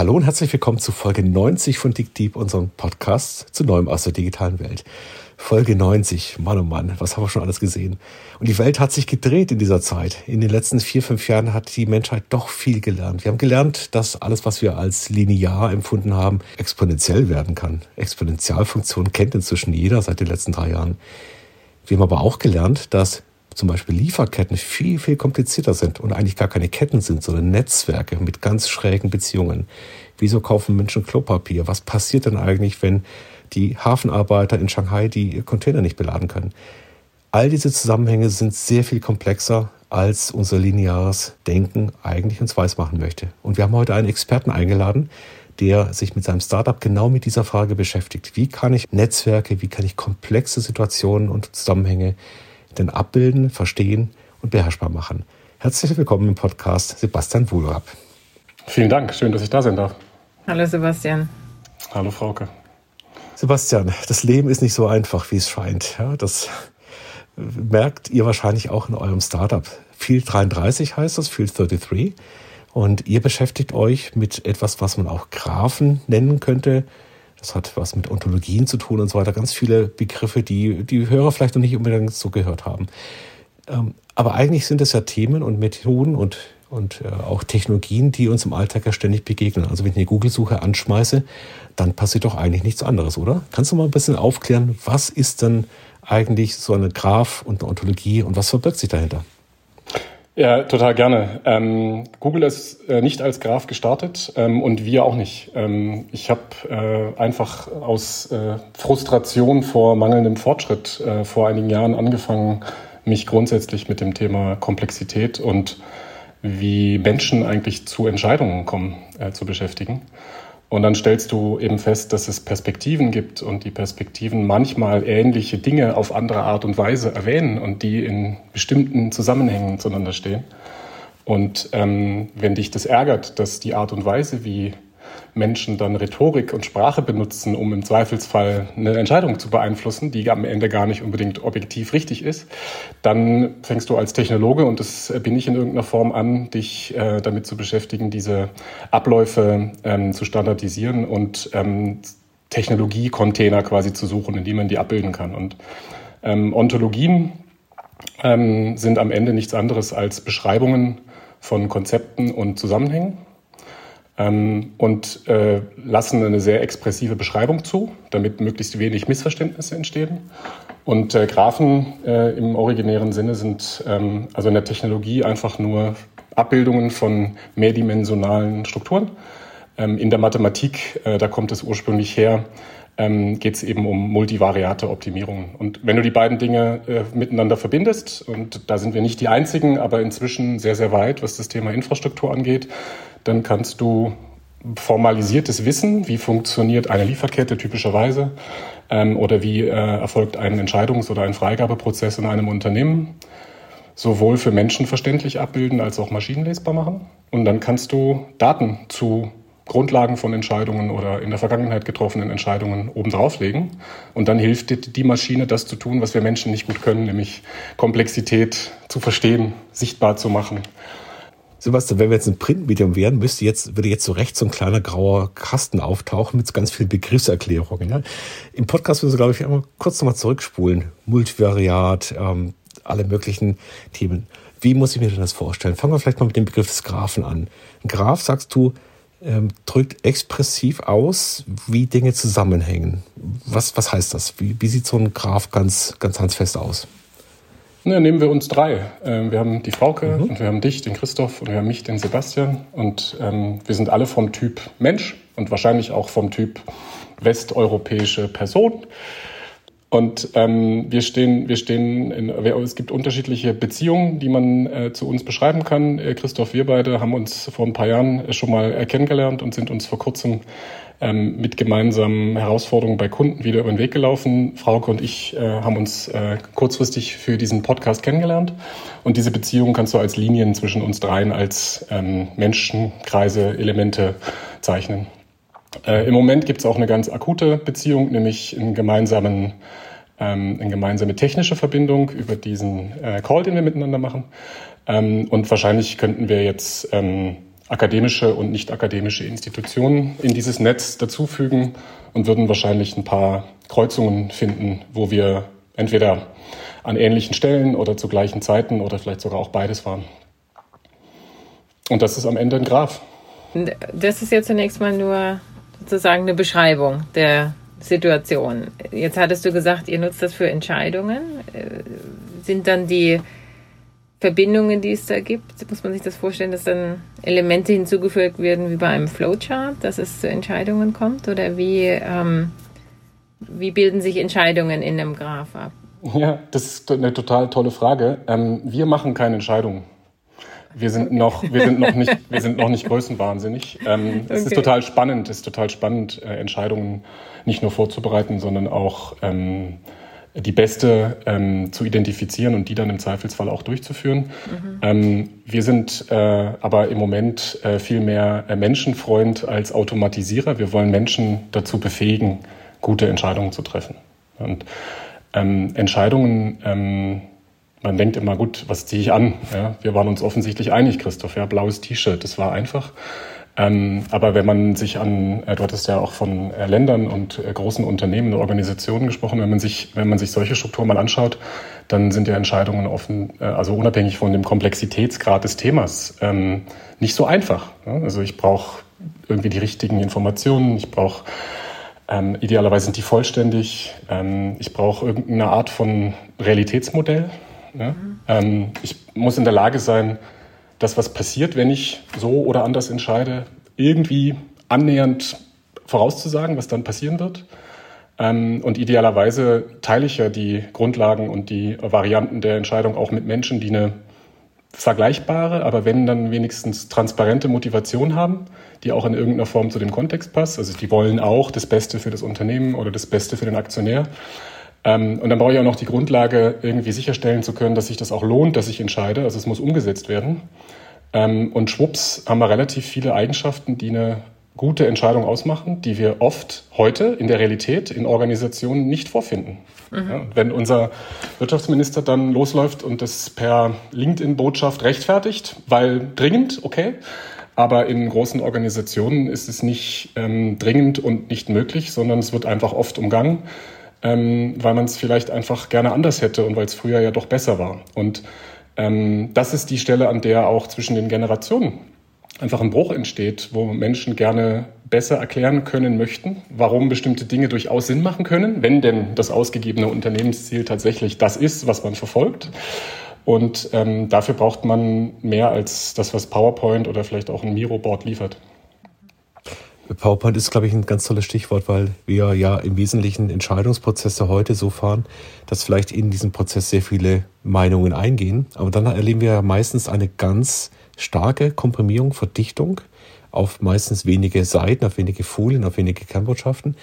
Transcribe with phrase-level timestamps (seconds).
[0.00, 4.04] hallo und herzlich willkommen zu Folge 90 von Dick Deep, unserem Podcast zu Neuem aus
[4.04, 4.82] der digitalen Welt.
[5.36, 7.98] Folge 90, Mann oh Mann, was haben wir schon alles gesehen?
[8.38, 10.26] Und die Welt hat sich gedreht in dieser Zeit.
[10.26, 13.26] In den letzten vier, fünf Jahren hat die Menschheit doch viel gelernt.
[13.26, 17.82] Wir haben gelernt, dass alles, was wir als linear empfunden haben, exponentiell werden kann.
[17.96, 20.96] Exponentialfunktion kennt inzwischen jeder seit den letzten drei Jahren.
[21.86, 23.22] Wir haben aber auch gelernt, dass
[23.54, 28.16] zum Beispiel Lieferketten viel, viel komplizierter sind und eigentlich gar keine Ketten sind, sondern Netzwerke
[28.16, 29.66] mit ganz schrägen Beziehungen.
[30.18, 31.66] Wieso kaufen Menschen Klopapier?
[31.66, 33.04] Was passiert denn eigentlich, wenn
[33.52, 36.52] die Hafenarbeiter in Shanghai die Container nicht beladen können?
[37.32, 43.28] All diese Zusammenhänge sind sehr viel komplexer, als unser lineares Denken eigentlich uns weismachen möchte.
[43.42, 45.10] Und wir haben heute einen Experten eingeladen,
[45.58, 48.36] der sich mit seinem Startup genau mit dieser Frage beschäftigt.
[48.36, 52.14] Wie kann ich Netzwerke, wie kann ich komplexe Situationen und Zusammenhänge
[52.78, 54.10] denn abbilden, verstehen
[54.42, 55.24] und beherrschbar machen.
[55.58, 57.84] Herzlich willkommen im Podcast Sebastian Wohlrab.
[58.66, 59.94] Vielen Dank, schön, dass ich da sein darf.
[60.46, 61.28] Hallo Sebastian.
[61.92, 62.48] Hallo Frauke.
[63.34, 65.96] Sebastian, das Leben ist nicht so einfach, wie es scheint.
[65.98, 66.48] Ja, das
[67.36, 69.66] merkt ihr wahrscheinlich auch in eurem Startup.
[69.96, 72.14] Field 33 heißt das, Field 33.
[72.72, 76.84] Und ihr beschäftigt euch mit etwas, was man auch Graphen nennen könnte.
[77.40, 79.32] Das hat was mit Ontologien zu tun und so weiter.
[79.32, 82.86] Ganz viele Begriffe, die die Hörer vielleicht noch nicht unbedingt so gehört haben.
[83.66, 86.36] Ähm, aber eigentlich sind es ja Themen und Methoden und,
[86.68, 89.66] und äh, auch Technologien, die uns im Alltag ja ständig begegnen.
[89.66, 91.24] Also wenn ich eine Google-Suche anschmeiße,
[91.76, 93.42] dann passiert doch eigentlich nichts anderes, oder?
[93.52, 95.64] Kannst du mal ein bisschen aufklären, was ist denn
[96.02, 99.24] eigentlich so eine Graph und eine Ontologie und was verbirgt sich dahinter?
[100.36, 101.40] Ja, total gerne.
[101.44, 105.50] Ähm, Google ist äh, nicht als Graph gestartet ähm, und wir auch nicht.
[105.56, 111.96] Ähm, ich habe äh, einfach aus äh, Frustration vor mangelndem Fortschritt äh, vor einigen Jahren
[111.96, 112.60] angefangen,
[113.04, 115.78] mich grundsätzlich mit dem Thema Komplexität und
[116.42, 120.02] wie Menschen eigentlich zu Entscheidungen kommen äh, zu beschäftigen.
[120.70, 125.58] Und dann stellst du eben fest, dass es Perspektiven gibt und die Perspektiven manchmal ähnliche
[125.58, 130.44] Dinge auf andere Art und Weise erwähnen und die in bestimmten Zusammenhängen zueinander stehen.
[131.24, 134.72] Und ähm, wenn dich das ärgert, dass die Art und Weise, wie
[135.34, 140.44] Menschen dann Rhetorik und Sprache benutzen, um im Zweifelsfall eine Entscheidung zu beeinflussen, die am
[140.44, 142.48] Ende gar nicht unbedingt objektiv richtig ist,
[143.02, 147.20] dann fängst du als Technologe, und das bin ich in irgendeiner Form an, dich äh,
[147.20, 148.50] damit zu beschäftigen, diese
[148.90, 152.00] Abläufe ähm, zu standardisieren und ähm,
[152.50, 155.34] Technologie-Container quasi zu suchen, in die man die abbilden kann.
[155.34, 155.56] Und
[156.22, 157.32] ähm, Ontologien
[158.22, 161.00] ähm, sind am Ende nichts anderes als Beschreibungen
[161.38, 163.18] von Konzepten und Zusammenhängen
[164.20, 170.18] ähm, und äh, lassen eine sehr expressive Beschreibung zu, damit möglichst wenig Missverständnisse entstehen.
[170.84, 175.94] Und äh, Graphen äh, im originären Sinne sind ähm, also in der Technologie einfach nur
[176.36, 179.10] Abbildungen von mehrdimensionalen Strukturen.
[179.78, 182.44] Ähm, in der Mathematik, äh, da kommt es ursprünglich her,
[182.98, 185.54] ähm, geht es eben um multivariate Optimierungen.
[185.58, 189.28] Und wenn du die beiden Dinge äh, miteinander verbindest, und da sind wir nicht die
[189.28, 192.68] Einzigen, aber inzwischen sehr, sehr weit, was das Thema Infrastruktur angeht,
[193.24, 194.12] dann kannst du
[194.76, 198.32] formalisiertes Wissen, wie funktioniert eine Lieferkette typischerweise
[198.90, 203.14] ähm, oder wie äh, erfolgt ein Entscheidungs- oder ein Freigabeprozess in einem Unternehmen,
[203.94, 207.06] sowohl für Menschen verständlich abbilden als auch maschinenlesbar machen.
[207.30, 209.30] Und dann kannst du Daten zu
[209.64, 213.78] Grundlagen von Entscheidungen oder in der Vergangenheit getroffenen Entscheidungen obendrauf legen.
[214.14, 217.42] Und dann hilft die Maschine, das zu tun, was wir Menschen nicht gut können, nämlich
[217.76, 220.62] Komplexität zu verstehen, sichtbar zu machen
[221.60, 224.50] Sebastian, wenn wir jetzt ein Printmedium wären, müsste jetzt, würde jetzt so rechts so ein
[224.50, 227.88] kleiner grauer Kasten auftauchen mit ganz vielen Begriffserklärungen.
[227.90, 228.02] Ja?
[228.54, 230.86] Im Podcast müssen wir, glaube ich, einmal kurz nochmal zurückspulen.
[231.04, 233.58] Multivariat, ähm, alle möglichen
[233.92, 234.26] Themen.
[234.62, 235.76] Wie muss ich mir denn das vorstellen?
[235.76, 237.48] Fangen wir vielleicht mal mit dem Begriff des Graphen an.
[237.84, 238.72] Ein Graph, sagst du,
[239.22, 243.02] ähm, drückt expressiv aus, wie Dinge zusammenhängen.
[243.44, 244.34] Was, was heißt das?
[244.38, 246.86] Wie, wie sieht so ein Graph ganz, ganz handfest aus?
[247.82, 248.80] Ne, nehmen wir uns drei.
[249.04, 250.22] Ähm, wir haben die Frauke mhm.
[250.24, 252.66] und wir haben dich, den Christoph und wir haben mich, den Sebastian.
[252.72, 256.60] Und ähm, wir sind alle vom Typ Mensch und wahrscheinlich auch vom Typ
[257.22, 258.86] westeuropäische Person.
[259.90, 265.08] Und ähm, wir stehen, wir stehen in, es gibt unterschiedliche Beziehungen, die man äh, zu
[265.08, 265.98] uns beschreiben kann.
[265.98, 269.52] Äh, Christoph, wir beide haben uns vor ein paar Jahren schon mal äh, kennengelernt und
[269.52, 270.42] sind uns vor kurzem
[271.00, 274.56] ähm, mit gemeinsamen Herausforderungen bei Kunden wieder über den Weg gelaufen.
[274.56, 278.52] Frauke und ich äh, haben uns äh, kurzfristig für diesen Podcast kennengelernt.
[279.02, 284.14] Und diese Beziehung kannst du als Linien zwischen uns dreien, als ähm, Menschenkreise, Elemente
[284.60, 285.06] zeichnen.
[285.86, 289.54] Äh, Im Moment gibt es auch eine ganz akute Beziehung, nämlich einen gemeinsamen
[290.20, 294.24] ähm, eine gemeinsame technische Verbindung über diesen äh, Call, den wir miteinander machen.
[294.86, 297.38] Ähm, und wahrscheinlich könnten wir jetzt ähm,
[297.68, 301.72] akademische und nicht akademische Institutionen in dieses Netz dazufügen
[302.12, 305.44] und würden wahrscheinlich ein paar Kreuzungen finden, wo wir
[305.74, 306.26] entweder
[306.82, 310.04] an ähnlichen Stellen oder zu gleichen Zeiten oder vielleicht sogar auch beides waren.
[311.88, 313.00] Und das ist am Ende ein Graph.
[313.92, 315.40] Das ist ja zunächst mal nur
[315.80, 318.68] sozusagen eine Beschreibung der Situation.
[318.92, 321.20] Jetzt hattest du gesagt, ihr nutzt das für Entscheidungen.
[321.52, 321.82] Äh,
[322.42, 323.20] sind dann die
[324.20, 328.70] Verbindungen, die es da gibt, muss man sich das vorstellen, dass dann Elemente hinzugefügt werden
[328.70, 331.26] wie bei einem Flowchart, dass es zu Entscheidungen kommt?
[331.26, 332.52] Oder wie, ähm,
[333.40, 335.72] wie bilden sich Entscheidungen in einem Graph ab?
[336.02, 338.18] Ja, das ist eine total tolle Frage.
[338.26, 339.84] Ähm, wir machen keine Entscheidungen.
[340.74, 343.80] Wir sind noch, wir sind noch nicht, wir sind noch nicht größenwahnsinnig.
[343.86, 344.34] Ähm, okay.
[344.34, 347.04] Es ist total spannend, es ist total spannend, äh, Entscheidungen
[347.44, 349.78] nicht nur vorzubereiten, sondern auch ähm,
[350.34, 354.30] die beste ähm, zu identifizieren und die dann im Zweifelsfall auch durchzuführen.
[354.46, 354.78] Mhm.
[354.82, 360.58] Ähm, wir sind äh, aber im Moment äh, viel mehr äh, Menschenfreund als Automatisierer.
[360.58, 362.40] Wir wollen Menschen dazu befähigen,
[362.80, 363.96] gute Entscheidungen zu treffen.
[364.38, 364.64] Und
[365.32, 367.22] ähm, Entscheidungen ähm,
[367.82, 369.34] man denkt immer, gut, was ziehe ich an?
[369.52, 372.92] Ja, wir waren uns offensichtlich einig, Christoph, ja, blaues T-Shirt, das war einfach.
[373.56, 377.38] Ähm, aber wenn man sich an, äh, du hattest ja auch von äh, Ländern und
[377.38, 380.96] äh, großen Unternehmen und Organisationen gesprochen, wenn man sich, wenn man sich solche Strukturen mal
[380.96, 381.38] anschaut,
[381.88, 386.62] dann sind ja Entscheidungen offen, äh, also unabhängig von dem Komplexitätsgrad des Themas, ähm,
[387.00, 387.72] nicht so einfach.
[387.86, 387.94] Ja?
[387.94, 388.82] Also ich brauche
[389.28, 391.24] irgendwie die richtigen Informationen, ich brauche
[392.08, 393.94] ähm, idealerweise sind die vollständig.
[394.08, 397.30] Ähm, ich brauche irgendeine Art von Realitätsmodell.
[397.78, 397.94] Ja?
[398.28, 400.18] Ähm, ich muss in der Lage sein,
[400.78, 403.44] das, was passiert, wenn ich so oder anders entscheide,
[403.76, 404.34] irgendwie
[404.68, 405.36] annähernd
[405.86, 407.44] vorauszusagen, was dann passieren wird.
[408.18, 413.26] Ähm, und idealerweise teile ich ja die Grundlagen und die Varianten der Entscheidung auch mit
[413.26, 413.92] Menschen, die eine
[414.72, 418.46] vergleichbare, aber wenn dann wenigstens transparente Motivation haben,
[418.84, 420.58] die auch in irgendeiner Form zu dem Kontext passt.
[420.58, 424.04] Also die wollen auch das Beste für das Unternehmen oder das Beste für den Aktionär.
[424.84, 427.96] Ähm, und dann brauche ich auch noch die Grundlage, irgendwie sicherstellen zu können, dass sich
[427.96, 429.22] das auch lohnt, dass ich entscheide.
[429.22, 430.42] Also es muss umgesetzt werden.
[431.12, 434.18] Ähm, und schwupps haben wir relativ viele Eigenschaften, die eine
[434.56, 439.58] gute Entscheidung ausmachen, die wir oft heute in der Realität in Organisationen nicht vorfinden.
[439.90, 440.10] Mhm.
[440.10, 440.90] Ja, wenn unser
[441.38, 446.94] Wirtschaftsminister dann losläuft und das per LinkedIn-Botschaft rechtfertigt, weil dringend, okay,
[447.56, 452.46] aber in großen Organisationen ist es nicht ähm, dringend und nicht möglich, sondern es wird
[452.46, 453.42] einfach oft umgangen
[454.02, 457.26] ähm, weil man es vielleicht einfach gerne anders hätte und weil es früher ja doch
[457.26, 457.82] besser war.
[457.94, 458.22] Und
[458.76, 461.80] ähm, das ist die Stelle, an der auch zwischen den Generationen
[462.40, 467.86] einfach ein Bruch entsteht, wo Menschen gerne besser erklären können möchten, warum bestimmte Dinge durchaus
[467.86, 472.50] Sinn machen können, wenn denn das ausgegebene Unternehmensziel tatsächlich das ist, was man verfolgt.
[473.24, 478.04] Und ähm, dafür braucht man mehr als das, was PowerPoint oder vielleicht auch ein Miro-Board
[478.04, 478.38] liefert.
[479.94, 484.54] PowerPoint ist, glaube ich, ein ganz tolles Stichwort, weil wir ja im Wesentlichen Entscheidungsprozesse heute
[484.54, 485.04] so fahren,
[485.46, 488.46] dass vielleicht in diesen Prozess sehr viele Meinungen eingehen.
[488.54, 492.80] Aber dann erleben wir ja meistens eine ganz starke Komprimierung, Verdichtung
[493.30, 496.76] auf meistens wenige Seiten, auf wenige Folien, auf wenige Kernbotschaften.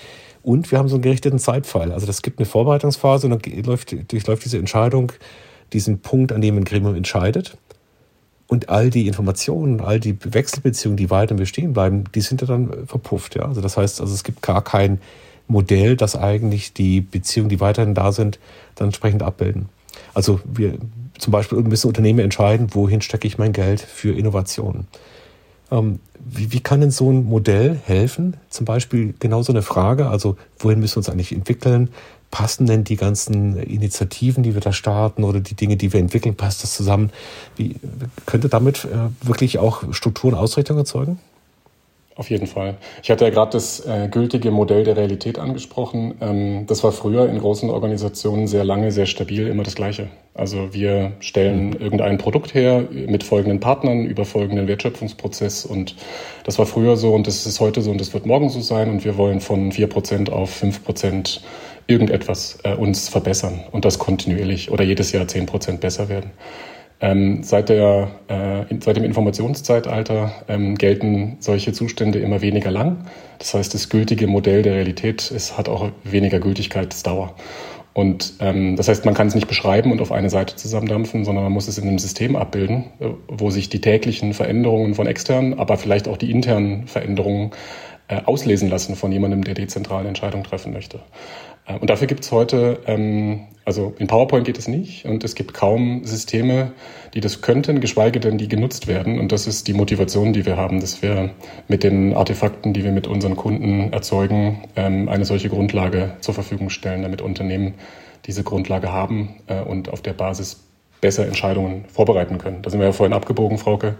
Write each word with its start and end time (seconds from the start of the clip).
Und 0.43 0.71
wir 0.71 0.79
haben 0.79 0.87
so 0.87 0.95
einen 0.95 1.01
gerichteten 1.01 1.39
Zeitpfeil. 1.39 1.91
Also 1.91 2.05
das 2.05 2.21
gibt 2.21 2.39
eine 2.39 2.45
Vorbereitungsphase 2.45 3.27
und 3.27 3.45
dann 3.45 3.63
läuft, 3.63 4.11
durchläuft 4.11 4.45
diese 4.45 4.57
Entscheidung 4.57 5.11
diesen 5.73 5.99
Punkt, 5.99 6.31
an 6.31 6.41
dem 6.41 6.57
ein 6.57 6.63
Gremium 6.63 6.95
entscheidet. 6.95 7.57
Und 8.47 8.69
all 8.69 8.89
die 8.89 9.07
Informationen, 9.07 9.81
all 9.81 9.99
die 9.99 10.17
Wechselbeziehungen, 10.23 10.95
die 10.95 11.09
weiter 11.09 11.35
bestehen 11.35 11.73
bleiben, 11.73 12.05
die 12.15 12.21
sind 12.21 12.41
ja 12.41 12.47
dann 12.47 12.87
verpufft. 12.87 13.35
Ja? 13.35 13.43
Also 13.43 13.59
das 13.61 13.75
heißt, 13.75 13.99
also 13.99 14.13
es 14.13 14.23
gibt 14.23 14.41
gar 14.41 14.63
kein 14.63 14.99
Modell, 15.47 15.95
das 15.95 16.15
eigentlich 16.15 16.73
die 16.73 17.01
Beziehungen, 17.01 17.49
die 17.49 17.59
weiterhin 17.59 17.93
da 17.93 18.11
sind, 18.11 18.39
dann 18.75 18.87
entsprechend 18.87 19.23
abbilden. 19.23 19.69
Also 20.13 20.39
wir 20.45 20.77
zum 21.17 21.31
Beispiel 21.31 21.59
müssen 21.59 21.87
Unternehmen 21.87 22.19
entscheiden, 22.19 22.69
wohin 22.71 23.01
stecke 23.01 23.27
ich 23.27 23.37
mein 23.37 23.53
Geld 23.53 23.81
für 23.81 24.13
Innovationen. 24.13 24.87
Ähm, 25.71 25.99
wie, 26.19 26.51
wie 26.51 26.59
kann 26.59 26.81
denn 26.81 26.91
so 26.91 27.11
ein 27.11 27.25
Modell 27.25 27.77
helfen? 27.85 28.37
Zum 28.49 28.65
Beispiel 28.65 29.13
genau 29.19 29.41
so 29.41 29.51
eine 29.51 29.61
Frage, 29.61 30.07
also 30.07 30.37
wohin 30.59 30.79
müssen 30.79 30.95
wir 30.95 30.99
uns 30.99 31.09
eigentlich 31.09 31.33
entwickeln? 31.33 31.89
Passen 32.31 32.67
denn 32.67 32.83
die 32.83 32.95
ganzen 32.95 33.57
Initiativen, 33.57 34.43
die 34.43 34.53
wir 34.53 34.61
da 34.61 34.73
starten 34.73 35.23
oder 35.23 35.39
die 35.39 35.55
Dinge, 35.55 35.77
die 35.77 35.93
wir 35.93 35.99
entwickeln, 35.99 36.35
passt 36.35 36.63
das 36.63 36.75
zusammen? 36.75 37.11
Wie, 37.55 37.75
könnte 38.25 38.49
damit 38.49 38.85
äh, 38.85 39.27
wirklich 39.27 39.59
auch 39.59 39.93
Strukturen 39.93 40.35
Ausrichtung 40.35 40.77
erzeugen? 40.77 41.19
Auf 42.17 42.31
jeden 42.31 42.47
Fall. 42.47 42.77
Ich 43.03 43.11
hatte 43.11 43.25
ja 43.25 43.29
gerade 43.29 43.51
das 43.51 43.85
äh, 43.85 44.07
gültige 44.09 44.49
Modell 44.49 44.83
der 44.83 44.97
Realität 44.97 45.37
angesprochen. 45.37 46.15
Ähm, 46.19 46.65
das 46.65 46.83
war 46.83 46.91
früher 46.91 47.29
in 47.29 47.37
großen 47.37 47.69
Organisationen 47.69 48.47
sehr 48.47 48.63
lange, 48.63 48.91
sehr 48.91 49.05
stabil, 49.05 49.45
immer 49.45 49.61
das 49.61 49.75
Gleiche. 49.75 50.07
Also 50.33 50.73
wir 50.73 51.11
stellen 51.19 51.69
mhm. 51.69 51.73
irgendein 51.73 52.17
Produkt 52.17 52.55
her 52.55 52.87
mit 52.91 53.23
folgenden 53.23 53.59
Partnern 53.59 54.05
über 54.05 54.25
folgenden 54.25 54.67
Wertschöpfungsprozess 54.67 55.63
und 55.63 55.95
das 56.43 56.57
war 56.57 56.65
früher 56.65 56.97
so 56.97 57.13
und 57.13 57.27
das 57.27 57.45
ist 57.45 57.59
heute 57.59 57.83
so 57.83 57.91
und 57.91 58.01
das 58.01 58.15
wird 58.15 58.25
morgen 58.25 58.49
so 58.49 58.61
sein 58.61 58.89
und 58.89 59.05
wir 59.05 59.15
wollen 59.17 59.39
von 59.39 59.71
vier 59.71 59.87
Prozent 59.87 60.31
auf 60.31 60.49
fünf 60.49 60.83
Prozent 60.83 61.41
irgendetwas 61.87 62.59
äh, 62.63 62.73
uns 62.75 63.09
verbessern 63.09 63.61
und 63.71 63.85
das 63.85 63.99
kontinuierlich 63.99 64.71
oder 64.71 64.83
jedes 64.83 65.11
Jahr 65.11 65.27
zehn 65.27 65.45
Prozent 65.45 65.81
besser 65.81 66.09
werden. 66.09 66.31
Ähm, 66.99 67.43
seit, 67.43 67.69
der, 67.69 68.09
äh, 68.27 68.75
seit 68.79 68.97
dem 68.97 69.03
Informationszeitalter 69.03 70.31
ähm, 70.47 70.75
gelten 70.75 71.37
solche 71.39 71.71
Zustände 71.71 72.19
immer 72.19 72.41
weniger 72.41 72.71
lang. 72.71 73.05
Das 73.37 73.53
heißt, 73.53 73.73
das 73.73 73.89
gültige 73.89 74.25
Modell 74.25 74.63
der 74.63 74.73
Realität 74.73 75.31
es 75.31 75.57
hat 75.57 75.69
auch 75.69 75.91
weniger 76.03 76.39
Gültigkeitsdauer. 76.39 77.35
Und 77.93 78.33
ähm, 78.41 78.75
das 78.75 78.87
heißt, 78.87 79.05
man 79.05 79.13
kann 79.13 79.27
es 79.27 79.35
nicht 79.35 79.47
beschreiben 79.47 79.91
und 79.91 80.01
auf 80.01 80.11
eine 80.11 80.29
Seite 80.29 80.55
zusammendampfen, 80.55 81.25
sondern 81.25 81.43
man 81.43 81.53
muss 81.53 81.67
es 81.67 81.79
in 81.79 81.87
einem 81.87 81.97
System 81.99 82.35
abbilden, 82.35 82.85
äh, 82.99 83.09
wo 83.27 83.49
sich 83.51 83.69
die 83.69 83.81
täglichen 83.81 84.33
Veränderungen 84.33 84.93
von 84.95 85.07
externen, 85.07 85.57
aber 85.57 85.77
vielleicht 85.77 86.07
auch 86.07 86.17
die 86.17 86.31
internen 86.31 86.87
Veränderungen 86.87 87.51
äh, 88.07 88.21
auslesen 88.23 88.69
lassen 88.69 88.95
von 88.95 89.11
jemandem, 89.11 89.43
der 89.43 89.53
die 89.53 89.67
zentralen 89.67 90.07
Entscheidungen 90.07 90.43
treffen 90.43 90.73
möchte. 90.73 90.99
Äh, 91.67 91.77
und 91.79 91.89
dafür 91.89 92.07
gibt 92.07 92.23
es 92.23 92.31
heute, 92.31 92.79
ähm, 92.87 93.41
also 93.65 93.93
in 93.99 94.07
PowerPoint 94.07 94.45
geht 94.45 94.57
es 94.57 94.67
nicht 94.67 95.05
und 95.05 95.23
es 95.23 95.35
gibt 95.35 95.53
kaum 95.53 96.05
Systeme, 96.05 96.71
die 97.13 97.19
das 97.19 97.41
könnten, 97.41 97.81
geschweige 97.81 98.19
denn 98.19 98.37
die 98.37 98.47
genutzt 98.47 98.87
werden. 98.87 99.19
Und 99.19 99.31
das 99.31 99.45
ist 99.45 99.67
die 99.67 99.73
Motivation, 99.73 100.33
die 100.33 100.45
wir 100.45 100.57
haben, 100.57 100.79
dass 100.79 101.01
wir 101.01 101.31
mit 101.67 101.83
den 101.83 102.13
Artefakten, 102.13 102.73
die 102.73 102.83
wir 102.83 102.91
mit 102.91 103.07
unseren 103.07 103.35
Kunden 103.35 103.91
erzeugen, 103.91 104.63
ähm, 104.75 105.09
eine 105.09 105.25
solche 105.25 105.49
Grundlage 105.49 106.13
zur 106.21 106.33
Verfügung 106.33 106.69
stellen, 106.69 107.01
damit 107.01 107.21
Unternehmen 107.21 107.73
diese 108.25 108.43
Grundlage 108.43 108.91
haben 108.91 109.35
äh, 109.47 109.61
und 109.61 109.89
auf 109.89 110.01
der 110.01 110.13
Basis 110.13 110.63
besser 110.99 111.27
Entscheidungen 111.27 111.85
vorbereiten 111.89 112.37
können. 112.39 112.61
Da 112.63 112.69
sind 112.69 112.79
wir 112.79 112.87
ja 112.87 112.93
vorhin 112.93 113.13
abgebogen, 113.13 113.57
Frauke. 113.57 113.95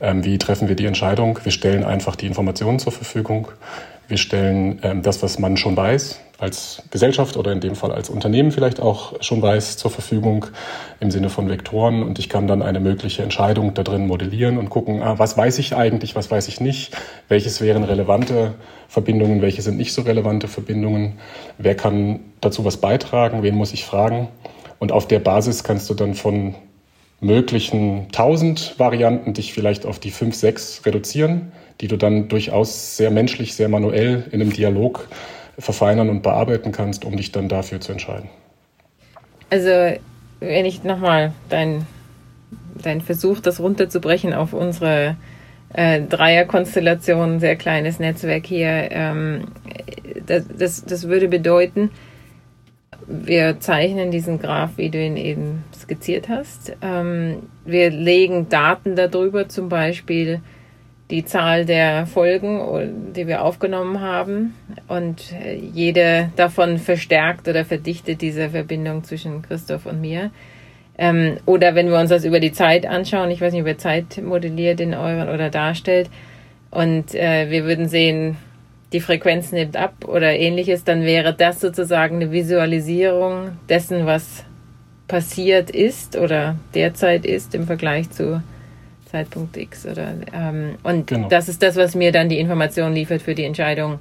Ähm, 0.00 0.24
wie 0.24 0.36
treffen 0.38 0.68
wir 0.68 0.76
die 0.76 0.84
Entscheidung? 0.84 1.38
Wir 1.42 1.52
stellen 1.52 1.82
einfach 1.84 2.14
die 2.14 2.26
Informationen 2.26 2.78
zur 2.78 2.92
Verfügung. 2.92 3.48
Wir 4.08 4.18
stellen 4.18 4.80
ähm, 4.82 5.02
das, 5.02 5.22
was 5.22 5.38
man 5.38 5.56
schon 5.56 5.76
weiß, 5.76 6.20
als 6.42 6.82
Gesellschaft 6.90 7.36
oder 7.36 7.52
in 7.52 7.60
dem 7.60 7.76
Fall 7.76 7.92
als 7.92 8.10
Unternehmen 8.10 8.50
vielleicht 8.50 8.80
auch 8.80 9.14
schon 9.22 9.40
weiß, 9.40 9.76
zur 9.76 9.92
Verfügung 9.92 10.46
im 10.98 11.12
Sinne 11.12 11.30
von 11.30 11.48
Vektoren. 11.48 12.02
Und 12.02 12.18
ich 12.18 12.28
kann 12.28 12.48
dann 12.48 12.62
eine 12.62 12.80
mögliche 12.80 13.22
Entscheidung 13.22 13.74
da 13.74 13.84
drin 13.84 14.08
modellieren 14.08 14.58
und 14.58 14.68
gucken, 14.68 15.02
ah, 15.02 15.20
was 15.20 15.36
weiß 15.36 15.60
ich 15.60 15.76
eigentlich, 15.76 16.16
was 16.16 16.32
weiß 16.32 16.48
ich 16.48 16.60
nicht, 16.60 16.96
welches 17.28 17.60
wären 17.60 17.84
relevante 17.84 18.54
Verbindungen, 18.88 19.40
welche 19.40 19.62
sind 19.62 19.76
nicht 19.76 19.94
so 19.94 20.02
relevante 20.02 20.48
Verbindungen, 20.48 21.20
wer 21.58 21.76
kann 21.76 22.18
dazu 22.40 22.64
was 22.64 22.78
beitragen, 22.78 23.44
wen 23.44 23.54
muss 23.54 23.72
ich 23.72 23.84
fragen. 23.84 24.26
Und 24.80 24.90
auf 24.90 25.06
der 25.06 25.20
Basis 25.20 25.62
kannst 25.62 25.88
du 25.90 25.94
dann 25.94 26.14
von 26.14 26.56
möglichen 27.20 28.06
1000 28.06 28.80
Varianten 28.80 29.32
dich 29.32 29.52
vielleicht 29.52 29.86
auf 29.86 30.00
die 30.00 30.10
5, 30.10 30.34
6 30.34 30.86
reduzieren, 30.86 31.52
die 31.80 31.86
du 31.86 31.96
dann 31.96 32.26
durchaus 32.28 32.96
sehr 32.96 33.12
menschlich, 33.12 33.54
sehr 33.54 33.68
manuell 33.68 34.24
in 34.32 34.40
einem 34.40 34.52
Dialog 34.52 35.08
verfeinern 35.58 36.08
und 36.08 36.22
bearbeiten 36.22 36.72
kannst, 36.72 37.04
um 37.04 37.16
dich 37.16 37.32
dann 37.32 37.48
dafür 37.48 37.80
zu 37.80 37.92
entscheiden. 37.92 38.28
Also, 39.50 39.98
wenn 40.40 40.64
ich 40.64 40.82
nochmal 40.82 41.32
deinen 41.48 41.86
dein 42.82 43.00
Versuch, 43.00 43.40
das 43.40 43.60
runterzubrechen 43.60 44.32
auf 44.32 44.52
unsere 44.52 45.16
äh, 45.74 46.00
Dreierkonstellation, 46.02 47.40
sehr 47.40 47.56
kleines 47.56 47.98
Netzwerk 47.98 48.46
hier, 48.46 48.90
ähm, 48.90 49.48
das, 50.26 50.44
das, 50.56 50.84
das 50.84 51.08
würde 51.08 51.28
bedeuten, 51.28 51.90
wir 53.06 53.60
zeichnen 53.60 54.10
diesen 54.10 54.38
Graph, 54.38 54.72
wie 54.76 54.90
du 54.90 54.98
ihn 54.98 55.16
eben 55.16 55.64
skizziert 55.74 56.28
hast. 56.28 56.76
Ähm, 56.82 57.48
wir 57.64 57.90
legen 57.90 58.48
Daten 58.48 58.96
darüber, 58.96 59.48
zum 59.48 59.68
Beispiel 59.68 60.40
die 61.12 61.26
Zahl 61.26 61.66
der 61.66 62.06
Folgen, 62.06 63.12
die 63.14 63.26
wir 63.26 63.44
aufgenommen 63.44 64.00
haben. 64.00 64.54
Und 64.88 65.32
äh, 65.32 65.54
jede 65.54 66.32
davon 66.36 66.78
verstärkt 66.78 67.46
oder 67.48 67.66
verdichtet 67.66 68.22
diese 68.22 68.48
Verbindung 68.48 69.04
zwischen 69.04 69.42
Christoph 69.42 69.84
und 69.84 70.00
mir. 70.00 70.30
Ähm, 70.96 71.36
oder 71.44 71.74
wenn 71.74 71.90
wir 71.90 71.98
uns 71.98 72.08
das 72.08 72.24
über 72.24 72.40
die 72.40 72.52
Zeit 72.52 72.86
anschauen, 72.86 73.30
ich 73.30 73.42
weiß 73.42 73.52
nicht, 73.52 73.60
ob 73.60 73.68
ihr 73.68 73.76
Zeit 73.76 74.22
modelliert 74.22 74.80
in 74.80 74.94
euren 74.94 75.28
oder 75.28 75.50
darstellt. 75.50 76.08
Und 76.70 77.14
äh, 77.14 77.50
wir 77.50 77.64
würden 77.64 77.88
sehen, 77.88 78.38
die 78.94 79.00
Frequenz 79.00 79.52
nimmt 79.52 79.76
ab 79.76 80.06
oder 80.06 80.34
ähnliches, 80.34 80.82
dann 80.84 81.02
wäre 81.02 81.34
das 81.34 81.60
sozusagen 81.60 82.16
eine 82.16 82.32
Visualisierung 82.32 83.58
dessen, 83.68 84.06
was 84.06 84.44
passiert 85.08 85.68
ist 85.68 86.16
oder 86.16 86.56
derzeit 86.74 87.26
ist 87.26 87.54
im 87.54 87.66
Vergleich 87.66 88.10
zu 88.10 88.42
Zeitpunkt 89.12 89.56
X 89.56 89.86
oder 89.86 90.14
ähm, 90.32 90.76
und 90.82 91.06
genau. 91.06 91.28
das 91.28 91.48
ist 91.48 91.62
das, 91.62 91.76
was 91.76 91.94
mir 91.94 92.12
dann 92.12 92.30
die 92.30 92.38
Information 92.38 92.94
liefert 92.94 93.20
für 93.20 93.34
die 93.34 93.44
Entscheidung, 93.44 93.98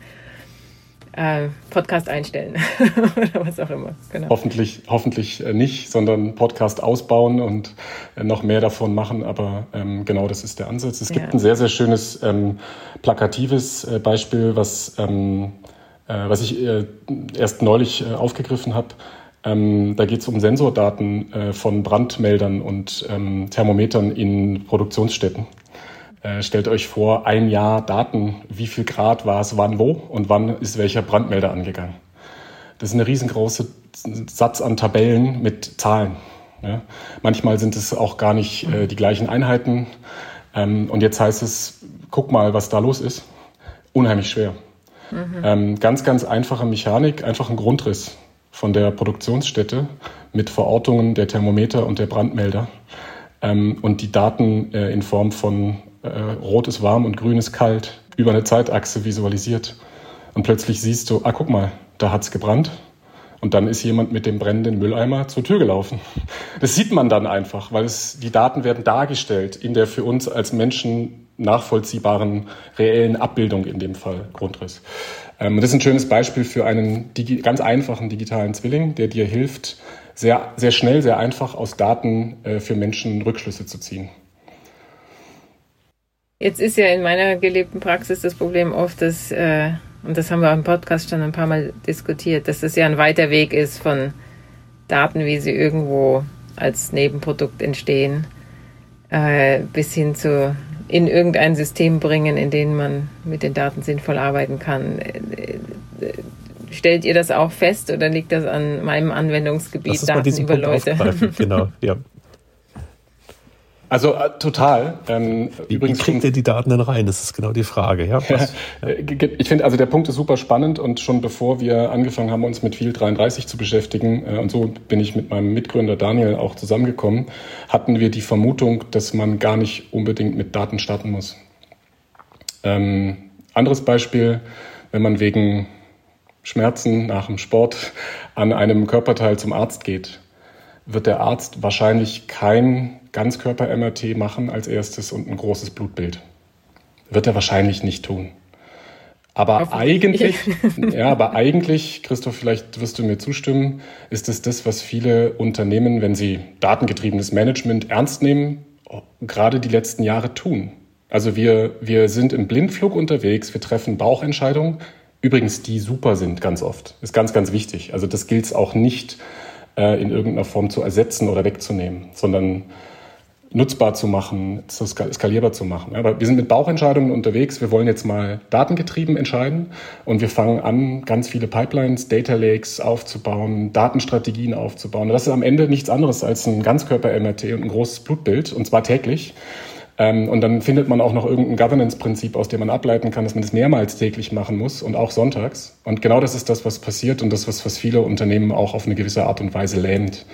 äh, 1.14 1.50
Podcast 1.70 2.08
einstellen 2.08 2.56
oder 3.34 3.46
was 3.46 3.60
auch 3.60 3.70
immer. 3.70 3.96
Genau. 4.14 4.30
Hoffentlich, 4.30 4.84
hoffentlich 4.88 5.46
äh, 5.46 5.54
nicht, 5.54 5.92
sondern 5.92 6.36
Podcast 6.36 6.82
ausbauen 6.82 7.42
und 7.42 7.76
äh, 8.16 8.24
noch 8.24 8.44
mehr 8.44 8.62
davon 8.62 8.96
machen. 8.96 9.24
Aber 9.24 9.68
ähm, 9.74 10.06
genau 10.06 10.30
das 10.30 10.46
ist 10.46 10.60
der 10.60 10.70
Ansatz. 10.70 11.02
Es 11.02 11.10
gibt 11.10 11.28
ja. 11.28 11.32
ein 11.34 11.40
sehr, 11.40 11.58
sehr 11.58 11.68
schönes 11.68 12.24
ähm, 12.24 12.60
plakatives 13.02 13.84
äh, 13.84 14.00
Beispiel, 14.00 14.56
was, 14.56 14.96
ähm, 14.98 15.52
äh, 16.08 16.14
was 16.30 16.42
ich 16.42 16.64
äh, 16.64 16.86
erst 17.38 17.62
neulich 17.62 18.06
aufgegriffen 18.06 18.74
habe. 18.74 18.88
Ähm, 19.44 19.96
da 19.96 20.06
geht 20.06 20.22
es 20.22 20.28
um 20.28 20.40
Sensordaten 20.40 21.54
von 21.54 21.84
Brandmeldern 21.84 22.62
und 22.62 23.06
ähm, 23.10 23.50
Thermometern 23.50 24.12
in 24.12 24.66
Produktionsstätten. 24.66 25.48
Äh, 26.24 26.44
stellt 26.44 26.68
euch 26.68 26.88
vor, 26.88 27.26
ein 27.26 27.50
Jahr 27.50 27.84
Daten, 27.84 28.36
wie 28.48 28.68
viel 28.68 28.84
Grad 28.84 29.26
war 29.26 29.42
es 29.42 29.58
wann 29.58 29.80
wo 29.80 29.92
und 29.92 30.30
wann 30.30 30.50
ist 30.60 30.78
welcher 30.78 31.02
Brandmelder 31.02 31.52
angegangen. 31.52 31.96
Das 32.78 32.90
ist 32.90 32.96
eine 32.96 33.08
riesengroße 33.08 33.68
Satz 34.28 34.62
an 34.62 34.78
Tabellen 34.78 35.42
mit 35.42 35.80
Zahlen. 35.82 36.16
Ja. 36.62 36.82
Manchmal 37.24 37.58
sind 37.58 37.76
es 37.76 37.92
auch 37.94 38.18
gar 38.18 38.36
nicht 38.36 38.68
äh, 38.72 38.86
die 38.86 38.96
gleichen 38.96 39.30
Einheiten. 39.30 39.88
Ähm, 40.54 40.92
und 40.92 41.02
jetzt 41.02 41.20
heißt 41.20 41.42
es, 41.42 41.80
guck 42.12 42.32
mal, 42.32 42.54
was 42.54 42.70
da 42.70 42.78
los 42.78 43.02
ist. 43.02 43.24
Unheimlich 43.94 44.30
schwer. 44.30 44.54
Mhm. 45.10 45.42
Ähm, 45.44 45.80
ganz, 45.80 46.04
ganz 46.04 46.24
einfache 46.24 46.66
Mechanik, 46.66 47.24
einfach 47.24 47.50
ein 47.50 47.56
Grundriss 47.56 48.16
von 48.52 48.74
der 48.74 48.92
Produktionsstätte 48.92 49.88
mit 50.34 50.50
Verortungen 50.50 51.16
der 51.16 51.28
Thermometer 51.28 51.86
und 51.86 52.00
der 52.00 52.06
Brandmelder 52.06 52.68
ähm, 53.42 53.78
und 53.82 54.02
die 54.02 54.12
Daten 54.12 54.74
äh, 54.74 54.92
in 54.92 55.02
Form 55.02 55.32
von 55.32 55.78
äh, 56.04 56.10
rot 56.10 56.68
ist 56.68 56.82
warm 56.82 57.06
und 57.06 57.18
grün 57.18 57.38
ist 57.38 57.52
kalt 57.52 58.02
über 58.18 58.32
eine 58.32 58.44
Zeitachse 58.44 59.06
visualisiert. 59.06 59.76
Und 60.34 60.44
plötzlich 60.44 60.82
siehst 60.82 61.10
du, 61.10 61.22
ah, 61.24 61.32
guck 61.32 61.50
mal, 61.50 61.72
da 61.98 62.12
hat's 62.12 62.32
gebrannt. 62.32 62.72
Und 63.42 63.56
dann 63.56 63.68
ist 63.68 63.82
jemand 63.84 64.12
mit 64.12 64.28
dem 64.28 64.38
brennenden 64.38 64.78
Mülleimer 64.78 65.28
zur 65.28 65.44
Tür 65.44 65.58
gelaufen. 65.58 66.00
Das 66.60 66.76
sieht 66.76 66.92
man 66.92 67.10
dann 67.10 67.26
einfach, 67.26 67.72
weil 67.72 67.86
es, 67.86 68.20
die 68.20 68.32
Daten 68.32 68.64
werden 68.64 68.84
dargestellt 68.84 69.56
in 69.56 69.74
der 69.74 69.88
für 69.88 70.04
uns 70.04 70.28
als 70.28 70.54
Menschen 70.54 71.28
nachvollziehbaren 71.38 72.48
reellen 72.78 73.16
Abbildung 73.16 73.66
in 73.66 73.80
dem 73.80 73.96
Fall 73.96 74.30
Grundriss. 74.32 74.82
Ähm, 75.42 75.60
das 75.60 75.72
ist 75.72 75.74
ein 75.74 75.82
schönes 75.82 76.08
Beispiel 76.08 76.44
für 76.44 76.66
einen 76.66 77.10
ganz 77.42 77.60
einfachen 77.60 78.10
digitalen 78.10 78.54
Zwilling, 78.54 78.94
der 78.94 79.08
dir 79.08 79.26
hilft, 79.26 79.78
sehr, 80.14 80.54
sehr 80.56 80.72
schnell, 80.72 81.02
sehr 81.02 81.18
einfach 81.18 81.56
aus 81.56 81.76
Daten 81.76 82.38
äh, 82.44 82.60
für 82.60 82.76
Menschen 82.76 83.24
Rückschlüsse 83.24 83.66
zu 83.66 83.80
ziehen. 83.80 84.10
Jetzt 86.40 86.62
ist 86.62 86.78
ja 86.78 86.88
in 86.88 87.02
meiner 87.02 87.38
gelebten 87.38 87.80
Praxis 87.80 88.22
das 88.22 88.36
Problem 88.36 88.72
oft, 88.72 89.02
dass, 89.02 89.32
äh, 89.32 89.72
und 90.04 90.16
das 90.16 90.30
haben 90.30 90.42
wir 90.42 90.50
auch 90.50 90.56
im 90.56 90.64
Podcast 90.64 91.10
schon 91.10 91.22
ein 91.22 91.32
paar 91.32 91.48
Mal 91.48 91.74
diskutiert, 91.88 92.48
dass 92.48 92.62
das 92.62 92.76
ja 92.76 92.86
ein 92.86 92.98
weiter 92.98 93.32
Weg 93.32 93.54
ist 93.54 93.80
von 93.80 94.14
Daten, 94.88 95.26
wie 95.26 95.40
sie 95.40 95.52
irgendwo 95.52 96.24
als 96.56 96.92
Nebenprodukt 96.92 97.62
entstehen, 97.62 98.28
äh, 99.10 99.62
bis 99.74 99.94
hin 99.94 100.14
zu 100.14 100.56
in 100.92 101.08
irgendein 101.08 101.56
System 101.56 102.00
bringen, 102.00 102.38
in 102.38 102.50
dem 102.50 102.76
man 102.76 103.10
mit 103.24 103.44
den 103.44 103.54
Daten 103.54 103.82
sinnvoll 103.82 104.18
arbeiten 104.18 104.60
kann. 104.60 105.00
Stellt 106.70 107.06
ihr 107.06 107.14
das 107.14 107.32
auch 107.32 107.52
fest 107.52 107.92
oder 107.92 108.10
liegt 108.10 108.32
das 108.32 108.46
an 108.46 108.84
meinem 108.84 109.12
Anwendungsgebiet, 109.12 110.08
Daten 110.08 110.38
über 110.38 110.58
Leute? 110.58 110.98
Genau, 111.38 111.70
ja. 111.82 111.96
Also 113.92 114.14
äh, 114.14 114.30
total. 114.40 115.00
Ähm, 115.10 115.50
wie, 115.68 115.74
übrigens 115.74 116.00
wie 116.00 116.04
kriegt 116.04 116.24
ihr 116.24 116.32
die 116.32 116.44
Daten 116.44 116.70
denn 116.70 116.80
rein? 116.80 117.06
Das 117.08 117.26
ist 117.26 117.34
genau 117.34 117.52
die 117.52 117.66
Frage. 117.66 118.06
Ja, 118.08 118.22
was, 118.30 118.54
ich 119.38 119.50
finde, 119.50 119.66
also 119.66 119.76
der 119.76 119.86
Punkt 119.86 120.08
ist 120.08 120.16
super 120.16 120.38
spannend 120.38 120.80
und 120.80 121.02
schon 121.02 121.20
bevor 121.20 121.60
wir 121.60 121.92
angefangen 121.92 122.32
haben, 122.32 122.46
uns 122.46 122.64
mit 122.64 122.78
Field 122.78 122.98
33 122.98 123.48
zu 123.48 123.58
beschäftigen, 123.58 124.26
äh, 124.26 124.40
und 124.40 124.50
so 124.50 124.74
bin 124.88 125.02
ich 125.02 125.18
mit 125.18 125.30
meinem 125.30 125.54
Mitgründer 125.54 125.98
Daniel 125.98 126.36
auch 126.36 126.56
zusammengekommen, 126.56 127.26
hatten 127.68 128.00
wir 128.00 128.10
die 128.10 128.22
Vermutung, 128.22 128.86
dass 128.92 129.14
man 129.14 129.40
gar 129.40 129.58
nicht 129.58 129.92
unbedingt 129.92 130.38
mit 130.38 130.56
Daten 130.56 130.80
starten 130.80 131.12
muss. 131.12 131.36
Ähm, 132.64 133.18
anderes 133.54 133.84
Beispiel, 133.84 134.40
wenn 134.92 135.02
man 135.02 135.20
wegen 135.20 135.68
Schmerzen 136.44 137.08
nach 137.08 137.26
dem 137.26 137.38
Sport 137.38 137.92
an 138.36 138.54
einem 138.54 138.88
Körperteil 138.88 139.38
zum 139.38 139.52
Arzt 139.52 139.84
geht, 139.84 140.22
wird 140.86 141.08
der 141.08 141.20
Arzt 141.20 141.62
wahrscheinlich 141.62 142.28
kein 142.28 143.01
Ganzkörper-MRT 143.12 144.16
machen 144.16 144.50
als 144.50 144.68
erstes 144.68 145.12
und 145.12 145.28
ein 145.28 145.38
großes 145.38 145.72
Blutbild. 145.72 146.22
Wird 147.10 147.28
er 147.28 147.36
wahrscheinlich 147.36 147.84
nicht 147.84 148.06
tun. 148.06 148.32
Aber 149.34 149.74
eigentlich, 149.74 150.36
ja, 150.92 151.10
aber 151.10 151.34
eigentlich, 151.34 152.04
Christoph, 152.04 152.36
vielleicht 152.36 152.82
wirst 152.82 153.00
du 153.00 153.04
mir 153.04 153.18
zustimmen, 153.18 153.82
ist 154.10 154.28
es 154.28 154.42
das, 154.42 154.66
was 154.66 154.82
viele 154.82 155.34
Unternehmen, 155.34 156.02
wenn 156.02 156.16
sie 156.16 156.40
datengetriebenes 156.60 157.32
Management 157.32 157.90
ernst 157.90 158.22
nehmen, 158.22 158.66
gerade 159.22 159.60
die 159.60 159.70
letzten 159.70 160.04
Jahre 160.04 160.34
tun. 160.34 160.72
Also 161.10 161.36
wir, 161.36 161.76
wir 161.82 162.10
sind 162.10 162.34
im 162.34 162.48
Blindflug 162.48 162.96
unterwegs, 162.96 163.54
wir 163.54 163.62
treffen 163.62 163.98
Bauchentscheidungen, 163.98 164.80
übrigens 165.22 165.62
die 165.62 165.80
super 165.80 166.16
sind 166.16 166.42
ganz 166.42 166.62
oft. 166.62 166.96
Ist 167.02 167.14
ganz, 167.14 167.32
ganz 167.32 167.52
wichtig. 167.52 167.94
Also 167.94 168.08
das 168.08 168.28
gilt 168.28 168.46
es 168.46 168.54
auch 168.54 168.76
nicht 168.76 169.18
äh, 169.78 170.02
in 170.02 170.10
irgendeiner 170.10 170.46
Form 170.46 170.70
zu 170.70 170.82
ersetzen 170.82 171.30
oder 171.30 171.46
wegzunehmen, 171.46 172.10
sondern 172.14 172.64
nutzbar 173.54 173.94
zu 173.94 174.08
machen, 174.08 174.64
zu 174.68 174.86
skalierbar 174.86 175.52
zu 175.52 175.66
machen. 175.66 175.96
Aber 175.96 176.20
wir 176.20 176.28
sind 176.28 176.38
mit 176.38 176.48
Bauchentscheidungen 176.48 177.12
unterwegs. 177.12 177.60
Wir 177.60 177.70
wollen 177.70 177.86
jetzt 177.86 178.06
mal 178.06 178.40
datengetrieben 178.50 179.18
entscheiden 179.18 179.72
und 180.06 180.22
wir 180.22 180.30
fangen 180.30 180.62
an, 180.62 181.04
ganz 181.04 181.28
viele 181.28 181.48
Pipelines, 181.48 182.08
Data 182.08 182.36
Lakes 182.36 182.80
aufzubauen, 182.80 183.74
Datenstrategien 183.74 184.54
aufzubauen. 184.54 185.10
das 185.10 185.24
ist 185.24 185.34
am 185.34 185.44
Ende 185.44 185.68
nichts 185.68 185.90
anderes 185.90 186.24
als 186.24 186.48
ein 186.48 186.64
Ganzkörper-MRT 186.64 187.54
und 187.54 187.64
ein 187.64 187.68
großes 187.68 188.02
Blutbild 188.02 188.54
und 188.54 188.66
zwar 188.66 188.84
täglich. 188.84 189.34
Ähm, 189.98 190.30
und 190.30 190.42
dann 190.42 190.62
findet 190.62 190.88
man 190.88 191.02
auch 191.02 191.12
noch 191.12 191.26
irgendein 191.26 191.58
Governance-Prinzip, 191.58 192.38
aus 192.38 192.48
dem 192.48 192.62
man 192.62 192.70
ableiten 192.70 193.12
kann, 193.12 193.26
dass 193.26 193.36
man 193.36 193.42
das 193.42 193.52
mehrmals 193.52 193.98
täglich 193.98 194.32
machen 194.32 194.58
muss 194.58 194.82
und 194.82 194.96
auch 194.96 195.12
sonntags. 195.12 195.78
Und 195.84 196.02
genau 196.02 196.22
das 196.22 196.36
ist 196.36 196.50
das, 196.50 196.64
was 196.64 196.80
passiert 196.80 197.22
und 197.22 197.34
das, 197.34 197.50
was, 197.50 197.66
was 197.66 197.78
viele 197.78 198.02
Unternehmen 198.02 198.54
auch 198.54 198.74
auf 198.74 198.86
eine 198.86 198.96
gewisse 198.96 199.26
Art 199.26 199.42
und 199.42 199.54
Weise 199.54 199.80
lähmt. 199.82 200.26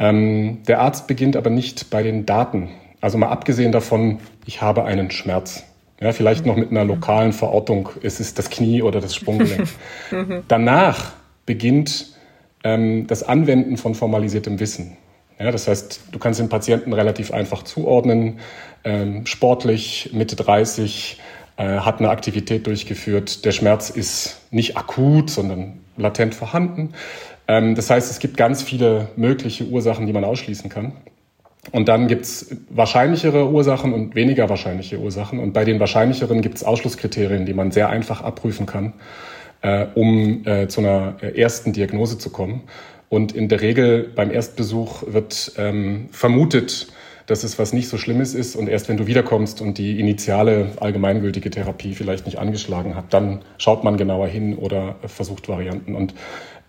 Ähm, 0.00 0.62
der 0.66 0.80
Arzt 0.80 1.06
beginnt 1.06 1.36
aber 1.36 1.50
nicht 1.50 1.90
bei 1.90 2.02
den 2.02 2.26
Daten. 2.26 2.70
Also 3.02 3.18
mal 3.18 3.28
abgesehen 3.28 3.70
davon, 3.70 4.18
ich 4.46 4.62
habe 4.62 4.84
einen 4.84 5.10
Schmerz. 5.10 5.62
Ja, 6.00 6.12
vielleicht 6.12 6.46
noch 6.46 6.56
mit 6.56 6.70
einer 6.70 6.84
lokalen 6.84 7.34
Verortung, 7.34 7.90
ist 8.00 8.20
es 8.20 8.32
das 8.32 8.48
Knie 8.48 8.80
oder 8.80 9.02
das 9.02 9.14
Sprunggelenk. 9.14 9.68
Danach 10.48 11.12
beginnt 11.44 12.14
ähm, 12.64 13.06
das 13.06 13.22
Anwenden 13.22 13.76
von 13.76 13.94
formalisiertem 13.94 14.58
Wissen. 14.58 14.96
Ja, 15.38 15.50
das 15.50 15.68
heißt, 15.68 16.00
du 16.10 16.18
kannst 16.18 16.40
den 16.40 16.48
Patienten 16.48 16.94
relativ 16.94 17.32
einfach 17.32 17.62
zuordnen, 17.62 18.40
ähm, 18.84 19.26
sportlich, 19.26 20.10
Mitte 20.14 20.36
30, 20.36 21.20
äh, 21.58 21.80
hat 21.80 21.98
eine 21.98 22.08
Aktivität 22.08 22.66
durchgeführt. 22.66 23.44
Der 23.44 23.52
Schmerz 23.52 23.90
ist 23.90 24.40
nicht 24.50 24.78
akut, 24.78 25.28
sondern 25.28 25.80
latent 25.98 26.34
vorhanden. 26.34 26.94
Ähm, 27.50 27.74
das 27.74 27.90
heißt, 27.90 28.08
es 28.08 28.20
gibt 28.20 28.36
ganz 28.36 28.62
viele 28.62 29.08
mögliche 29.16 29.64
Ursachen, 29.64 30.06
die 30.06 30.12
man 30.12 30.24
ausschließen 30.24 30.70
kann. 30.70 30.92
Und 31.72 31.88
dann 31.88 32.06
gibt 32.06 32.24
es 32.24 32.56
wahrscheinlichere 32.70 33.50
Ursachen 33.50 33.92
und 33.92 34.14
weniger 34.14 34.48
wahrscheinliche 34.48 35.00
Ursachen. 35.00 35.40
Und 35.40 35.52
bei 35.52 35.64
den 35.64 35.80
wahrscheinlicheren 35.80 36.42
gibt 36.42 36.54
es 36.54 36.64
Ausschlusskriterien, 36.64 37.46
die 37.46 37.52
man 37.52 37.72
sehr 37.72 37.88
einfach 37.88 38.22
abprüfen 38.22 38.66
kann, 38.66 38.92
äh, 39.62 39.86
um 39.94 40.46
äh, 40.46 40.68
zu 40.68 40.80
einer 40.80 41.16
ersten 41.22 41.72
Diagnose 41.72 42.18
zu 42.18 42.30
kommen. 42.30 42.62
Und 43.08 43.32
in 43.32 43.48
der 43.48 43.60
Regel 43.60 44.08
beim 44.14 44.30
Erstbesuch 44.30 45.02
wird 45.08 45.52
ähm, 45.58 46.08
vermutet, 46.12 46.86
dass 47.26 47.42
es 47.42 47.58
was 47.58 47.72
nicht 47.72 47.88
so 47.88 47.98
Schlimmes 47.98 48.34
ist. 48.34 48.54
Und 48.54 48.68
erst 48.68 48.88
wenn 48.88 48.96
du 48.96 49.08
wiederkommst 49.08 49.60
und 49.60 49.76
die 49.76 49.98
initiale 49.98 50.70
allgemeingültige 50.80 51.50
Therapie 51.50 51.94
vielleicht 51.94 52.26
nicht 52.26 52.38
angeschlagen 52.38 52.94
hat, 52.94 53.12
dann 53.12 53.42
schaut 53.58 53.82
man 53.82 53.96
genauer 53.96 54.28
hin 54.28 54.56
oder 54.56 54.96
versucht 55.06 55.48
Varianten. 55.48 55.96
Und 55.96 56.12
äh, 56.12 56.14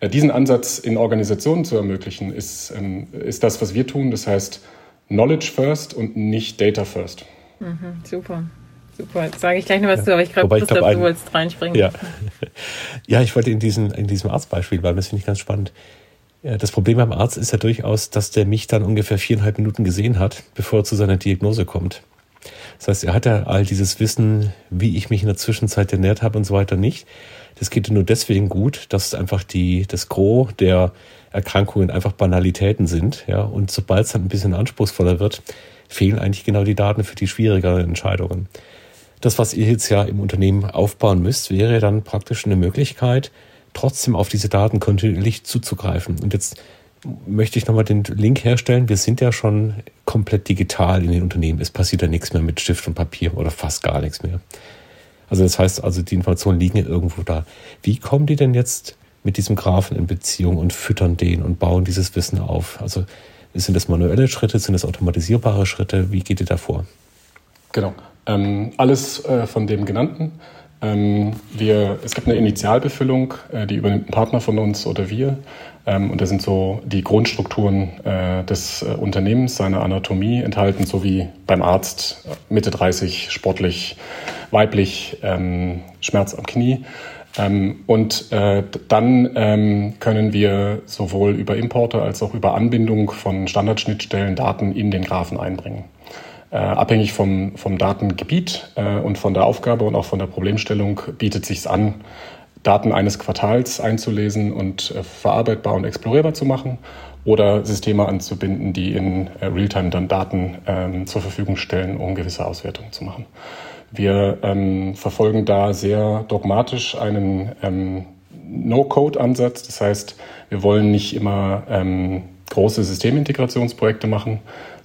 diesen 0.07 0.31
Ansatz 0.31 0.79
in 0.79 0.97
Organisationen 0.97 1.65
zu 1.65 1.75
ermöglichen, 1.75 2.33
ist, 2.33 2.73
ähm, 2.75 3.07
ist 3.11 3.43
das, 3.43 3.61
was 3.61 3.73
wir 3.73 3.85
tun. 3.85 4.11
Das 4.11 4.27
heißt 4.27 4.61
Knowledge 5.07 5.51
first 5.53 5.93
und 5.93 6.15
nicht 6.15 6.59
Data 6.59 6.85
first. 6.85 7.25
Mhm, 7.59 8.01
super. 8.03 8.43
Super, 8.97 9.25
jetzt 9.25 9.39
sage 9.39 9.59
ich 9.59 9.65
gleich 9.65 9.81
noch 9.81 9.89
was 9.89 9.99
ja. 9.99 10.05
zu, 10.05 10.13
aber 10.13 10.23
ich 10.23 10.33
glaube, 10.33 10.57
Christoph, 10.57 10.77
glaub, 10.77 10.91
du 10.91 10.99
wolltest 10.99 11.33
reinspringen. 11.33 11.75
Ja. 11.75 11.91
ja, 13.07 13.21
ich 13.21 13.35
wollte 13.35 13.49
in, 13.51 13.59
diesen, 13.59 13.91
in 13.91 14.07
diesem 14.07 14.29
Arztbeispiel, 14.29 14.83
weil 14.83 14.95
das 14.95 15.07
finde 15.07 15.21
ich 15.21 15.25
ganz 15.25 15.39
spannend. 15.39 15.71
Das 16.43 16.71
Problem 16.71 16.97
beim 16.97 17.11
Arzt 17.11 17.37
ist 17.37 17.51
ja 17.51 17.59
durchaus, 17.59 18.09
dass 18.09 18.31
der 18.31 18.45
mich 18.45 18.65
dann 18.65 18.83
ungefähr 18.83 19.19
viereinhalb 19.19 19.59
Minuten 19.59 19.83
gesehen 19.83 20.17
hat, 20.17 20.43
bevor 20.55 20.79
er 20.79 20.83
zu 20.83 20.95
seiner 20.95 21.17
Diagnose 21.17 21.65
kommt. 21.65 22.01
Das 22.79 22.87
heißt, 22.87 23.03
er 23.03 23.13
hat 23.13 23.27
ja 23.27 23.43
all 23.43 23.63
dieses 23.63 23.99
Wissen, 23.99 24.51
wie 24.71 24.97
ich 24.97 25.11
mich 25.11 25.21
in 25.21 25.27
der 25.27 25.37
Zwischenzeit 25.37 25.93
ernährt 25.93 26.23
habe 26.23 26.39
und 26.39 26.43
so 26.43 26.55
weiter 26.55 26.77
nicht. 26.77 27.05
Das 27.55 27.69
geht 27.69 27.89
nur 27.89 28.03
deswegen 28.03 28.49
gut, 28.49 28.85
dass 28.89 29.13
einfach 29.13 29.43
die, 29.43 29.85
das 29.87 30.09
Gros 30.09 30.49
der 30.59 30.91
Erkrankungen 31.31 31.91
einfach 31.91 32.11
Banalitäten 32.11 32.87
sind. 32.87 33.25
Ja, 33.27 33.41
und 33.41 33.71
sobald 33.71 34.05
es 34.05 34.11
dann 34.13 34.25
ein 34.25 34.29
bisschen 34.29 34.53
anspruchsvoller 34.53 35.19
wird, 35.19 35.41
fehlen 35.87 36.19
eigentlich 36.19 36.43
genau 36.43 36.63
die 36.63 36.75
Daten 36.75 37.03
für 37.03 37.15
die 37.15 37.27
schwierigeren 37.27 37.83
Entscheidungen. 37.83 38.47
Das, 39.21 39.37
was 39.37 39.53
ihr 39.53 39.67
jetzt 39.67 39.89
ja 39.89 40.03
im 40.03 40.19
Unternehmen 40.19 40.65
aufbauen 40.65 41.21
müsst, 41.21 41.51
wäre 41.51 41.79
dann 41.79 42.03
praktisch 42.03 42.45
eine 42.45 42.55
Möglichkeit, 42.55 43.31
trotzdem 43.73 44.15
auf 44.15 44.29
diese 44.29 44.49
Daten 44.49 44.79
kontinuierlich 44.79 45.43
zuzugreifen. 45.43 46.19
Und 46.19 46.33
jetzt 46.33 46.61
möchte 47.25 47.59
ich 47.59 47.67
nochmal 47.67 47.83
den 47.83 48.03
Link 48.03 48.43
herstellen. 48.43 48.89
Wir 48.89 48.97
sind 48.97 49.21
ja 49.21 49.31
schon 49.31 49.75
komplett 50.05 50.49
digital 50.49 51.03
in 51.03 51.11
den 51.11 51.23
Unternehmen. 51.23 51.59
Es 51.61 51.71
passiert 51.71 52.01
ja 52.01 52.07
nichts 52.07 52.33
mehr 52.33 52.41
mit 52.41 52.59
Stift 52.59 52.87
und 52.87 52.95
Papier 52.95 53.37
oder 53.37 53.51
fast 53.51 53.83
gar 53.83 54.01
nichts 54.01 54.23
mehr. 54.23 54.39
Also 55.31 55.43
das 55.43 55.57
heißt 55.57 55.83
also, 55.83 56.01
die 56.01 56.13
Informationen 56.13 56.59
liegen 56.59 56.77
ja 56.77 56.85
irgendwo 56.85 57.23
da. 57.23 57.45
Wie 57.81 57.97
kommen 57.97 58.25
die 58.25 58.35
denn 58.35 58.53
jetzt 58.53 58.97
mit 59.23 59.37
diesem 59.37 59.55
Graphen 59.55 59.97
in 59.97 60.05
Beziehung 60.05 60.57
und 60.57 60.73
füttern 60.73 61.15
den 61.15 61.41
und 61.41 61.57
bauen 61.57 61.85
dieses 61.85 62.15
Wissen 62.17 62.39
auf? 62.39 62.79
Also 62.81 63.05
sind 63.53 63.73
das 63.73 63.87
manuelle 63.87 64.27
Schritte, 64.27 64.59
sind 64.59 64.73
das 64.73 64.83
automatisierbare 64.83 65.65
Schritte? 65.65 66.11
Wie 66.11 66.19
geht 66.19 66.41
ihr 66.41 66.45
da 66.45 66.57
vor? 66.57 66.85
Genau. 67.71 67.93
Ähm, 68.25 68.73
alles 68.75 69.23
äh, 69.23 69.47
von 69.47 69.67
dem 69.67 69.85
genannten. 69.85 70.33
Ähm, 70.81 71.31
wir, 71.53 71.99
es 72.03 72.13
gibt 72.13 72.27
eine 72.27 72.35
Initialbefüllung, 72.35 73.33
äh, 73.53 73.65
die 73.65 73.75
übernimmt 73.75 74.09
ein 74.09 74.11
Partner 74.11 74.41
von 74.41 74.59
uns 74.59 74.85
oder 74.85 75.09
wir. 75.09 75.37
Ähm, 75.85 76.11
und 76.11 76.21
da 76.21 76.25
sind 76.25 76.41
so 76.41 76.81
die 76.85 77.03
Grundstrukturen 77.03 77.99
äh, 78.05 78.43
des 78.43 78.83
äh, 78.83 78.93
Unternehmens, 78.93 79.55
seine 79.55 79.81
Anatomie 79.81 80.41
enthalten, 80.41 80.85
so 80.85 81.03
wie 81.03 81.27
beim 81.47 81.61
Arzt 81.61 82.27
Mitte 82.49 82.71
30, 82.71 83.31
sportlich 83.31 83.97
weiblich, 84.51 85.17
ähm, 85.23 85.81
Schmerz 85.99 86.35
am 86.35 86.45
Knie. 86.45 86.85
Ähm, 87.37 87.83
und 87.87 88.31
äh, 88.31 88.63
dann 88.87 89.31
ähm, 89.35 89.93
können 89.99 90.33
wir 90.33 90.81
sowohl 90.85 91.31
über 91.31 91.55
Importe 91.55 92.01
als 92.01 92.21
auch 92.21 92.33
über 92.33 92.55
Anbindung 92.55 93.11
von 93.11 93.47
Standardschnittstellen 93.47 94.35
Daten 94.35 94.73
in 94.73 94.91
den 94.91 95.03
Graphen 95.03 95.39
einbringen. 95.39 95.85
Äh, 96.51 96.57
abhängig 96.57 97.13
vom, 97.13 97.55
vom 97.55 97.77
Datengebiet 97.77 98.71
äh, 98.75 98.97
und 98.97 99.17
von 99.17 99.33
der 99.33 99.45
Aufgabe 99.45 99.85
und 99.85 99.95
auch 99.95 100.03
von 100.03 100.19
der 100.19 100.25
Problemstellung 100.27 100.99
bietet 101.17 101.45
sich 101.45 101.69
an, 101.69 101.93
Daten 102.63 102.91
eines 102.91 103.19
Quartals 103.19 103.79
einzulesen 103.79 104.53
und 104.53 104.91
äh, 104.91 105.03
verarbeitbar 105.03 105.73
und 105.73 105.85
explorierbar 105.85 106.33
zu 106.33 106.45
machen 106.45 106.77
oder 107.23 107.65
Systeme 107.65 108.07
anzubinden, 108.07 108.73
die 108.73 108.93
in 108.93 109.27
äh, 109.39 109.45
Realtime 109.45 109.89
dann 109.89 110.07
Daten 110.07 110.57
ähm, 110.67 111.07
zur 111.07 111.21
Verfügung 111.21 111.57
stellen, 111.57 111.97
um 111.97 112.15
gewisse 112.15 112.45
Auswertungen 112.45 112.91
zu 112.91 113.03
machen. 113.03 113.25
Wir 113.91 114.37
ähm, 114.41 114.95
verfolgen 114.95 115.45
da 115.45 115.73
sehr 115.73 116.23
dogmatisch 116.27 116.95
einen 116.95 117.51
ähm, 117.61 118.05
No-Code-Ansatz. 118.47 119.63
Das 119.63 119.81
heißt, 119.81 120.15
wir 120.49 120.63
wollen 120.63 120.91
nicht 120.91 121.15
immer 121.15 121.63
ähm, 121.69 122.23
große 122.49 122.83
Systemintegrationsprojekte 122.83 124.07
machen, 124.07 124.39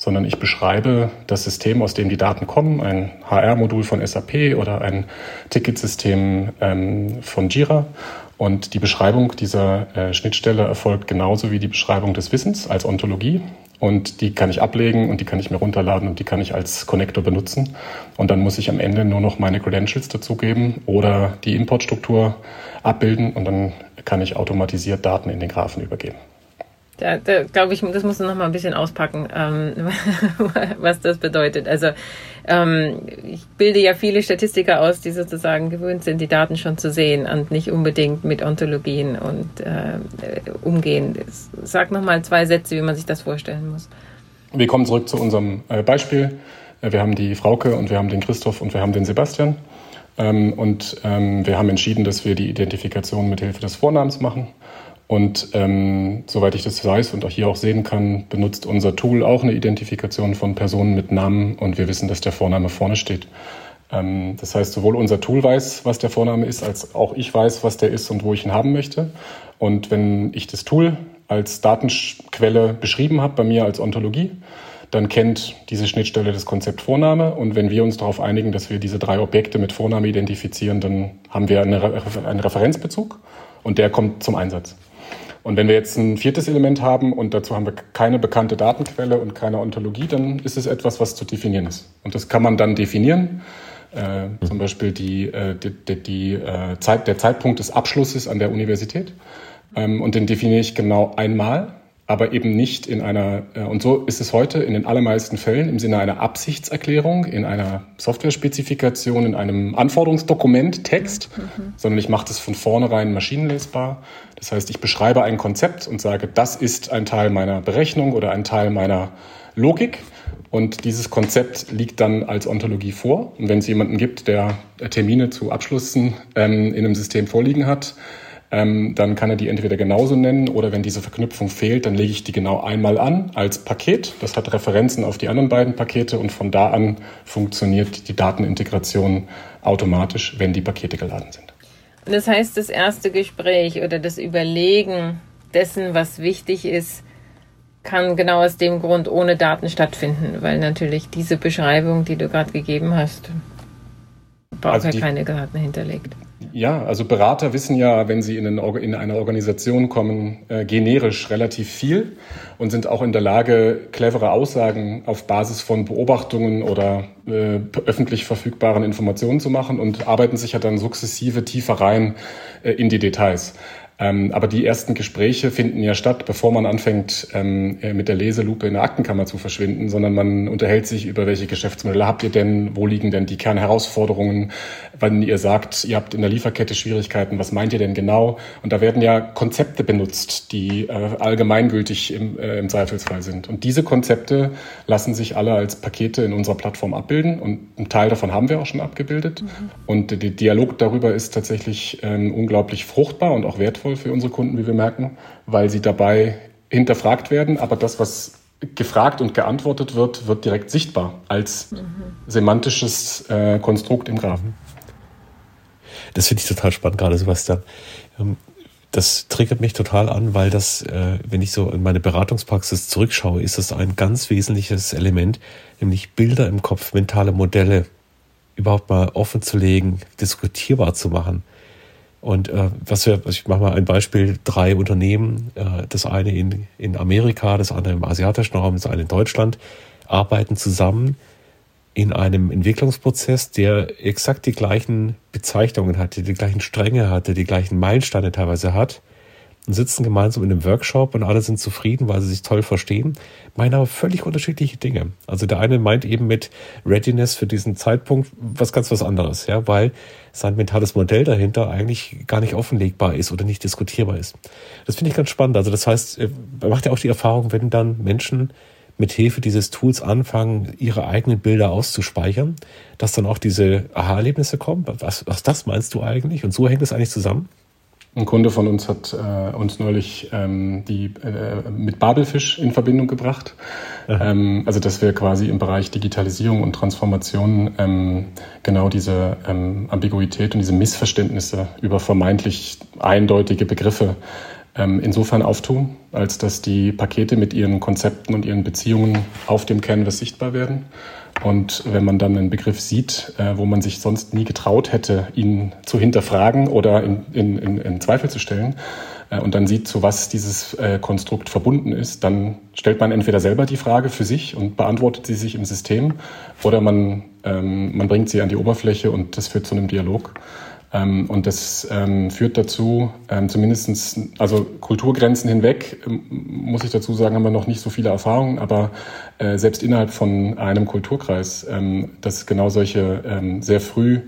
sondern 0.06 0.24
ich 0.24 0.38
beschreibe 0.38 1.10
das 1.26 1.42
System, 1.42 1.82
aus 1.82 1.92
dem 1.92 2.08
die 2.08 2.16
Daten 2.16 2.46
kommen, 2.46 2.80
ein 2.80 3.10
HR-Modul 3.28 3.82
von 3.82 4.06
SAP 4.06 4.54
oder 4.56 4.80
ein 4.80 5.04
Ticketsystem 5.50 6.50
ähm, 6.60 7.22
von 7.22 7.48
Jira. 7.48 7.86
Und 8.38 8.72
die 8.72 8.78
Beschreibung 8.78 9.34
dieser 9.34 9.88
äh, 9.96 10.14
Schnittstelle 10.14 10.62
erfolgt 10.62 11.08
genauso 11.08 11.50
wie 11.50 11.58
die 11.58 11.66
Beschreibung 11.66 12.14
des 12.14 12.30
Wissens 12.30 12.70
als 12.70 12.84
Ontologie. 12.84 13.40
Und 13.80 14.20
die 14.20 14.32
kann 14.32 14.48
ich 14.48 14.62
ablegen 14.62 15.10
und 15.10 15.20
die 15.20 15.24
kann 15.24 15.40
ich 15.40 15.50
mir 15.50 15.56
runterladen 15.56 16.06
und 16.06 16.20
die 16.20 16.24
kann 16.24 16.40
ich 16.40 16.54
als 16.54 16.86
Connector 16.86 17.24
benutzen. 17.24 17.74
Und 18.16 18.30
dann 18.30 18.38
muss 18.38 18.58
ich 18.58 18.70
am 18.70 18.78
Ende 18.78 19.04
nur 19.04 19.20
noch 19.20 19.40
meine 19.40 19.58
Credentials 19.58 20.06
dazugeben 20.06 20.82
oder 20.86 21.36
die 21.42 21.56
Importstruktur 21.56 22.36
abbilden 22.84 23.32
und 23.32 23.44
dann 23.44 23.72
kann 24.04 24.22
ich 24.22 24.36
automatisiert 24.36 25.04
Daten 25.04 25.30
in 25.30 25.40
den 25.40 25.48
Graphen 25.48 25.82
übergeben. 25.82 26.14
Da, 26.98 27.18
da 27.18 27.42
glaube 27.42 27.74
ich, 27.74 27.80
das 27.80 28.02
musst 28.04 28.20
du 28.20 28.24
noch 28.24 28.34
mal 28.34 28.46
ein 28.46 28.52
bisschen 28.52 28.72
auspacken, 28.72 29.28
ähm, 29.34 29.88
was 30.78 31.00
das 31.00 31.18
bedeutet. 31.18 31.68
Also 31.68 31.88
ähm, 32.48 33.02
ich 33.22 33.44
bilde 33.58 33.80
ja 33.80 33.94
viele 33.94 34.22
Statistiker 34.22 34.80
aus, 34.80 35.00
die 35.00 35.10
sozusagen 35.10 35.68
gewöhnt 35.68 36.04
sind, 36.04 36.20
die 36.20 36.26
Daten 36.26 36.56
schon 36.56 36.78
zu 36.78 36.90
sehen 36.90 37.26
und 37.26 37.50
nicht 37.50 37.70
unbedingt 37.70 38.24
mit 38.24 38.42
Ontologien 38.42 39.16
und 39.16 39.60
äh, 39.60 39.98
umgehen. 40.62 41.18
Sag 41.62 41.90
noch 41.90 42.02
mal 42.02 42.22
zwei 42.22 42.46
Sätze, 42.46 42.76
wie 42.76 42.82
man 42.82 42.94
sich 42.94 43.04
das 43.04 43.22
vorstellen 43.22 43.68
muss. 43.70 43.88
Wir 44.52 44.66
kommen 44.66 44.86
zurück 44.86 45.08
zu 45.08 45.18
unserem 45.18 45.64
äh, 45.68 45.82
Beispiel. 45.82 46.38
Äh, 46.80 46.92
wir 46.92 47.00
haben 47.00 47.14
die 47.14 47.34
Frauke 47.34 47.76
und 47.76 47.90
wir 47.90 47.98
haben 47.98 48.08
den 48.08 48.20
Christoph 48.20 48.62
und 48.62 48.72
wir 48.72 48.80
haben 48.80 48.92
den 48.92 49.04
Sebastian. 49.04 49.56
Ähm, 50.18 50.54
und 50.54 50.96
ähm, 51.04 51.46
wir 51.46 51.58
haben 51.58 51.68
entschieden, 51.68 52.04
dass 52.04 52.24
wir 52.24 52.34
die 52.34 52.48
Identifikation 52.48 53.28
mit 53.28 53.40
Hilfe 53.40 53.60
des 53.60 53.76
Vornamens 53.76 54.20
machen. 54.20 54.48
Und 55.08 55.50
ähm, 55.52 56.24
soweit 56.26 56.56
ich 56.56 56.64
das 56.64 56.84
weiß 56.84 57.14
und 57.14 57.24
auch 57.24 57.30
hier 57.30 57.46
auch 57.46 57.56
sehen 57.56 57.84
kann, 57.84 58.26
benutzt 58.28 58.66
unser 58.66 58.96
Tool 58.96 59.22
auch 59.22 59.44
eine 59.44 59.52
Identifikation 59.52 60.34
von 60.34 60.56
Personen 60.56 60.96
mit 60.96 61.12
Namen 61.12 61.54
und 61.56 61.78
wir 61.78 61.86
wissen, 61.86 62.08
dass 62.08 62.20
der 62.20 62.32
Vorname 62.32 62.68
vorne 62.68 62.96
steht. 62.96 63.28
Ähm, 63.92 64.36
das 64.40 64.54
heißt, 64.54 64.72
sowohl 64.72 64.96
unser 64.96 65.20
Tool 65.20 65.42
weiß, 65.42 65.84
was 65.84 65.98
der 65.98 66.10
Vorname 66.10 66.46
ist, 66.46 66.64
als 66.64 66.94
auch 66.94 67.14
ich 67.14 67.32
weiß, 67.32 67.62
was 67.62 67.76
der 67.76 67.90
ist 67.90 68.10
und 68.10 68.24
wo 68.24 68.34
ich 68.34 68.44
ihn 68.44 68.52
haben 68.52 68.72
möchte. 68.72 69.10
Und 69.58 69.92
wenn 69.92 70.32
ich 70.34 70.48
das 70.48 70.64
Tool 70.64 70.96
als 71.28 71.60
Datenquelle 71.60 72.72
beschrieben 72.72 73.20
habe, 73.20 73.34
bei 73.34 73.44
mir 73.44 73.64
als 73.64 73.78
Ontologie, 73.78 74.32
dann 74.90 75.08
kennt 75.08 75.54
diese 75.70 75.86
Schnittstelle 75.88 76.32
das 76.32 76.46
Konzept 76.46 76.80
Vorname. 76.80 77.34
Und 77.34 77.54
wenn 77.54 77.70
wir 77.70 77.82
uns 77.84 77.96
darauf 77.96 78.20
einigen, 78.20 78.52
dass 78.52 78.70
wir 78.70 78.78
diese 78.78 78.98
drei 78.98 79.18
Objekte 79.20 79.58
mit 79.58 79.72
Vorname 79.72 80.08
identifizieren, 80.08 80.80
dann 80.80 81.10
haben 81.30 81.48
wir 81.48 81.62
eine, 81.62 82.02
einen 82.24 82.40
Referenzbezug 82.40 83.18
und 83.62 83.78
der 83.78 83.90
kommt 83.90 84.22
zum 84.22 84.36
Einsatz. 84.36 84.76
Und 85.46 85.56
wenn 85.56 85.68
wir 85.68 85.76
jetzt 85.76 85.96
ein 85.96 86.16
viertes 86.16 86.48
Element 86.48 86.82
haben 86.82 87.12
und 87.12 87.32
dazu 87.32 87.54
haben 87.54 87.66
wir 87.66 87.74
keine 87.92 88.18
bekannte 88.18 88.56
Datenquelle 88.56 89.16
und 89.16 89.36
keine 89.36 89.60
Ontologie, 89.60 90.08
dann 90.08 90.40
ist 90.40 90.56
es 90.56 90.66
etwas, 90.66 90.98
was 90.98 91.14
zu 91.14 91.24
definieren 91.24 91.68
ist. 91.68 91.88
Und 92.02 92.16
das 92.16 92.28
kann 92.28 92.42
man 92.42 92.56
dann 92.56 92.74
definieren. 92.74 93.42
Äh. 93.94 94.26
Zum 94.44 94.58
Beispiel 94.58 94.90
die, 94.90 95.28
äh, 95.28 95.54
die, 95.54 95.70
die, 95.70 96.02
die 96.02 96.32
äh, 96.32 96.80
Zeit, 96.80 97.06
der 97.06 97.16
Zeitpunkt 97.16 97.60
des 97.60 97.70
Abschlusses 97.70 98.26
an 98.26 98.40
der 98.40 98.50
Universität. 98.50 99.12
Ähm, 99.76 100.02
und 100.02 100.16
den 100.16 100.26
definiere 100.26 100.58
ich 100.58 100.74
genau 100.74 101.14
einmal 101.14 101.75
aber 102.06 102.32
eben 102.32 102.54
nicht 102.54 102.86
in 102.86 103.00
einer, 103.00 103.42
äh, 103.54 103.60
und 103.62 103.82
so 103.82 104.04
ist 104.04 104.20
es 104.20 104.32
heute 104.32 104.62
in 104.62 104.74
den 104.74 104.86
allermeisten 104.86 105.38
Fällen 105.38 105.68
im 105.68 105.78
Sinne 105.78 105.98
einer 105.98 106.20
Absichtserklärung, 106.20 107.24
in 107.24 107.44
einer 107.44 107.82
Software-Spezifikation, 107.98 109.26
in 109.26 109.34
einem 109.34 109.74
Anforderungsdokument, 109.74 110.84
Text, 110.84 111.30
mhm. 111.36 111.74
sondern 111.76 111.98
ich 111.98 112.08
mache 112.08 112.26
das 112.26 112.38
von 112.38 112.54
vornherein 112.54 113.12
maschinenlesbar. 113.12 114.02
Das 114.36 114.52
heißt, 114.52 114.70
ich 114.70 114.78
beschreibe 114.78 115.24
ein 115.24 115.36
Konzept 115.36 115.88
und 115.88 116.00
sage, 116.00 116.28
das 116.32 116.54
ist 116.54 116.92
ein 116.92 117.06
Teil 117.06 117.30
meiner 117.30 117.60
Berechnung 117.60 118.12
oder 118.12 118.30
ein 118.30 118.44
Teil 118.44 118.70
meiner 118.70 119.10
Logik. 119.56 119.98
Und 120.50 120.84
dieses 120.84 121.10
Konzept 121.10 121.72
liegt 121.72 122.00
dann 122.00 122.22
als 122.22 122.46
Ontologie 122.46 122.92
vor. 122.92 123.32
Und 123.38 123.48
wenn 123.48 123.58
es 123.58 123.66
jemanden 123.66 123.96
gibt, 123.96 124.28
der 124.28 124.56
Termine 124.90 125.30
zu 125.30 125.50
Abschlüssen 125.50 126.14
ähm, 126.36 126.72
in 126.72 126.84
einem 126.84 126.94
System 126.94 127.26
vorliegen 127.26 127.66
hat, 127.66 127.94
ähm, 128.50 128.94
dann 128.94 129.14
kann 129.16 129.30
er 129.30 129.36
die 129.36 129.48
entweder 129.48 129.76
genauso 129.76 130.14
nennen 130.14 130.48
oder 130.48 130.70
wenn 130.72 130.82
diese 130.82 131.02
Verknüpfung 131.02 131.48
fehlt, 131.48 131.86
dann 131.86 131.94
lege 131.94 132.12
ich 132.12 132.24
die 132.24 132.32
genau 132.32 132.60
einmal 132.60 132.98
an 132.98 133.32
als 133.34 133.58
Paket. 133.58 134.14
Das 134.20 134.36
hat 134.36 134.52
Referenzen 134.52 135.04
auf 135.04 135.18
die 135.18 135.28
anderen 135.28 135.48
beiden 135.48 135.74
Pakete 135.74 136.18
und 136.18 136.30
von 136.30 136.50
da 136.50 136.70
an 136.70 136.96
funktioniert 137.24 138.08
die 138.08 138.14
Datenintegration 138.14 139.28
automatisch, 139.62 140.36
wenn 140.38 140.52
die 140.52 140.60
Pakete 140.60 140.96
geladen 140.96 141.32
sind. 141.32 141.52
Das 142.04 142.28
heißt, 142.28 142.56
das 142.56 142.68
erste 142.68 143.10
Gespräch 143.10 143.82
oder 143.82 143.98
das 143.98 144.16
Überlegen 144.16 145.20
dessen, 145.52 145.94
was 145.94 146.20
wichtig 146.20 146.64
ist, 146.64 147.02
kann 147.82 148.16
genau 148.16 148.44
aus 148.44 148.56
dem 148.56 148.80
Grund 148.80 149.08
ohne 149.08 149.36
Daten 149.36 149.68
stattfinden, 149.68 150.38
weil 150.40 150.58
natürlich 150.58 151.08
diese 151.08 151.36
Beschreibung, 151.36 152.04
die 152.04 152.16
du 152.16 152.28
gerade 152.28 152.52
gegeben 152.52 152.94
hast, 152.94 153.30
braucht 154.60 154.84
also 154.84 154.88
ja 154.88 155.00
keine 155.00 155.24
Daten 155.24 155.58
hinterlegt. 155.58 156.14
Ja, 156.52 156.84
also 156.84 157.06
Berater 157.06 157.54
wissen 157.54 157.76
ja, 157.76 158.08
wenn 158.08 158.20
sie 158.20 158.36
in, 158.36 158.46
eine 158.94 159.14
Organisation 159.14 159.88
kommen, 159.88 160.44
äh, 160.48 160.66
generisch 160.66 161.30
relativ 161.30 161.70
viel 161.70 162.18
und 162.58 162.70
sind 162.70 162.86
auch 162.86 163.00
in 163.00 163.12
der 163.12 163.22
Lage, 163.22 163.88
clevere 163.90 164.30
Aussagen 164.30 165.04
auf 165.06 165.26
Basis 165.26 165.62
von 165.62 165.86
Beobachtungen 165.86 166.62
oder 166.62 167.04
äh, 167.26 167.60
öffentlich 167.86 168.26
verfügbaren 168.26 168.84
Informationen 168.84 169.40
zu 169.40 169.48
machen 169.48 169.80
und 169.80 170.08
arbeiten 170.08 170.36
sich 170.36 170.52
ja 170.52 170.58
dann 170.58 170.76
sukzessive 170.76 171.44
tiefer 171.44 171.74
rein 171.74 172.16
äh, 172.62 172.72
in 172.72 172.90
die 172.90 172.98
Details. 172.98 173.54
Ähm, 173.98 174.32
aber 174.32 174.46
die 174.46 174.66
ersten 174.66 174.92
Gespräche 174.92 175.50
finden 175.50 175.82
ja 175.82 175.94
statt, 175.94 176.26
bevor 176.26 176.52
man 176.52 176.66
anfängt, 176.66 177.28
ähm, 177.32 177.78
äh, 177.80 177.94
mit 177.94 178.08
der 178.08 178.14
Leselupe 178.14 178.66
in 178.66 178.74
der 178.74 178.82
Aktenkammer 178.82 179.24
zu 179.24 179.38
verschwinden, 179.38 179.88
sondern 179.88 180.12
man 180.12 180.48
unterhält 180.48 180.86
sich 180.86 181.06
über 181.06 181.26
welche 181.26 181.46
Geschäftsmodelle 181.46 182.06
habt 182.06 182.22
ihr 182.22 182.28
denn, 182.28 182.76
wo 182.76 182.86
liegen 182.86 183.10
denn 183.10 183.24
die 183.24 183.38
Kernherausforderungen, 183.38 184.52
wenn 185.00 185.22
ihr 185.22 185.38
sagt, 185.38 185.84
ihr 185.84 185.96
habt 185.96 186.12
in 186.12 186.20
der 186.20 186.28
Lieferkette 186.28 186.74
Schwierigkeiten, 186.74 187.38
was 187.38 187.52
meint 187.52 187.72
ihr 187.72 187.78
denn 187.78 187.94
genau? 187.94 188.38
Und 188.62 188.72
da 188.72 188.82
werden 188.82 189.00
ja 189.00 189.20
Konzepte 189.20 189.82
benutzt, 189.82 190.52
die 190.52 190.88
äh, 190.88 190.92
allgemeingültig 190.92 192.12
im, 192.12 192.38
äh, 192.38 192.58
im 192.58 192.68
Zweifelsfall 192.68 193.22
sind. 193.22 193.48
Und 193.48 193.64
diese 193.64 193.82
Konzepte 193.82 194.50
lassen 194.86 195.14
sich 195.14 195.38
alle 195.38 195.54
als 195.54 195.76
Pakete 195.76 196.22
in 196.22 196.34
unserer 196.34 196.56
Plattform 196.56 196.92
abbilden 196.92 197.38
und 197.38 197.60
einen 197.78 197.88
Teil 197.88 198.10
davon 198.10 198.32
haben 198.32 198.50
wir 198.50 198.60
auch 198.60 198.66
schon 198.66 198.82
abgebildet. 198.82 199.40
Mhm. 199.40 199.70
Und 199.86 200.10
der 200.10 200.18
Dialog 200.18 200.76
darüber 200.76 201.14
ist 201.14 201.32
tatsächlich 201.32 202.00
ähm, 202.02 202.34
unglaublich 202.34 202.84
fruchtbar 202.84 203.32
und 203.32 203.46
auch 203.46 203.58
wertvoll 203.58 203.85
wertvoll 203.86 203.96
für 203.96 204.12
unsere 204.12 204.32
Kunden, 204.32 204.58
wie 204.58 204.66
wir 204.66 204.74
merken, 204.74 205.16
weil 205.46 205.70
sie 205.70 205.80
dabei 205.80 206.36
hinterfragt 206.70 207.30
werden, 207.30 207.58
aber 207.58 207.76
das, 207.76 208.00
was 208.00 208.32
gefragt 208.74 209.20
und 209.20 209.34
geantwortet 209.34 209.94
wird, 209.94 210.26
wird 210.26 210.44
direkt 210.44 210.70
sichtbar 210.70 211.20
als 211.28 211.72
mhm. 211.72 211.86
semantisches 212.26 213.28
äh, 213.28 213.58
Konstrukt 213.58 214.08
im 214.08 214.18
Graphen. 214.18 214.54
Das 216.14 216.28
finde 216.28 216.42
ich 216.42 216.48
total 216.48 216.72
spannend 216.72 216.98
gerade, 216.98 217.18
Sebastian. 217.18 217.62
Ähm, 218.18 218.36
das 218.92 219.28
triggert 219.28 219.60
mich 219.60 219.74
total 219.74 220.08
an, 220.08 220.32
weil 220.32 220.48
das, 220.48 220.80
äh, 220.82 221.18
wenn 221.28 221.42
ich 221.42 221.52
so 221.52 221.70
in 221.70 221.82
meine 221.82 222.00
Beratungspraxis 222.00 222.88
zurückschaue, 222.88 223.42
ist 223.42 223.58
das 223.58 223.72
ein 223.72 223.94
ganz 223.94 224.30
wesentliches 224.30 224.94
Element, 224.94 225.38
nämlich 225.80 226.12
Bilder 226.12 226.48
im 226.48 226.62
Kopf, 226.62 226.94
mentale 226.94 227.32
Modelle 227.32 227.84
überhaupt 228.56 228.88
mal 228.88 229.10
offen 229.12 229.42
zu 229.42 229.58
legen, 229.58 230.00
diskutierbar 230.18 230.94
zu 230.94 231.10
machen. 231.10 231.42
Und 232.26 232.48
äh, 232.48 232.70
was 232.84 233.06
wir, 233.06 233.24
ich 233.26 233.46
mache 233.46 233.60
mal 233.60 233.74
ein 233.74 233.84
Beispiel, 233.84 234.36
drei 234.42 234.74
Unternehmen, 234.74 235.52
äh, 235.54 235.86
das 235.88 236.06
eine 236.06 236.36
in, 236.36 236.66
in 236.76 236.96
Amerika, 236.96 237.56
das 237.56 237.70
andere 237.70 237.94
im 237.94 238.04
asiatischen 238.04 238.56
Raum, 238.56 238.74
das 238.74 238.86
eine 238.86 239.02
in 239.02 239.06
Deutschland, 239.08 239.58
arbeiten 240.08 240.56
zusammen 240.56 241.16
in 241.94 242.12
einem 242.12 242.50
Entwicklungsprozess, 242.50 243.52
der 243.52 244.04
exakt 244.04 244.46
die 244.46 244.52
gleichen 244.52 245.14
Bezeichnungen 245.30 245.98
hatte, 245.98 246.24
die 246.24 246.34
gleichen 246.34 246.60
Stränge 246.60 247.10
hatte, 247.10 247.32
die 247.32 247.44
gleichen 247.44 247.78
Meilensteine 247.78 248.32
teilweise 248.32 248.74
hat 248.74 249.02
sitzen 249.66 250.04
gemeinsam 250.04 250.44
in 250.44 250.52
einem 250.52 250.64
Workshop 250.64 251.14
und 251.14 251.22
alle 251.22 251.40
sind 251.42 251.58
zufrieden, 251.58 252.08
weil 252.08 252.20
sie 252.20 252.28
sich 252.28 252.42
toll 252.42 252.62
verstehen, 252.62 253.14
meinen 253.56 253.74
aber 253.74 253.86
völlig 253.86 254.24
unterschiedliche 254.24 254.76
Dinge. 254.76 255.12
Also 255.26 255.46
der 255.46 255.58
eine 255.58 255.78
meint 255.78 256.04
eben 256.04 256.26
mit 256.26 256.50
Readiness 256.84 257.34
für 257.34 257.46
diesen 257.46 257.74
Zeitpunkt 257.74 258.30
was 258.38 258.72
ganz 258.72 258.90
was 258.90 259.02
anderes, 259.02 259.46
ja, 259.46 259.66
weil 259.66 259.90
sein 260.32 260.56
mentales 260.56 260.94
Modell 260.94 261.24
dahinter 261.24 261.68
eigentlich 261.68 262.26
gar 262.26 262.40
nicht 262.40 262.54
offenlegbar 262.54 263.14
ist 263.14 263.32
oder 263.32 263.44
nicht 263.44 263.64
diskutierbar 263.64 264.18
ist. 264.18 264.36
Das 264.86 264.96
finde 264.96 265.10
ich 265.10 265.16
ganz 265.16 265.30
spannend. 265.30 265.56
Also 265.56 265.70
das 265.70 265.86
heißt, 265.86 266.18
äh, 266.18 266.28
man 266.60 266.70
macht 266.70 266.86
ja 266.86 266.92
auch 266.92 266.98
die 266.98 267.08
Erfahrung, 267.08 267.50
wenn 267.52 267.70
dann 267.70 268.02
Menschen 268.02 268.52
mit 268.98 269.12
Hilfe 269.12 269.40
dieses 269.40 269.70
Tools 269.70 270.00
anfangen, 270.00 270.72
ihre 270.78 271.06
eigenen 271.06 271.40
Bilder 271.40 271.70
auszuspeichern, 271.70 272.56
dass 272.98 273.12
dann 273.12 273.26
auch 273.26 273.38
diese 273.38 273.86
Aha-Erlebnisse 273.94 274.58
kommen. 274.58 274.84
Was, 274.86 275.26
was 275.26 275.42
das 275.42 275.66
meinst 275.66 275.92
du 275.94 276.02
eigentlich? 276.02 276.44
Und 276.44 276.52
so 276.52 276.68
hängt 276.68 276.82
es 276.82 276.92
eigentlich 276.92 277.10
zusammen? 277.10 277.48
Ein 278.16 278.24
Kunde 278.24 278.48
von 278.48 278.66
uns 278.66 278.88
hat 278.88 279.12
äh, 279.12 279.54
uns 279.54 279.78
neulich 279.78 280.30
ähm, 280.32 280.86
die 280.86 281.12
äh, 281.22 281.70
mit 281.70 281.98
Babelfisch 281.98 282.58
in 282.58 282.72
Verbindung 282.72 283.08
gebracht. 283.08 283.54
Ähm, 284.08 284.62
also 284.64 284.80
dass 284.80 285.02
wir 285.02 285.12
quasi 285.12 285.50
im 285.50 285.58
Bereich 285.58 285.90
Digitalisierung 285.90 286.62
und 286.62 286.72
Transformation 286.72 287.74
ähm, 287.76 288.28
genau 288.62 288.88
diese 288.88 289.36
ähm, 289.46 289.88
Ambiguität 289.90 290.54
und 290.54 290.60
diese 290.60 290.72
Missverständnisse 290.72 291.68
über 291.82 292.00
vermeintlich 292.00 292.78
eindeutige 292.98 293.66
Begriffe 293.66 294.16
ähm, 294.74 294.98
insofern 295.00 295.42
auftun, 295.42 295.96
als 296.10 296.38
dass 296.38 296.62
die 296.62 296.92
Pakete 296.92 297.36
mit 297.36 297.52
ihren 297.52 297.80
Konzepten 297.80 298.34
und 298.34 298.46
ihren 298.46 298.64
Beziehungen 298.64 299.18
auf 299.46 299.66
dem 299.66 299.82
Canvas 299.82 300.16
sichtbar 300.16 300.54
werden 300.54 300.86
und 301.42 301.82
wenn 301.92 302.04
man 302.04 302.18
dann 302.18 302.36
einen 302.36 302.50
Begriff 302.50 302.80
sieht, 302.80 303.34
äh, 303.38 303.56
wo 303.56 303.66
man 303.66 303.82
sich 303.82 304.00
sonst 304.00 304.34
nie 304.34 304.44
getraut 304.44 304.92
hätte, 304.92 305.28
ihn 305.34 305.72
zu 305.84 305.98
hinterfragen 305.98 306.68
oder 306.68 307.02
in, 307.02 307.24
in, 307.32 307.78
in, 307.78 308.00
Zweifel 308.00 308.30
zu 308.30 308.38
stellen, 308.38 308.76
äh, 309.30 309.40
und 309.40 309.54
dann 309.54 309.66
sieht, 309.66 309.86
zu 309.86 310.02
was 310.02 310.28
dieses 310.28 310.74
äh, 310.74 310.98
Konstrukt 311.00 311.48
verbunden 311.48 311.92
ist, 311.92 312.24
dann 312.24 312.56
stellt 312.74 313.00
man 313.00 313.12
entweder 313.12 313.40
selber 313.40 313.66
die 313.66 313.76
Frage 313.76 314.08
für 314.08 314.24
sich 314.24 314.56
und 314.56 314.76
beantwortet 314.76 315.26
sie 315.26 315.34
sich 315.34 315.54
im 315.54 315.64
System, 315.64 316.14
oder 316.62 316.80
man, 316.80 317.24
ähm, 317.44 317.96
man 317.96 318.08
bringt 318.08 318.30
sie 318.30 318.40
an 318.40 318.48
die 318.48 318.56
Oberfläche 318.56 319.10
und 319.10 319.36
das 319.36 319.48
führt 319.48 319.66
zu 319.66 319.74
einem 319.74 319.88
Dialog. 319.88 320.34
Ähm, 320.96 321.26
und 321.28 321.46
das 321.46 321.86
ähm, 321.90 322.30
führt 322.30 322.56
dazu, 322.56 323.12
ähm, 323.28 323.48
zumindestens 323.48 324.18
also 324.38 324.64
Kulturgrenzen 324.80 325.48
hinweg, 325.48 326.02
ähm, 326.06 326.22
muss 326.30 326.84
ich 326.84 326.90
dazu 326.90 327.12
sagen, 327.12 327.34
haben 327.34 327.42
wir 327.42 327.50
noch 327.50 327.66
nicht 327.66 327.80
so 327.80 327.90
viele 327.90 328.08
Erfahrungen, 328.08 328.58
aber 328.58 328.92
äh, 329.38 329.58
selbst 329.58 329.82
innerhalb 329.82 330.10
von 330.10 330.58
einem 330.58 330.86
Kulturkreis, 330.86 331.66
dass 332.20 332.46
genau 332.46 332.68
solche 332.68 333.58
sehr 333.60 333.80
früh 333.80 334.20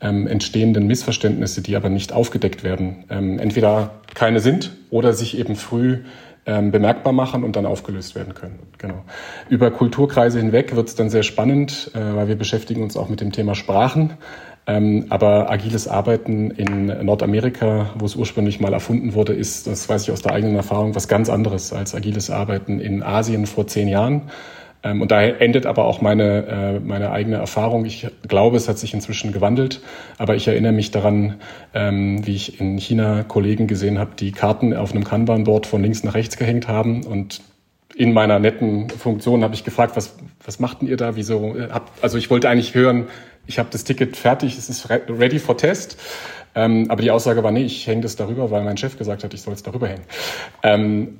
entstehenden 0.00 0.86
Missverständnisse, 0.86 1.62
die 1.62 1.76
aber 1.76 1.88
nicht 1.88 2.12
aufgedeckt 2.12 2.64
werden, 2.64 3.04
entweder 3.08 4.00
keine 4.14 4.40
sind 4.40 4.72
oder 4.90 5.12
sich 5.12 5.38
eben 5.38 5.56
früh 5.56 5.98
bemerkbar 6.44 7.12
machen 7.12 7.44
und 7.44 7.56
dann 7.56 7.66
aufgelöst 7.66 8.14
werden 8.14 8.34
können. 8.34 8.58
Genau. 8.78 9.04
Über 9.50 9.70
Kulturkreise 9.70 10.38
hinweg 10.38 10.74
wird 10.74 10.88
es 10.88 10.94
dann 10.94 11.10
sehr 11.10 11.22
spannend, 11.22 11.90
äh, 11.94 11.98
weil 11.98 12.28
wir 12.28 12.36
beschäftigen 12.36 12.82
uns 12.82 12.96
auch 12.96 13.08
mit 13.10 13.20
dem 13.20 13.32
Thema 13.32 13.54
Sprachen. 13.54 14.14
Ähm, 14.68 15.06
aber 15.08 15.50
agiles 15.50 15.88
Arbeiten 15.88 16.50
in 16.50 16.86
Nordamerika, 17.04 17.88
wo 17.98 18.04
es 18.04 18.16
ursprünglich 18.16 18.60
mal 18.60 18.74
erfunden 18.74 19.14
wurde, 19.14 19.32
ist, 19.32 19.66
das 19.66 19.88
weiß 19.88 20.02
ich 20.02 20.10
aus 20.12 20.20
der 20.20 20.34
eigenen 20.34 20.56
Erfahrung, 20.56 20.94
was 20.94 21.08
ganz 21.08 21.30
anderes 21.30 21.72
als 21.72 21.94
agiles 21.94 22.30
Arbeiten 22.30 22.78
in 22.78 23.02
Asien 23.02 23.46
vor 23.46 23.66
zehn 23.66 23.88
Jahren. 23.88 24.30
Ähm, 24.82 25.00
und 25.00 25.10
daher 25.10 25.40
endet 25.40 25.64
aber 25.64 25.86
auch 25.86 26.02
meine, 26.02 26.46
äh, 26.46 26.80
meine 26.80 27.12
eigene 27.12 27.36
Erfahrung. 27.36 27.86
Ich 27.86 28.08
glaube, 28.28 28.58
es 28.58 28.68
hat 28.68 28.78
sich 28.78 28.92
inzwischen 28.92 29.32
gewandelt, 29.32 29.80
aber 30.18 30.36
ich 30.36 30.46
erinnere 30.46 30.72
mich 30.72 30.90
daran, 30.90 31.36
ähm, 31.72 32.26
wie 32.26 32.34
ich 32.34 32.60
in 32.60 32.76
China 32.76 33.22
Kollegen 33.22 33.68
gesehen 33.68 33.98
habe, 33.98 34.10
die 34.18 34.32
Karten 34.32 34.74
auf 34.74 34.92
einem 34.92 35.04
Kanban-Board 35.04 35.64
von 35.64 35.82
links 35.82 36.04
nach 36.04 36.12
rechts 36.12 36.36
gehängt 36.36 36.68
haben 36.68 37.04
und 37.04 37.40
in 37.96 38.12
meiner 38.12 38.38
netten 38.38 38.90
Funktion 38.90 39.42
habe 39.42 39.54
ich 39.54 39.64
gefragt, 39.64 39.96
was, 39.96 40.14
was 40.44 40.60
machten 40.60 40.86
ihr 40.86 40.96
da? 40.96 41.16
Wieso? 41.16 41.56
Habt, 41.70 42.04
also 42.04 42.16
ich 42.16 42.30
wollte 42.30 42.48
eigentlich 42.48 42.74
hören, 42.74 43.08
ich 43.48 43.58
habe 43.58 43.68
das 43.72 43.82
Ticket 43.82 44.16
fertig, 44.16 44.56
es 44.56 44.68
ist 44.68 44.88
ready 44.88 45.38
for 45.38 45.56
test. 45.56 45.98
Ähm, 46.54 46.86
aber 46.90 47.02
die 47.02 47.10
Aussage 47.10 47.42
war, 47.44 47.52
nee, 47.52 47.62
ich 47.62 47.86
hänge 47.86 48.02
das 48.02 48.16
darüber, 48.16 48.50
weil 48.50 48.64
mein 48.64 48.76
Chef 48.76 48.98
gesagt 48.98 49.22
hat, 49.22 49.32
ich 49.32 49.42
soll 49.42 49.54
es 49.54 49.62
darüber 49.62 49.88
hängen. 49.88 50.02
Ähm, 50.62 51.18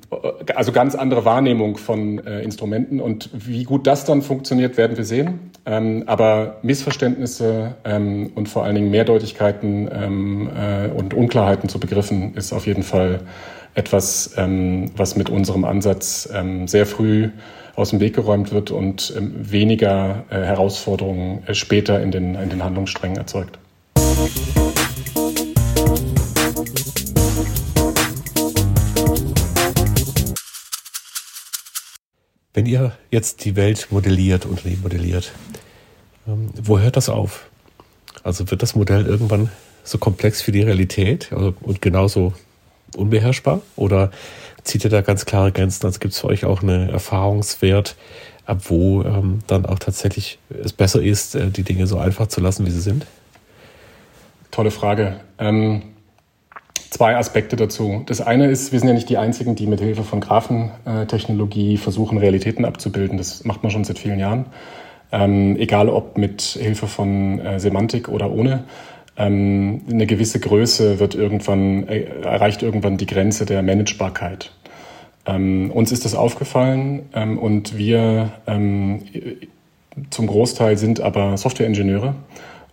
also 0.55 0.73
ganz 0.73 0.95
andere 0.95 1.25
Wahrnehmung 1.25 1.77
von 1.77 2.19
äh, 2.27 2.41
Instrumenten 2.41 3.01
und 3.01 3.31
wie 3.33 3.63
gut 3.65 3.87
das 3.87 4.05
dann 4.05 4.23
funktioniert, 4.23 4.77
werden 4.77 4.97
wir 4.97 5.05
sehen. 5.05 5.53
Ähm, 5.65 6.05
aber 6.07 6.57
Missverständnisse 6.63 7.77
ähm, 7.85 8.33
und 8.35 8.49
vor 8.49 8.65
allen 8.65 8.75
Dingen 8.75 8.91
Mehrdeutigkeiten 8.91 9.89
ähm, 9.93 10.51
äh, 10.57 10.89
und 10.89 11.15
Unklarheiten 11.15 11.69
zu 11.69 11.79
Begriffen 11.79 12.35
ist 12.35 12.53
auf 12.53 12.67
jeden 12.67 12.83
Fall 12.83 13.21
etwas, 13.75 14.35
ähm, 14.37 14.91
was 14.97 15.15
mit 15.15 15.31
unserem 15.31 15.65
Ansatz 15.65 16.29
sehr 16.67 16.87
früh 16.87 17.31
aus 17.79 17.91
dem 17.91 18.01
Weg 18.01 18.17
geräumt 18.17 18.51
wird 18.51 18.73
und 18.73 19.15
weniger 19.17 20.25
äh, 20.31 20.35
Herausforderungen 20.35 21.47
äh, 21.47 21.55
später 21.55 22.03
in 22.03 22.11
den, 22.11 22.35
in 22.35 22.51
den 22.51 22.65
Handlungssträngen 22.65 23.17
erzeugt. 23.17 23.57
Wenn 32.53 32.67
ihr 32.67 32.93
jetzt 33.13 33.45
die 33.45 33.55
Welt 33.55 33.87
modelliert, 33.91 34.45
Unternehmen 34.45 34.83
modelliert, 34.83 35.31
ähm, 36.27 36.51
wo 36.61 36.81
hört 36.81 36.97
das 36.97 37.09
auf? 37.09 37.49
Also 38.25 38.51
wird 38.51 38.63
das 38.63 38.75
Modell 38.75 39.07
irgendwann 39.07 39.51
so 39.85 39.99
komplex 39.99 40.43
für 40.43 40.51
die 40.51 40.63
Realität 40.63 41.31
und 41.33 41.81
genauso 41.81 42.33
unbeherrschbar? 42.97 43.63
Oder 43.77 44.11
zieht 44.65 44.85
ihr 44.85 44.91
da 44.91 45.01
ganz 45.01 45.25
klare 45.25 45.53
Grenzen? 45.53 45.87
Also 45.87 45.99
gibt 45.99 46.15
es 46.15 46.21
für 46.21 46.29
euch 46.29 46.45
auch 46.45 46.63
einen 46.63 46.89
Erfahrungswert, 46.89 47.97
ab 48.47 48.63
wo 48.65 49.03
ähm, 49.03 49.41
dann 49.47 49.67
auch 49.67 49.79
tatsächlich 49.79 50.39
es 50.63 50.73
besser 50.73 51.03
ist, 51.03 51.35
äh, 51.35 51.51
die 51.51 51.63
Dinge 51.63 51.87
so 51.87 51.99
einfach 51.99 52.29
zu 52.29 52.41
lassen, 52.41 52.67
wie 52.67 52.71
sie 52.71 52.81
sind? 52.81 53.07
Tolle 54.51 54.71
Frage. 54.71 55.21
Ähm 55.39 55.83
zwei 56.91 57.17
Aspekte 57.17 57.57
dazu. 57.57 58.03
Das 58.07 58.21
eine 58.21 58.51
ist, 58.51 58.73
wir 58.73 58.79
sind 58.79 58.89
ja 58.89 58.95
nicht 58.95 59.09
die 59.09 59.19
Einzigen, 59.19 59.55
die 59.55 59.67
mit 59.67 59.81
Hilfe 59.81 60.05
von 60.05 60.21
Graphentechnologie 60.21 61.77
versuchen, 61.77 62.19
Realitäten 62.19 62.65
abzubilden. 62.65 63.19
Das 63.19 63.45
macht 63.45 63.63
man 63.63 63.71
schon 63.71 63.85
seit 63.85 63.99
vielen 63.99 64.19
Jahren. 64.19 64.47
Ähm, 65.11 65.57
egal 65.57 65.89
ob 65.89 66.19
mit 66.19 66.43
Hilfe 66.43 66.87
von 66.87 67.41
äh, 67.41 67.61
Semantik 67.61 68.09
oder 68.09 68.31
ohne. 68.31 68.65
Ähm, 69.19 69.83
eine 69.91 70.07
gewisse 70.07 70.39
Größe 70.39 71.01
wird 71.01 71.15
irgendwann, 71.17 71.89
äh, 71.89 72.05
erreicht 72.23 72.63
irgendwann 72.63 72.97
die 72.97 73.07
Grenze 73.07 73.45
der 73.45 73.63
Managebarkeit. 73.63 74.53
Ähm, 75.27 75.71
uns 75.73 75.91
ist 75.93 76.05
das 76.05 76.15
aufgefallen 76.15 77.03
ähm, 77.15 77.37
und 77.37 77.77
wir 77.77 78.33
ähm, 78.47 79.03
zum 80.11 80.29
Großteil 80.29 80.79
sind 80.79 81.01
aber 81.01 81.37
Softwareingenieure 81.37 82.15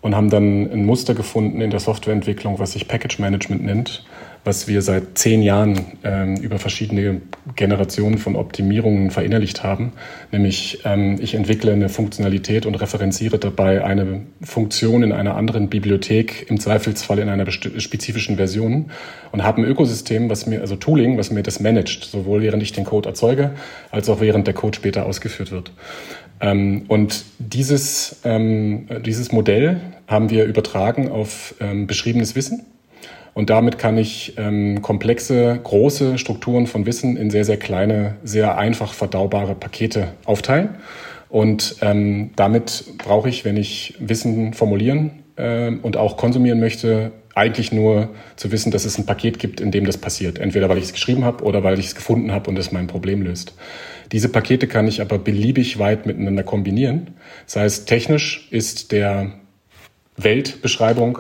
und 0.02 0.16
haben 0.16 0.30
dann 0.30 0.72
ein 0.72 0.86
Muster 0.86 1.16
gefunden 1.16 1.62
in 1.62 1.72
der 1.72 1.80
Softwareentwicklung, 1.80 2.60
was 2.60 2.74
sich 2.74 2.88
Package 2.88 3.18
Management 3.18 3.64
nennt, 3.66 4.06
was 4.46 4.68
wir 4.68 4.84
seit 4.84 5.18
zehn 5.18 5.42
Jahren 5.42 5.98
ähm, 6.04 6.38
über 6.38 6.60
verschiedene 6.60 7.22
Generationen 7.56 8.20
von 8.20 8.36
Optimierungen 8.36 9.10
verinnerlicht 9.10 9.64
haben. 9.64 9.92
Nämlich 10.32 10.82
ähm, 10.86 11.18
ich 11.20 11.34
entwickle 11.34 11.74
eine 11.74 11.90
Funktionalität 11.90 12.68
und 12.68 12.76
referenziere 12.76 13.40
dabei 13.40 13.84
eine 13.84 14.22
Funktion 14.42 15.02
in 15.02 15.12
einer 15.12 15.36
anderen 15.36 15.70
Bibliothek, 15.70 16.46
im 16.50 16.60
Zweifelsfall 16.60 17.18
in 17.20 17.28
einer 17.28 17.50
spezifischen 17.52 18.38
Version 18.38 18.92
und 19.32 19.44
habe 19.44 19.64
ein 19.64 19.66
Ökosystem, 19.66 20.30
was 20.30 20.46
mir, 20.46 20.62
also 20.62 20.76
Tooling, 20.76 21.18
was 21.18 21.32
mir 21.32 21.42
das 21.42 21.60
managt, 21.60 22.06
sowohl 22.06 22.44
während 22.44 22.62
ich 22.62 22.72
den 22.72 22.86
Code 22.86 23.10
erzeuge, 23.10 23.52
als 23.90 24.10
auch 24.10 24.22
während 24.22 24.46
der 24.46 24.54
Code 24.54 24.78
später 24.78 25.08
ausgeführt 25.08 25.52
wird. 25.52 25.72
Ähm, 26.40 26.86
und 26.88 27.26
dieses, 27.40 28.22
ähm, 28.24 28.88
dieses 29.04 29.32
Modell 29.32 29.82
haben 30.08 30.30
wir 30.30 30.46
übertragen 30.46 31.10
auf 31.10 31.56
ähm, 31.60 31.88
beschriebenes 31.88 32.36
Wissen. 32.36 32.64
Und 33.36 33.50
damit 33.50 33.78
kann 33.78 33.98
ich 33.98 34.34
ähm, 34.38 34.82
komplexe, 34.82 35.60
große 35.62 36.18
Strukturen 36.18 36.68
von 36.68 36.86
Wissen 36.86 37.18
in 37.18 37.30
sehr, 37.30 37.44
sehr 37.44 37.58
kleine, 37.58 38.16
sehr 38.24 38.58
einfach 38.58 38.94
verdaubare 38.94 39.56
Pakete 39.56 40.14
aufteilen. 40.24 40.70
Und 41.28 41.76
ähm, 41.82 42.32
damit 42.38 42.98
brauche 42.98 43.28
ich, 43.28 43.44
wenn 43.44 43.58
ich 43.58 43.96
Wissen 44.00 44.54
formulieren 44.54 45.12
äh, 45.36 45.70
und 45.70 45.98
auch 45.98 46.16
konsumieren 46.16 46.62
möchte, 46.62 47.12
eigentlich 47.36 47.74
nur 47.74 48.08
zu 48.38 48.54
wissen, 48.54 48.72
dass 48.72 48.86
es 48.86 48.98
ein 48.98 49.06
Paket 49.06 49.38
gibt, 49.38 49.60
in 49.60 49.70
dem 49.70 49.86
das 49.86 49.98
passiert. 49.98 50.40
Entweder 50.40 50.70
weil 50.70 50.78
ich 50.78 50.86
es 50.86 50.94
geschrieben 50.94 51.26
habe 51.26 51.44
oder 51.44 51.62
weil 51.62 51.78
ich 51.78 51.88
es 51.88 51.96
gefunden 51.96 52.32
habe 52.32 52.50
und 52.50 52.58
es 52.58 52.72
mein 52.72 52.88
Problem 52.88 53.22
löst. 53.22 53.54
Diese 54.14 54.30
Pakete 54.30 54.68
kann 54.68 54.88
ich 54.88 55.02
aber 55.02 55.20
beliebig 55.20 55.78
weit 55.78 56.06
miteinander 56.06 56.44
kombinieren. 56.44 57.16
Das 57.48 57.58
heißt, 57.58 57.90
technisch 57.90 58.48
ist 58.50 58.94
der 58.94 59.34
Weltbeschreibung 60.16 61.20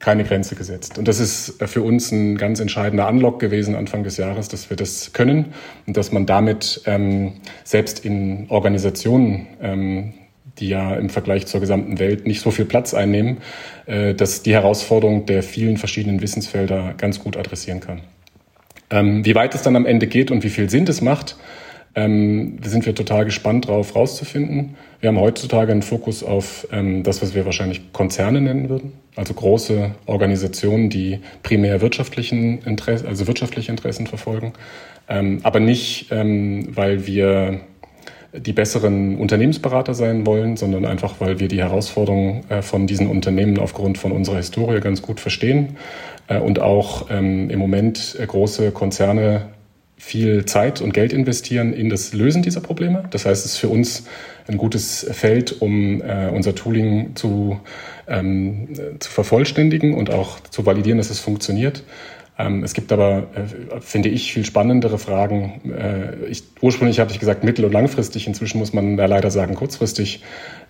keine 0.00 0.24
Grenze 0.24 0.56
gesetzt. 0.56 0.98
Und 0.98 1.06
das 1.06 1.20
ist 1.20 1.62
für 1.66 1.82
uns 1.82 2.10
ein 2.10 2.36
ganz 2.36 2.58
entscheidender 2.58 3.06
Unlock 3.06 3.38
gewesen 3.38 3.76
Anfang 3.76 4.02
des 4.02 4.16
Jahres, 4.16 4.48
dass 4.48 4.70
wir 4.70 4.76
das 4.76 5.12
können 5.12 5.52
und 5.86 5.96
dass 5.96 6.10
man 6.10 6.26
damit 6.26 6.82
ähm, 6.86 7.34
selbst 7.64 8.04
in 8.04 8.46
Organisationen, 8.48 9.46
ähm, 9.62 10.14
die 10.58 10.68
ja 10.68 10.94
im 10.94 11.10
Vergleich 11.10 11.46
zur 11.46 11.60
gesamten 11.60 11.98
Welt 11.98 12.26
nicht 12.26 12.40
so 12.40 12.50
viel 12.50 12.64
Platz 12.64 12.94
einnehmen, 12.94 13.38
äh, 13.86 14.14
dass 14.14 14.42
die 14.42 14.54
Herausforderung 14.54 15.26
der 15.26 15.42
vielen 15.42 15.76
verschiedenen 15.76 16.22
Wissensfelder 16.22 16.94
ganz 16.96 17.20
gut 17.20 17.36
adressieren 17.36 17.80
kann. 17.80 18.00
Ähm, 18.88 19.24
wie 19.24 19.34
weit 19.34 19.54
es 19.54 19.62
dann 19.62 19.76
am 19.76 19.84
Ende 19.84 20.06
geht 20.06 20.30
und 20.30 20.42
wie 20.42 20.50
viel 20.50 20.70
Sinn 20.70 20.86
das 20.86 21.02
macht, 21.02 21.36
ähm, 21.94 22.58
sind 22.62 22.86
wir 22.86 22.94
total 22.94 23.24
gespannt 23.24 23.68
darauf 23.68 23.96
rauszufinden. 23.96 24.76
Wir 25.00 25.08
haben 25.08 25.18
heutzutage 25.18 25.72
einen 25.72 25.82
Fokus 25.82 26.22
auf 26.22 26.68
ähm, 26.72 27.02
das, 27.02 27.22
was 27.22 27.34
wir 27.34 27.44
wahrscheinlich 27.44 27.92
Konzerne 27.92 28.40
nennen 28.40 28.68
würden, 28.68 28.92
also 29.16 29.34
große 29.34 29.90
Organisationen, 30.06 30.90
die 30.90 31.20
primär 31.42 31.80
wirtschaftlichen 31.80 32.62
Interessen, 32.62 33.08
also 33.08 33.26
wirtschaftliche 33.26 33.72
Interessen 33.72 34.06
verfolgen, 34.06 34.52
ähm, 35.08 35.40
aber 35.42 35.58
nicht, 35.60 36.06
ähm, 36.10 36.68
weil 36.76 37.06
wir 37.06 37.60
die 38.32 38.52
besseren 38.52 39.16
Unternehmensberater 39.18 39.94
sein 39.94 40.24
wollen, 40.24 40.56
sondern 40.56 40.84
einfach, 40.84 41.14
weil 41.18 41.40
wir 41.40 41.48
die 41.48 41.58
Herausforderungen 41.58 42.44
äh, 42.48 42.62
von 42.62 42.86
diesen 42.86 43.08
Unternehmen 43.08 43.58
aufgrund 43.58 43.98
von 43.98 44.12
unserer 44.12 44.36
Historie 44.36 44.80
ganz 44.80 45.02
gut 45.02 45.18
verstehen 45.18 45.76
äh, 46.28 46.38
und 46.38 46.60
auch 46.60 47.10
ähm, 47.10 47.50
im 47.50 47.58
Moment 47.58 48.16
äh, 48.20 48.26
große 48.26 48.70
Konzerne 48.70 49.46
viel 50.00 50.46
Zeit 50.46 50.80
und 50.80 50.94
Geld 50.94 51.12
investieren 51.12 51.74
in 51.74 51.90
das 51.90 52.14
Lösen 52.14 52.40
dieser 52.42 52.62
Probleme. 52.62 53.04
Das 53.10 53.26
heißt, 53.26 53.44
es 53.44 53.52
ist 53.52 53.58
für 53.58 53.68
uns 53.68 54.06
ein 54.48 54.56
gutes 54.56 55.06
Feld, 55.12 55.60
um 55.60 56.00
äh, 56.00 56.30
unser 56.32 56.54
Tooling 56.54 57.14
zu, 57.16 57.60
ähm, 58.08 58.68
zu 58.98 59.10
vervollständigen 59.10 59.94
und 59.94 60.10
auch 60.10 60.40
zu 60.40 60.64
validieren, 60.64 60.96
dass 60.96 61.10
es 61.10 61.20
funktioniert. 61.20 61.84
Ähm, 62.38 62.64
es 62.64 62.72
gibt 62.72 62.92
aber, 62.92 63.28
äh, 63.34 63.80
finde 63.80 64.08
ich, 64.08 64.32
viel 64.32 64.46
spannendere 64.46 64.98
Fragen. 64.98 65.60
Äh, 65.70 66.30
ich, 66.30 66.44
ursprünglich 66.62 66.98
hatte 66.98 67.12
ich 67.12 67.20
gesagt 67.20 67.44
mittel- 67.44 67.66
und 67.66 67.72
langfristig, 67.72 68.26
inzwischen 68.26 68.58
muss 68.58 68.72
man 68.72 68.96
da 68.96 69.04
leider 69.04 69.30
sagen 69.30 69.54
kurzfristig, 69.54 70.22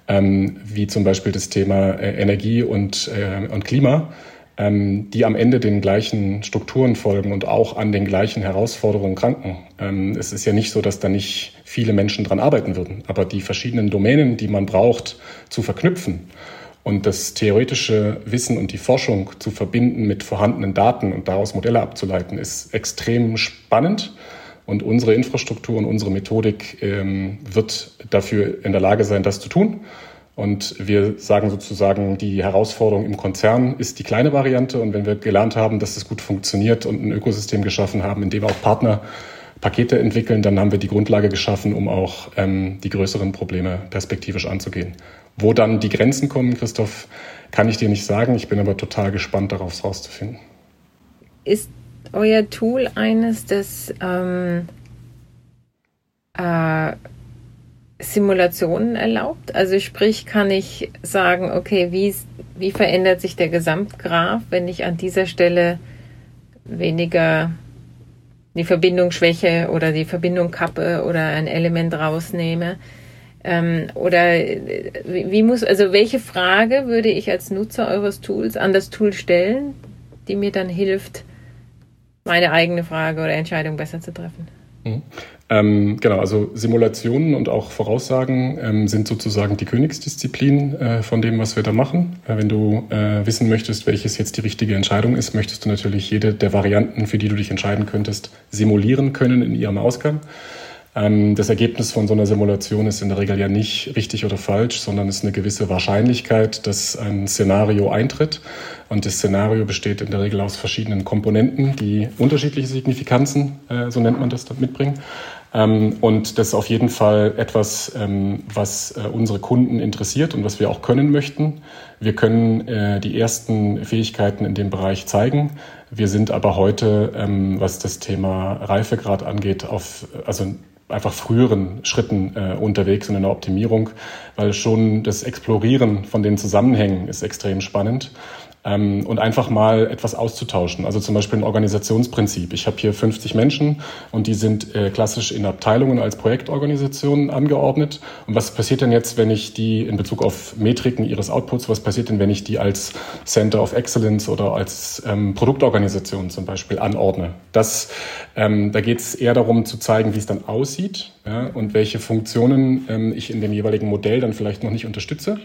ähm, 0.09 0.57
wie 0.64 0.88
zum 0.88 1.05
Beispiel 1.05 1.31
das 1.31 1.49
Thema 1.51 1.93
äh, 1.93 2.21
Energie 2.21 2.64
und, 2.64 3.09
äh, 3.16 3.47
und 3.47 3.64
Klima 3.64 4.12
die 4.59 5.25
am 5.25 5.37
Ende 5.37 5.59
den 5.59 5.81
gleichen 5.81 6.43
Strukturen 6.43 6.95
folgen 6.95 7.33
und 7.33 7.47
auch 7.47 7.79
an 7.79 7.93
den 7.93 8.05
gleichen 8.05 8.43
Herausforderungen 8.43 9.15
kranken. 9.15 9.57
Ähm, 9.79 10.17
es 10.19 10.35
ist 10.35 10.45
ja 10.45 10.53
nicht 10.53 10.71
so, 10.71 10.83
dass 10.83 11.01
da 11.01 11.09
nicht 11.09 11.57
viele 11.65 11.95
Menschen 11.95 12.25
dran 12.25 12.41
arbeiten 12.41 12.77
würden, 12.77 13.03
aber 13.07 13.25
die 13.25 13.41
verschiedenen 13.41 13.89
Domänen, 13.89 14.37
die 14.37 14.49
man 14.49 14.67
braucht, 14.67 15.17
zu 15.49 15.63
verknüpfen 15.63 16.29
und 16.83 17.07
das 17.07 17.35
theoretische 17.35 18.21
Wissen 18.25 18.57
und 18.57 18.73
die 18.73 18.79
Forschung 18.79 19.31
zu 19.39 19.51
verbinden 19.51 20.05
mit 20.05 20.23
vorhandenen 20.23 20.75
Daten 20.75 21.13
und 21.13 21.29
daraus 21.29 21.55
Modelle 21.55 21.81
abzuleiten, 21.81 22.39
ist 22.39 22.73
extrem 22.75 23.37
spannend. 23.37 24.15
Und 24.67 24.83
unsere 24.83 25.15
Infrastruktur 25.15 25.79
und 25.79 25.85
unsere 25.85 26.13
Methodik 26.13 26.81
ähm, 26.81 27.39
wird 27.51 27.93
dafür 28.11 28.65
in 28.65 28.73
der 28.73 28.81
Lage 28.81 29.05
sein, 29.05 29.23
das 29.23 29.41
zu 29.41 29.49
tun. 29.49 29.81
Und 30.37 30.77
wir 30.79 31.19
sagen 31.19 31.51
sozusagen, 31.51 32.16
die 32.16 32.43
Herausforderung 32.43 33.05
im 33.05 33.16
Konzern 33.16 33.75
ist 33.79 33.99
die 33.99 34.05
kleine 34.05 34.33
Variante. 34.33 34.81
Und 34.81 34.95
wenn 34.95 35.05
wir 35.05 35.16
gelernt 35.16 35.57
haben, 35.57 35.79
dass 35.81 35.97
es 35.97 36.09
gut 36.09 36.21
funktioniert 36.21 36.87
und 36.87 37.03
ein 37.03 37.12
Ökosystem 37.12 37.62
geschaffen 37.62 38.03
haben, 38.03 38.23
in 38.23 38.31
dem 38.31 38.45
auch 38.45 38.62
Partner 38.62 39.03
Pakete 39.61 39.99
entwickeln, 39.99 40.40
dann 40.40 40.59
haben 40.59 40.73
wir 40.73 40.79
die 40.79 40.88
Grundlage 40.88 41.29
geschaffen, 41.29 41.75
um 41.75 41.88
auch 41.88 42.31
ähm, 42.37 42.81
die 42.83 42.88
größeren 42.88 43.33
Probleme 43.33 43.81
perspektivisch 43.90 44.47
anzugehen. 44.47 44.95
Wo 45.37 45.53
dann 45.53 45.81
die 45.81 45.90
Grenzen 45.90 46.29
kommen, 46.29 46.57
Christoph, 46.57 47.09
kann 47.51 47.69
ich 47.69 47.77
dir 47.77 47.88
nicht 47.88 48.07
sagen. 48.07 48.35
Ich 48.35 48.49
bin 48.49 48.59
aber 48.59 48.77
total 48.77 49.12
gespannt, 49.12 49.53
darauf 49.53 49.85
rauszufinden. 49.85 50.38
Ist 51.45 51.69
euer 52.12 52.49
Tool 52.49 52.90
eines, 52.95 53.45
das 53.45 53.93
ähm, 54.01 54.69
äh, 56.37 56.93
Simulationen 58.01 58.97
erlaubt? 58.97 59.55
Also 59.55 59.79
sprich, 59.79 60.27
kann 60.27 60.51
ich 60.51 60.91
sagen, 61.03 61.51
okay, 61.53 61.93
wie, 61.93 62.15
wie 62.57 62.73
verändert 62.73 63.21
sich 63.21 63.37
der 63.37 63.49
Gesamtgraph, 63.49 64.43
wenn 64.51 64.69
ich 64.69 64.85
an 64.85 64.97
dieser 64.97 65.27
Stelle 65.27 65.79
weniger 66.65 67.53
die 68.55 68.65
Verbindung 68.65 69.11
schwäche 69.11 69.69
oder 69.73 69.93
die 69.93 70.05
Verbindung 70.05 70.51
kappe 70.51 71.05
oder 71.07 71.27
ein 71.27 71.47
Element 71.47 71.95
rausnehme? 71.95 72.77
Ähm, 73.43 73.87
oder 73.95 74.35
äh, 74.35 74.93
wie 75.05 75.43
muss, 75.43 75.65
also 75.65 75.93
welche 75.93 76.19
Frage 76.19 76.87
würde 76.87 77.09
ich 77.09 77.31
als 77.31 77.51
Nutzer 77.51 77.89
eures 77.89 78.21
Tools 78.21 78.57
an 78.57 78.73
das 78.73 78.91
Tool 78.91 79.13
stellen, 79.13 79.75
die 80.29 80.37
mir 80.37 80.53
dann 80.53 80.69
hilft, 80.69 81.25
meine 82.25 82.53
eigene 82.53 82.85
Frage 82.85 83.21
oder 83.23 83.33
Entscheidung 83.33 83.77
besser 83.77 84.01
zu 84.01 84.13
treffen? 84.13 84.47
Ähm, 85.53 85.99
genau, 86.01 86.21
also 86.21 86.53
Simulationen 86.55 87.35
und 87.35 87.49
auch 87.49 87.73
Voraussagen 87.73 88.57
ähm, 88.63 88.89
sind 88.89 89.09
sozusagen 89.09 89.57
die 89.57 89.65
Königsdisziplin 89.65 90.77
äh, 90.77 91.03
von 91.03 91.21
dem, 91.23 91.41
was 91.41 91.57
wir 91.57 91.65
da 91.65 91.73
machen. 91.73 92.21
Äh, 92.29 92.37
wenn 92.37 92.49
du 92.49 92.85
äh, 92.91 93.27
wissen 93.27 93.49
möchtest, 93.49 93.85
welches 93.89 94.17
jetzt 94.17 94.37
die 94.37 94.43
richtige 94.43 94.77
Entscheidung 94.77 95.17
ist, 95.17 95.35
möchtest 95.35 95.65
du 95.65 95.69
natürlich 95.69 96.09
jede 96.09 96.35
der 96.35 96.53
Varianten, 96.53 97.09
für 97.09 97.19
die 97.19 97.29
du 97.29 97.35
dich 97.35 97.51
entscheiden 97.51 97.85
könntest, 97.85 98.31
simulieren 98.51 99.13
können 99.13 99.43
in 99.43 99.57
ihrem 99.57 99.77
Ausgang. 99.77 100.21
Ähm, 100.95 101.35
das 101.35 101.49
Ergebnis 101.49 101.93
von 101.93 102.09
so 102.09 102.15
einer 102.15 102.27
Simulation 102.27 102.87
ist 102.87 103.01
in 103.01 103.09
der 103.09 103.19
Regel 103.19 103.39
ja 103.39 103.49
nicht 103.49 103.95
richtig 103.97 104.25
oder 104.25 104.37
falsch, 104.37 104.79
sondern 104.79 105.09
ist 105.09 105.23
eine 105.23 105.33
gewisse 105.33 105.69
Wahrscheinlichkeit, 105.69 106.67
dass 106.67 106.97
ein 106.97 107.29
Szenario 107.29 107.91
eintritt. 107.91 108.41
Und 108.89 109.07
das 109.07 109.15
Szenario 109.15 109.65
besteht 109.65 110.01
in 110.01 110.11
der 110.11 110.21
Regel 110.21 110.41
aus 110.41 110.57
verschiedenen 110.57 111.05
Komponenten, 111.05 111.77
die 111.77 112.09
unterschiedliche 112.19 112.67
Signifikanzen, 112.67 113.61
äh, 113.69 113.91
so 113.91 114.01
nennt 114.01 114.19
man 114.19 114.31
das, 114.31 114.47
mitbringen. 114.59 114.95
Ähm, 115.53 115.97
und 116.01 116.39
das 116.39 116.49
ist 116.49 116.55
auf 116.55 116.69
jeden 116.69 116.89
Fall 116.89 117.35
etwas, 117.37 117.93
ähm, 117.97 118.45
was 118.53 118.97
äh, 118.97 119.09
unsere 119.09 119.39
Kunden 119.39 119.81
interessiert 119.81 120.35
und 120.35 120.45
was 120.45 120.61
wir 120.61 120.71
auch 120.71 120.83
können 120.83 121.11
möchten. 121.11 121.63
Wir 121.99 122.15
können 122.15 122.69
äh, 122.69 123.01
die 123.01 123.19
ersten 123.19 123.85
Fähigkeiten 123.85 124.45
in 124.45 124.55
dem 124.55 124.71
Bereich 124.71 125.07
zeigen. 125.07 125.53
Wir 125.91 126.09
sind 126.09 126.31
aber 126.31 126.57
heute, 126.57 127.13
ähm, 127.17 127.61
was 127.61 127.79
das 127.79 127.99
Thema 127.99 128.55
Reifegrad 128.55 129.25
angeht, 129.25 129.65
auf, 129.65 130.07
also 130.25 130.55
einfach 130.89 131.13
früheren 131.13 131.81
Schritten 131.85 132.33
äh, 132.37 132.55
unterwegs 132.55 133.09
in 133.09 133.17
einer 133.17 133.31
Optimierung, 133.31 133.91
weil 134.37 134.53
schon 134.53 135.03
das 135.03 135.23
Explorieren 135.23 136.05
von 136.05 136.23
den 136.23 136.37
Zusammenhängen 136.37 137.09
ist 137.09 137.23
extrem 137.23 137.61
spannend 137.61 138.13
ähm, 138.64 139.07
und 139.07 139.18
einfach 139.18 139.51
mal 139.51 139.87
etwas 139.90 140.14
auszutauschen. 140.14 140.85
Also 140.85 141.01
zum 141.01 141.14
Beispiel 141.14 141.38
ein 141.38 141.44
Organisationsprinzip. 141.44 142.53
Ich 142.53 142.66
habe 142.66 142.77
hier 142.79 142.92
50 142.92 143.35
Menschen 143.35 143.81
und 144.12 144.27
die 144.27 144.35
sind 144.35 144.75
äh, 144.75 144.90
klassisch 144.90 145.33
in 145.33 145.46
Abteilungen 145.46 145.99
als 145.99 146.16
Projektorganisationen 146.16 147.31
angeordnet. 147.31 148.01
Und 148.27 148.35
was 148.35 148.51
passiert 148.53 148.83
denn 148.83 148.92
jetzt, 148.92 149.16
wenn 149.16 149.31
ich 149.31 149.55
die 149.55 149.83
in 149.83 149.96
Bezug 149.96 150.23
auf 150.23 150.57
Metriken 150.57 151.07
ihres 151.07 151.31
Outputs, 151.31 151.68
was 151.68 151.81
passiert 151.81 152.11
denn, 152.11 152.18
wenn 152.18 152.31
ich 152.31 152.44
die 152.44 152.59
als 152.59 152.92
Center 153.25 153.62
of 153.62 153.73
Excellence 153.73 154.29
oder 154.29 154.53
als 154.53 155.03
ähm, 155.07 155.35
Produktorganisation 155.35 156.31
zum 156.31 156.44
Beispiel 156.44 156.79
anordne? 156.79 157.35
Das, 157.53 157.90
ähm, 158.37 158.73
da 158.73 158.81
geht 158.81 159.01
es 159.01 159.14
eher 159.14 159.35
darum 159.35 159.64
zu 159.64 159.79
zeigen, 159.79 160.14
wie 160.14 160.18
es 160.18 160.27
dann 160.27 160.44
aussieht 160.46 161.12
ja, 161.25 161.51
und 161.55 161.75
welche 161.75 161.99
Funktionen 161.99 162.87
ähm, 162.88 163.12
ich 163.16 163.31
in 163.31 163.40
dem 163.40 163.53
jeweiligen 163.53 163.88
Modell 163.88 164.20
dann 164.20 164.33
vielleicht 164.33 164.62
noch 164.62 164.70
nicht 164.70 164.87
unterstütze 164.87 165.38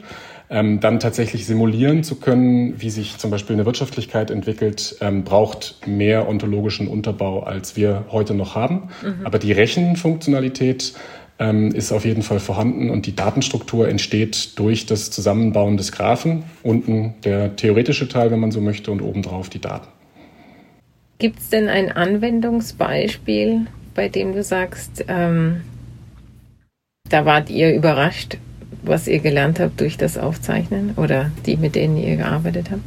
ähm, 0.50 0.80
dann 0.80 1.00
tatsächlich 1.00 1.46
simulieren 1.46 2.04
zu 2.04 2.16
können, 2.16 2.80
wie 2.82 2.90
sich 2.90 3.18
zum 3.18 3.32
Beispiel 3.32 3.56
eine 3.56 3.66
Wirtschaftlichkeit 3.66 4.32
entwickelt, 4.32 4.98
ähm, 5.02 5.24
braucht 5.24 5.88
mehr 5.88 6.28
ontologischen 6.30 6.88
Unterbau, 6.88 7.42
als 7.42 7.76
wir 7.76 8.06
heute 8.12 8.34
noch 8.34 8.56
haben. 8.56 8.90
Mhm. 9.02 9.26
Aber 9.26 9.40
die 9.40 9.52
Rechenfunktionalität 9.52 10.94
ähm, 11.40 11.72
ist 11.72 11.92
auf 11.92 12.06
jeden 12.06 12.22
Fall 12.22 12.40
vorhanden 12.40 12.90
und 12.90 13.06
die 13.08 13.16
Datenstruktur 13.16 13.90
entsteht 13.90 14.58
durch 14.58 14.86
das 14.86 15.12
Zusammenbauen 15.12 15.78
des 15.78 15.92
Graphen. 15.92 16.44
Unten 16.64 17.16
der 17.24 17.56
theoretische 17.56 18.08
Teil, 18.08 18.32
wenn 18.32 18.40
man 18.40 18.52
so 18.52 18.62
möchte, 18.62 18.92
und 18.92 19.02
obendrauf 19.02 19.50
die 19.50 19.60
Daten. 19.60 19.88
Gibt 21.18 21.40
es 21.40 21.50
denn 21.50 21.70
ein 21.70 21.92
Anwendungsbeispiel, 21.92 23.68
bei 23.94 24.10
dem 24.10 24.34
du 24.34 24.44
sagst, 24.44 25.06
ähm, 25.08 25.62
da 27.10 27.26
wart 27.26 27.50
ihr 27.50 27.74
überrascht, 27.74 28.38
was 28.88 29.08
ihr 29.08 29.20
gelernt 29.20 29.60
habt 29.60 29.80
durch 29.82 29.98
das 29.98 30.18
Aufzeichnen 30.18 30.94
oder 30.98 31.32
die, 31.46 31.58
mit 31.58 31.76
denen 31.76 31.98
ihr 31.98 32.16
gearbeitet 32.18 32.72
habt? 32.72 32.84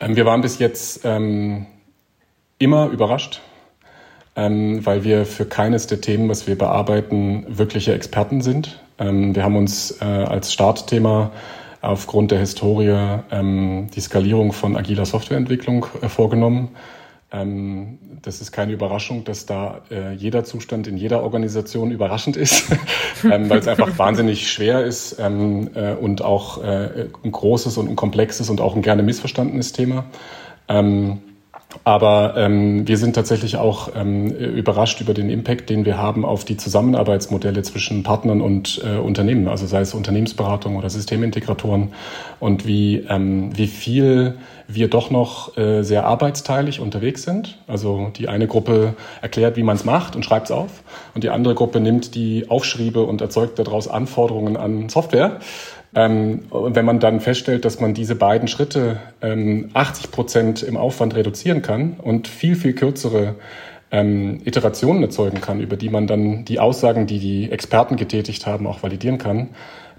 Ähm, 0.00 0.16
wir 0.16 0.24
waren 0.26 0.40
bis 0.40 0.58
jetzt 0.58 1.04
ähm, 1.04 1.66
immer 2.58 2.88
überrascht, 2.88 3.40
ähm, 4.36 4.84
weil 4.84 5.04
wir 5.04 5.26
für 5.26 5.44
keines 5.44 5.86
der 5.86 6.00
Themen, 6.00 6.28
was 6.28 6.46
wir 6.46 6.56
bearbeiten, 6.56 7.44
wirkliche 7.48 7.94
Experten 7.94 8.40
sind. 8.40 8.80
Ähm, 8.98 9.34
wir 9.34 9.44
haben 9.44 9.56
uns 9.56 10.00
äh, 10.00 10.04
als 10.04 10.52
Startthema 10.52 11.30
aufgrund 11.80 12.30
der 12.30 12.38
Historie 12.38 13.20
ähm, 13.30 13.88
die 13.94 14.00
Skalierung 14.00 14.52
von 14.52 14.76
agiler 14.76 15.04
Softwareentwicklung 15.04 15.86
äh, 16.00 16.08
vorgenommen 16.08 16.70
das 18.22 18.40
ist 18.40 18.52
keine 18.52 18.72
Überraschung, 18.72 19.24
dass 19.24 19.44
da 19.44 19.82
äh, 19.90 20.12
jeder 20.14 20.44
Zustand 20.44 20.86
in 20.86 20.96
jeder 20.96 21.22
Organisation 21.22 21.90
überraschend 21.90 22.36
ist, 22.36 22.70
ähm, 23.24 23.50
weil 23.50 23.58
es 23.58 23.68
einfach 23.68 23.98
wahnsinnig 23.98 24.50
schwer 24.50 24.84
ist 24.84 25.16
ähm, 25.18 25.70
äh, 25.74 25.94
und 25.94 26.22
auch 26.22 26.62
äh, 26.62 27.08
ein 27.24 27.32
großes 27.32 27.76
und 27.76 27.90
ein 27.90 27.96
komplexes 27.96 28.50
und 28.50 28.60
auch 28.60 28.76
ein 28.76 28.82
gerne 28.82 29.02
missverstandenes 29.02 29.72
Thema. 29.72 30.04
Ähm, 30.68 31.20
aber 31.82 32.34
ähm, 32.36 32.86
wir 32.86 32.96
sind 32.96 33.14
tatsächlich 33.14 33.56
auch 33.56 33.90
ähm, 33.96 34.30
überrascht 34.30 35.00
über 35.00 35.14
den 35.14 35.30
Impact, 35.30 35.70
den 35.70 35.84
wir 35.84 35.98
haben 35.98 36.24
auf 36.24 36.44
die 36.44 36.56
Zusammenarbeitsmodelle 36.56 37.62
zwischen 37.62 38.02
Partnern 38.02 38.40
und 38.40 38.80
äh, 38.84 38.96
Unternehmen, 38.96 39.48
also 39.48 39.66
sei 39.66 39.80
es 39.80 39.94
Unternehmensberatung 39.94 40.76
oder 40.76 40.88
Systemintegratoren 40.88 41.92
und 42.40 42.66
wie, 42.66 43.04
ähm, 43.08 43.50
wie 43.56 43.66
viel 43.66 44.36
wir 44.66 44.88
doch 44.88 45.10
noch 45.10 45.56
äh, 45.58 45.82
sehr 45.82 46.06
arbeitsteilig 46.06 46.80
unterwegs 46.80 47.22
sind. 47.22 47.58
Also 47.66 48.10
die 48.16 48.28
eine 48.28 48.46
Gruppe 48.46 48.94
erklärt, 49.20 49.56
wie 49.56 49.62
man 49.62 49.76
es 49.76 49.84
macht 49.84 50.16
und 50.16 50.24
schreibt 50.24 50.46
es 50.46 50.52
auf 50.52 50.82
und 51.14 51.24
die 51.24 51.30
andere 51.30 51.54
Gruppe 51.54 51.80
nimmt 51.80 52.14
die 52.14 52.48
Aufschriebe 52.48 53.02
und 53.02 53.20
erzeugt 53.20 53.58
daraus 53.58 53.88
Anforderungen 53.88 54.56
an 54.56 54.88
Software. 54.88 55.40
Ähm, 55.94 56.42
wenn 56.50 56.84
man 56.84 56.98
dann 56.98 57.20
feststellt, 57.20 57.64
dass 57.64 57.80
man 57.80 57.94
diese 57.94 58.16
beiden 58.16 58.48
Schritte 58.48 58.98
ähm, 59.22 59.70
80 59.74 60.10
Prozent 60.10 60.62
im 60.62 60.76
Aufwand 60.76 61.14
reduzieren 61.14 61.62
kann 61.62 61.94
und 62.02 62.26
viel, 62.26 62.56
viel 62.56 62.74
kürzere 62.74 63.36
ähm, 63.92 64.40
Iterationen 64.44 65.02
erzeugen 65.02 65.40
kann, 65.40 65.60
über 65.60 65.76
die 65.76 65.88
man 65.88 66.08
dann 66.08 66.44
die 66.44 66.58
Aussagen, 66.58 67.06
die 67.06 67.20
die 67.20 67.50
Experten 67.50 67.96
getätigt 67.96 68.44
haben, 68.46 68.66
auch 68.66 68.82
validieren 68.82 69.18
kann, 69.18 69.50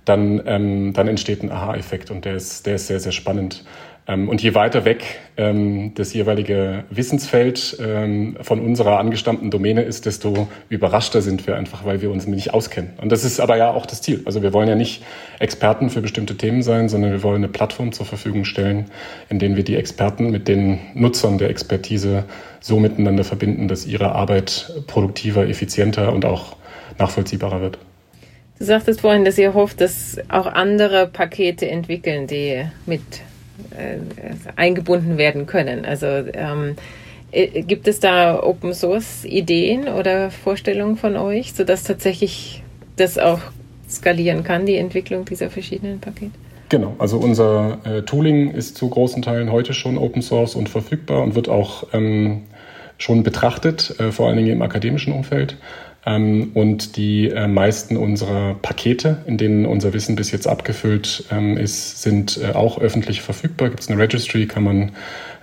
dann, 0.04 0.42
ähm, 0.46 0.94
dann 0.94 1.08
entsteht 1.08 1.44
ein 1.44 1.52
Aha-Effekt 1.52 2.12
und 2.12 2.26
der 2.26 2.36
ist, 2.36 2.66
der 2.66 2.76
ist 2.76 2.88
sehr, 2.88 3.00
sehr 3.00 3.14
spannend. 3.14 3.64
Ähm, 4.08 4.30
und 4.30 4.42
je 4.44 4.54
weiter 4.54 4.86
weg 4.86 5.04
ähm, 5.36 5.94
das 5.96 6.14
jeweilige 6.14 6.84
Wissensfeld 6.90 7.78
ähm, 7.80 8.38
von 8.42 8.60
unserer 8.60 9.00
angestammten 9.00 9.50
Domäne 9.50 9.82
ist, 9.82 10.06
desto 10.06 10.48
überraschter 10.70 11.22
sind 11.22 11.48
wir 11.48 11.56
einfach, 11.56 11.86
weil 11.86 12.02
wir 12.02 12.12
uns 12.12 12.28
nicht 12.28 12.54
auskennen. 12.54 12.94
Und 13.02 13.12
das 13.12 13.24
ist 13.24 13.40
aber 13.40 13.58
ja 13.58 13.72
auch 13.72 13.86
das 13.86 14.02
Ziel. 14.02 14.22
Also 14.26 14.44
wir 14.44 14.54
wollen 14.54 14.70
ja 14.70 14.76
nicht 14.76 15.04
Experten 15.40 15.90
für 15.90 16.02
bestimmte 16.02 16.38
Themen 16.38 16.62
sein, 16.62 16.88
sondern 16.88 17.12
wir 17.12 17.24
wollen 17.24 17.38
eine 17.38 17.48
Plattform 17.48 17.92
zur 17.92 18.06
Verfügung 18.06 18.46
stellen, 18.46 18.86
in 19.30 19.40
denen 19.40 19.56
wir 19.56 19.64
die 19.64 19.76
Experten 19.76 20.30
mit 20.30 20.48
den 20.48 20.80
Nutzern 20.94 21.40
der 21.40 21.50
Expertise 21.50 22.26
so 22.60 22.80
miteinander 22.80 23.24
verbinden, 23.24 23.68
dass 23.68 23.88
ihre 23.88 24.12
Arbeit 24.12 24.72
produktiver, 24.86 25.48
effizienter 25.48 26.14
und 26.14 26.26
auch 26.26 26.58
nachvollziehbarer 27.00 27.62
wird. 27.62 27.80
Du 28.60 28.66
sagtest 28.66 29.02
vorhin, 29.02 29.26
dass 29.26 29.38
ihr 29.38 29.54
hofft, 29.54 29.82
dass 29.82 30.18
auch 30.30 30.46
andere 30.46 31.08
Pakete 31.08 31.68
entwickeln, 31.70 32.26
die 32.28 32.64
mit 32.86 33.02
äh, 33.72 33.98
eingebunden 34.56 35.18
werden 35.18 35.46
können. 35.46 35.86
Also 35.86 36.06
ähm, 36.06 36.76
äh, 37.32 37.62
gibt 37.64 37.88
es 37.88 38.00
da 38.00 38.42
Open 38.42 38.74
Source 38.74 39.26
Ideen 39.26 39.88
oder 39.88 40.32
Vorstellungen 40.32 40.98
von 40.98 41.16
euch, 41.16 41.54
sodass 41.54 41.84
tatsächlich 41.84 42.64
das 42.96 43.18
auch 43.18 43.40
skalieren 43.90 44.44
kann, 44.44 44.66
die 44.66 44.78
Entwicklung 44.78 45.26
dieser 45.26 45.50
verschiedenen 45.50 46.00
Pakete? 46.00 46.32
Genau, 46.70 46.96
also 46.98 47.18
unser 47.18 47.80
äh, 47.86 48.02
Tooling 48.02 48.52
ist 48.52 48.76
zu 48.76 48.90
großen 48.90 49.22
Teilen 49.22 49.52
heute 49.52 49.74
schon 49.74 49.98
Open 49.98 50.22
Source 50.22 50.56
und 50.56 50.68
verfügbar 50.68 51.22
und 51.22 51.36
wird 51.36 51.48
auch 51.48 51.88
ähm, 51.94 52.44
schon 52.98 53.24
betrachtet, 53.24 54.00
äh, 54.00 54.12
vor 54.12 54.28
allen 54.28 54.38
Dingen 54.38 54.50
im 54.50 54.62
akademischen 54.62 55.14
Umfeld. 55.14 55.58
Ähm, 56.06 56.52
und 56.54 56.98
die 56.98 57.30
äh, 57.30 57.48
meisten 57.48 57.98
unserer 57.98 58.56
Pakete, 58.62 59.18
in 59.26 59.38
denen 59.38 59.66
unser 59.66 59.94
Wissen 59.94 60.16
bis 60.16 60.32
jetzt 60.32 60.48
abgefüllt 60.48 61.26
ähm, 61.32 61.58
ist, 61.58 62.04
sind 62.04 62.40
äh, 62.42 62.54
auch 62.54 62.80
öffentlich 62.80 63.22
verfügbar. 63.22 63.70
Gibt 63.70 63.82
es 63.82 63.90
eine 63.90 64.00
Registry, 64.00 64.46
kann 64.46 64.64
man, 64.64 64.92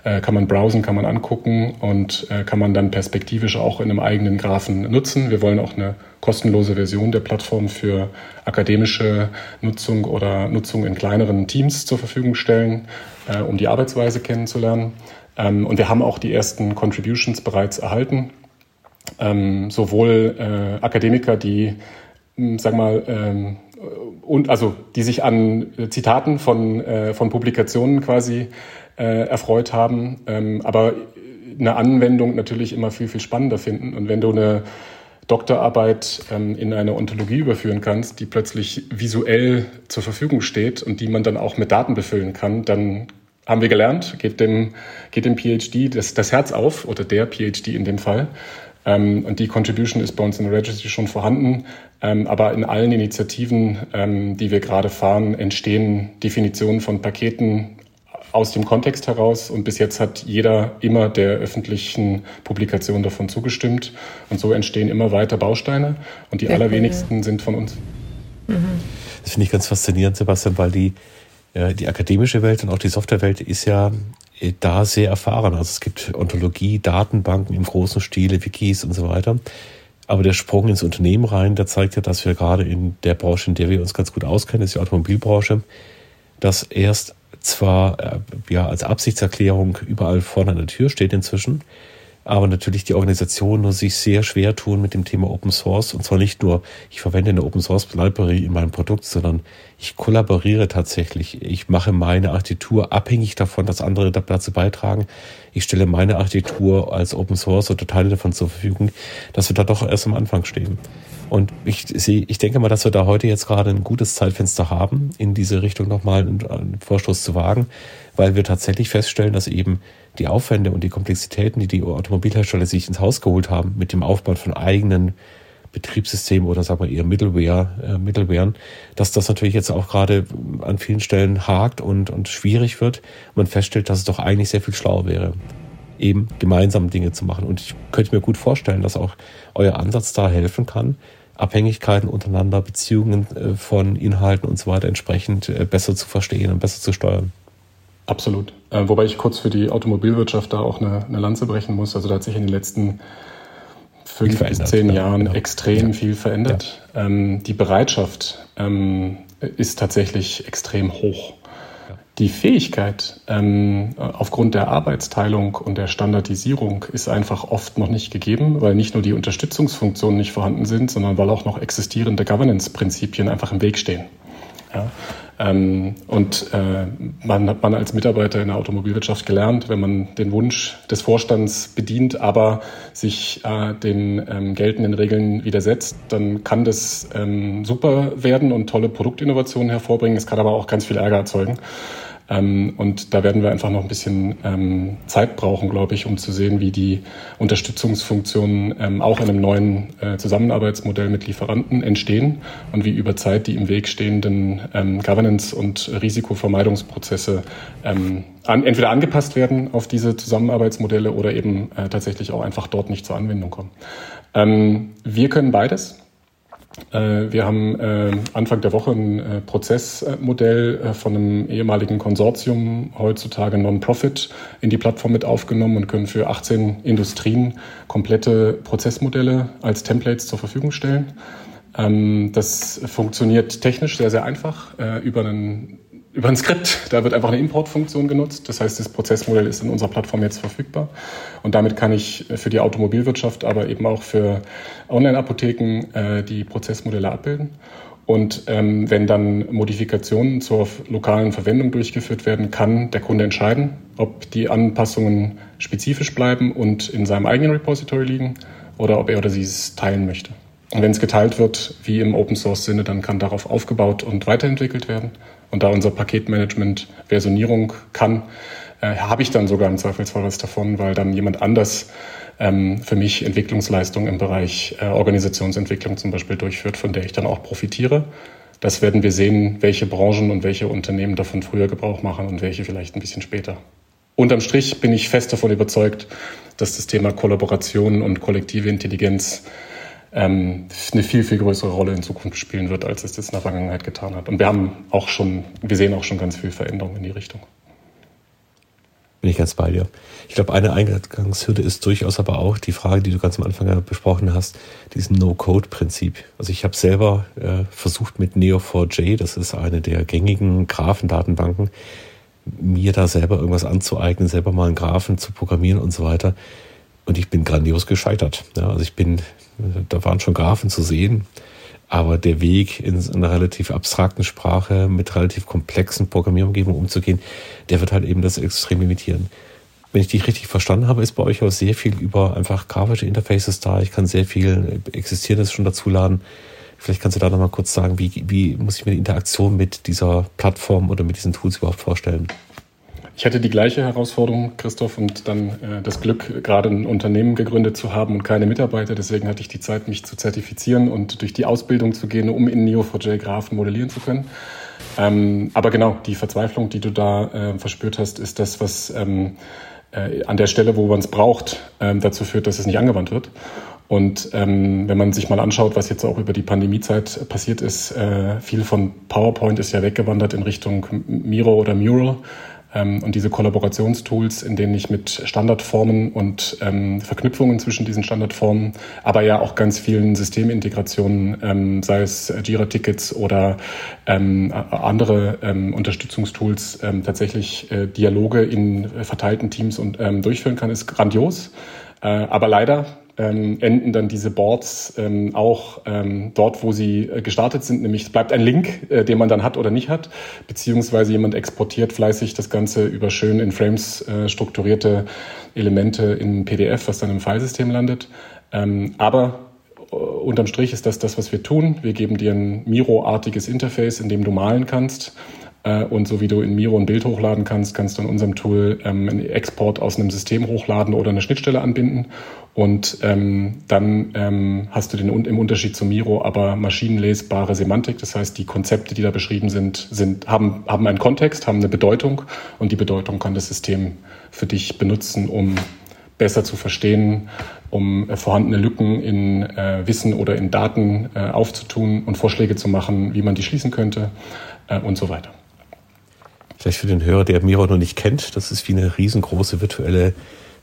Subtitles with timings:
[0.05, 3.99] äh, kann man browsen, kann man angucken und kann man dann perspektivisch auch in einem
[3.99, 5.29] eigenen Graphen nutzen.
[5.29, 8.09] Wir wollen auch eine kostenlose Version der Plattform für
[8.45, 9.29] akademische
[9.61, 12.87] Nutzung oder Nutzung in kleineren Teams zur Verfügung stellen,
[13.47, 14.93] um die Arbeitsweise kennenzulernen.
[15.37, 18.31] Ähm, und wir haben auch die ersten Contributions bereits erhalten
[19.19, 21.75] ähm, sowohl äh, Akademiker, die,
[22.35, 23.57] hm, sag mal, ähm,
[24.21, 28.47] und also die sich an Zitaten von, äh, von Publikationen quasi
[28.97, 30.93] äh, erfreut haben, ähm, aber
[31.59, 33.93] eine Anwendung natürlich immer viel, viel spannender finden.
[33.95, 34.63] Und wenn du eine
[35.27, 41.07] Doktorarbeit ähm, in eine Ontologie überführen kannst, die plötzlich visuell zur Verfügung steht und die
[41.07, 43.07] man dann auch mit Daten befüllen kann, dann
[43.45, 44.73] haben wir gelernt, geht dem,
[45.11, 48.27] geht dem PhD das, das Herz auf oder der PhD in dem Fall.
[48.85, 51.65] Ähm, und die Contribution ist bei uns in der Registry schon vorhanden.
[52.01, 57.77] Ähm, aber in allen Initiativen, ähm, die wir gerade fahren, entstehen Definitionen von Paketen
[58.33, 59.49] aus dem Kontext heraus.
[59.49, 63.93] Und bis jetzt hat jeder immer der öffentlichen Publikation davon zugestimmt.
[64.29, 65.95] Und so entstehen immer weiter Bausteine.
[66.31, 67.77] Und die allerwenigsten sind von uns.
[69.23, 70.93] Das finde ich ganz faszinierend, Sebastian, weil die,
[71.53, 73.91] äh, die akademische Welt und auch die Softwarewelt ist ja
[74.59, 75.53] da sehr erfahren.
[75.53, 79.37] Also es gibt Ontologie, Datenbanken im großen Stile, Wikis und so weiter.
[80.07, 83.49] Aber der Sprung ins Unternehmen rein, der zeigt ja, dass wir gerade in der Branche,
[83.49, 85.63] in der wir uns ganz gut auskennen, ist die Automobilbranche,
[86.39, 88.19] dass erst zwar äh,
[88.49, 91.61] ja als Absichtserklärung überall vorne an der Tür steht inzwischen,
[92.25, 96.03] aber natürlich die Organisationen nur sich sehr schwer tun mit dem Thema Open Source und
[96.03, 99.41] zwar nicht nur, ich verwende eine Open Source Library in meinem Produkt, sondern
[99.77, 101.41] ich kollaboriere tatsächlich.
[101.41, 105.07] Ich mache meine Architektur abhängig davon, dass andere dazu beitragen.
[105.51, 108.91] Ich stelle meine Architektur als Open Source oder Teile davon zur Verfügung,
[109.33, 110.77] dass wir da doch erst am Anfang stehen.
[111.29, 115.09] Und ich ich denke mal, dass wir da heute jetzt gerade ein gutes Zeitfenster haben,
[115.17, 117.67] in diese Richtung nochmal einen Vorstoß zu wagen,
[118.15, 119.81] weil wir tatsächlich feststellen, dass eben
[120.19, 124.03] die Aufwände und die Komplexitäten, die die Automobilhersteller sich ins Haus geholt haben, mit dem
[124.03, 125.13] Aufbau von eigenen
[125.73, 128.53] Betriebssystemen oder sagen wir eher Middleware, äh, Middleware,
[128.95, 130.25] dass das natürlich jetzt auch gerade
[130.61, 133.01] an vielen Stellen hakt und, und schwierig wird.
[133.35, 135.33] Man feststellt, dass es doch eigentlich sehr viel schlauer wäre,
[135.97, 137.45] eben gemeinsam Dinge zu machen.
[137.45, 139.15] Und ich könnte mir gut vorstellen, dass auch
[139.55, 140.95] euer Ansatz da helfen kann,
[141.35, 146.59] Abhängigkeiten untereinander, Beziehungen äh, von Inhalten und so weiter entsprechend äh, besser zu verstehen und
[146.59, 147.31] besser zu steuern.
[148.05, 148.53] Absolut.
[148.69, 151.95] Äh, wobei ich kurz für die Automobilwirtschaft da auch eine, eine Lanze brechen muss.
[151.95, 152.99] Also da hat sich in den letzten
[154.03, 155.33] fünf bis zehn ja, Jahren genau.
[155.33, 155.93] extrem ja.
[155.93, 156.81] viel verändert.
[156.93, 157.05] Ja.
[157.05, 161.33] Ähm, die Bereitschaft ähm, ist tatsächlich extrem hoch.
[162.19, 168.61] Die Fähigkeit ähm, aufgrund der Arbeitsteilung und der Standardisierung ist einfach oft noch nicht gegeben,
[168.61, 173.51] weil nicht nur die Unterstützungsfunktionen nicht vorhanden sind, sondern weil auch noch existierende Governance-Prinzipien einfach
[173.51, 174.05] im Weg stehen.
[175.39, 176.85] Ähm, und äh,
[177.23, 181.69] man hat man als Mitarbeiter in der Automobilwirtschaft gelernt, wenn man den Wunsch des Vorstands
[181.69, 182.61] bedient, aber
[182.93, 188.89] sich äh, den ähm, geltenden Regeln widersetzt, dann kann das ähm, super werden und tolle
[188.89, 190.17] Produktinnovationen hervorbringen.
[190.17, 191.57] Es kann aber auch ganz viel Ärger erzeugen.
[192.29, 196.17] Ähm, und da werden wir einfach noch ein bisschen ähm, Zeit brauchen, glaube ich, um
[196.17, 197.03] zu sehen, wie die
[197.37, 203.47] Unterstützungsfunktionen ähm, auch in einem neuen äh, Zusammenarbeitsmodell mit Lieferanten entstehen und wie über Zeit
[203.47, 207.43] die im Weg stehenden ähm, Governance- und Risikovermeidungsprozesse
[207.83, 212.89] ähm, an, entweder angepasst werden auf diese Zusammenarbeitsmodelle oder eben äh, tatsächlich auch einfach dort
[212.89, 213.71] nicht zur Anwendung kommen.
[214.33, 216.02] Ähm, wir können beides.
[216.91, 223.57] Äh, wir haben äh, Anfang der Woche ein äh, Prozessmodell von einem ehemaligen Konsortium, heutzutage
[223.57, 224.29] Non-Profit,
[224.61, 230.39] in die Plattform mit aufgenommen und können für 18 Industrien komplette Prozessmodelle als Templates zur
[230.39, 231.13] Verfügung stellen.
[231.77, 235.79] Ähm, das funktioniert technisch sehr, sehr einfach über einen
[236.13, 236.93] über ein Skript.
[236.93, 238.47] Da wird einfach eine Importfunktion genutzt.
[238.47, 240.89] Das heißt, das Prozessmodell ist in unserer Plattform jetzt verfügbar.
[241.41, 244.41] Und damit kann ich für die Automobilwirtschaft, aber eben auch für
[244.89, 247.49] Online-Apotheken äh, die Prozessmodelle abbilden.
[248.05, 254.29] Und ähm, wenn dann Modifikationen zur lokalen Verwendung durchgeführt werden, kann der Kunde entscheiden, ob
[254.29, 258.33] die Anpassungen spezifisch bleiben und in seinem eigenen Repository liegen
[258.77, 260.31] oder ob er oder sie es teilen möchte.
[260.73, 264.25] Und wenn es geteilt wird, wie im Open Source Sinne, dann kann darauf aufgebaut und
[264.25, 265.11] weiterentwickelt werden.
[265.51, 268.23] Und da unser Paketmanagement Versionierung kann,
[268.81, 271.91] äh, habe ich dann sogar im Zweifelsfall was davon, weil dann jemand anders
[272.39, 277.27] ähm, für mich Entwicklungsleistung im Bereich äh, Organisationsentwicklung zum Beispiel durchführt, von der ich dann
[277.27, 278.05] auch profitiere.
[278.59, 282.65] Das werden wir sehen, welche Branchen und welche Unternehmen davon früher Gebrauch machen und welche
[282.65, 283.57] vielleicht ein bisschen später.
[284.15, 286.07] Unterm Strich bin ich fest davon überzeugt,
[286.57, 289.43] dass das Thema Kollaboration und kollektive Intelligenz
[290.13, 293.41] ähm, eine viel, viel größere Rolle in Zukunft spielen wird, als es das in der
[293.41, 294.29] Vergangenheit getan hat.
[294.29, 297.41] Und wir haben auch schon, wir sehen auch schon ganz viel Veränderung in die Richtung.
[299.21, 299.87] Bin ich ganz bei dir.
[300.27, 303.83] Ich glaube, eine Eingangshürde ist durchaus aber auch die Frage, die du ganz am Anfang
[303.85, 304.59] besprochen hast,
[304.93, 306.17] diesen No-Code-Prinzip.
[306.37, 311.69] Also ich habe selber äh, versucht mit Neo4j, das ist eine der gängigen Graphendatenbanken,
[312.45, 316.35] mir da selber irgendwas anzueignen, selber mal einen Graphen zu programmieren und so weiter.
[317.05, 318.43] Und ich bin grandios gescheitert.
[318.57, 319.21] Ja, also ich bin
[319.89, 321.25] da waren schon Graphen zu sehen.
[321.89, 327.19] Aber der Weg in einer relativ abstrakten Sprache mit relativ komplexen Programmierumgebungen umzugehen,
[327.69, 329.29] der wird halt eben das extrem limitieren.
[329.91, 333.05] wenn ich dich richtig verstanden habe, ist bei euch auch sehr viel über einfach grafische
[333.05, 333.79] Interfaces da.
[333.79, 336.21] Ich kann sehr viel Existierendes schon dazuladen.
[336.79, 339.85] Vielleicht kannst du da nochmal kurz sagen, wie, wie muss ich mir die Interaktion mit
[339.85, 342.27] dieser Plattform oder mit diesen Tools überhaupt vorstellen?
[343.15, 347.77] Ich hatte die gleiche Herausforderung, Christoph, und dann äh, das Glück, gerade ein Unternehmen gegründet
[347.77, 348.95] zu haben und keine Mitarbeiter.
[348.95, 352.47] Deswegen hatte ich die Zeit, mich zu zertifizieren und durch die Ausbildung zu gehen, um
[352.47, 354.25] in Neo4j Graphen modellieren zu können.
[354.97, 359.37] Ähm, aber genau, die Verzweiflung, die du da äh, verspürt hast, ist das, was ähm,
[359.91, 363.11] äh, an der Stelle, wo man es braucht, ähm, dazu führt, dass es nicht angewandt
[363.11, 363.29] wird.
[363.87, 367.91] Und ähm, wenn man sich mal anschaut, was jetzt auch über die Pandemiezeit passiert ist,
[367.91, 372.17] äh, viel von PowerPoint ist ja weggewandert in Richtung Miro oder Mural.
[372.73, 378.73] Ähm, und diese Kollaborationstools, in denen ich mit Standardformen und ähm, Verknüpfungen zwischen diesen Standardformen,
[379.03, 383.57] aber ja auch ganz vielen Systemintegrationen, ähm, sei es Jira-Tickets oder
[384.05, 390.87] ähm, andere ähm, Unterstützungstools, ähm, tatsächlich äh, Dialoge in verteilten Teams und durchführen kann, ist
[390.87, 391.51] grandios.
[392.03, 392.85] Äh, aber leider
[393.17, 398.03] ähm, enden dann diese Boards ähm, auch ähm, dort, wo sie äh, gestartet sind, nämlich
[398.03, 400.09] es bleibt ein Link, äh, den man dann hat oder nicht hat,
[400.47, 405.05] beziehungsweise jemand exportiert fleißig das Ganze über schön in Frames äh, strukturierte
[405.53, 408.09] Elemente in PDF, was dann im Filesystem landet.
[408.51, 409.51] Ähm, aber
[409.91, 411.75] äh, unterm Strich ist das das, was wir tun.
[411.83, 415.13] Wir geben dir ein Miro-artiges Interface, in dem du malen kannst
[415.63, 418.35] äh, und so wie du in Miro ein Bild hochladen kannst, kannst du in unserem
[418.35, 422.07] Tool ähm, einen Export aus einem System hochladen oder eine Schnittstelle anbinden.
[422.55, 427.97] Und ähm, dann ähm, hast du den im Unterschied zu Miro aber maschinenlesbare Semantik.
[427.97, 431.69] Das heißt, die Konzepte, die da beschrieben sind, sind haben, haben einen Kontext, haben eine
[431.69, 432.21] Bedeutung
[432.59, 433.93] und die Bedeutung kann das System
[434.29, 435.55] für dich benutzen, um
[436.19, 437.29] besser zu verstehen,
[437.71, 442.67] um äh, vorhandene Lücken in äh, Wissen oder in Daten äh, aufzutun und Vorschläge zu
[442.67, 444.11] machen, wie man die schließen könnte
[444.67, 445.31] äh, und so weiter.
[446.59, 450.13] Vielleicht für den Hörer, der Miro noch nicht kennt, das ist wie eine riesengroße virtuelle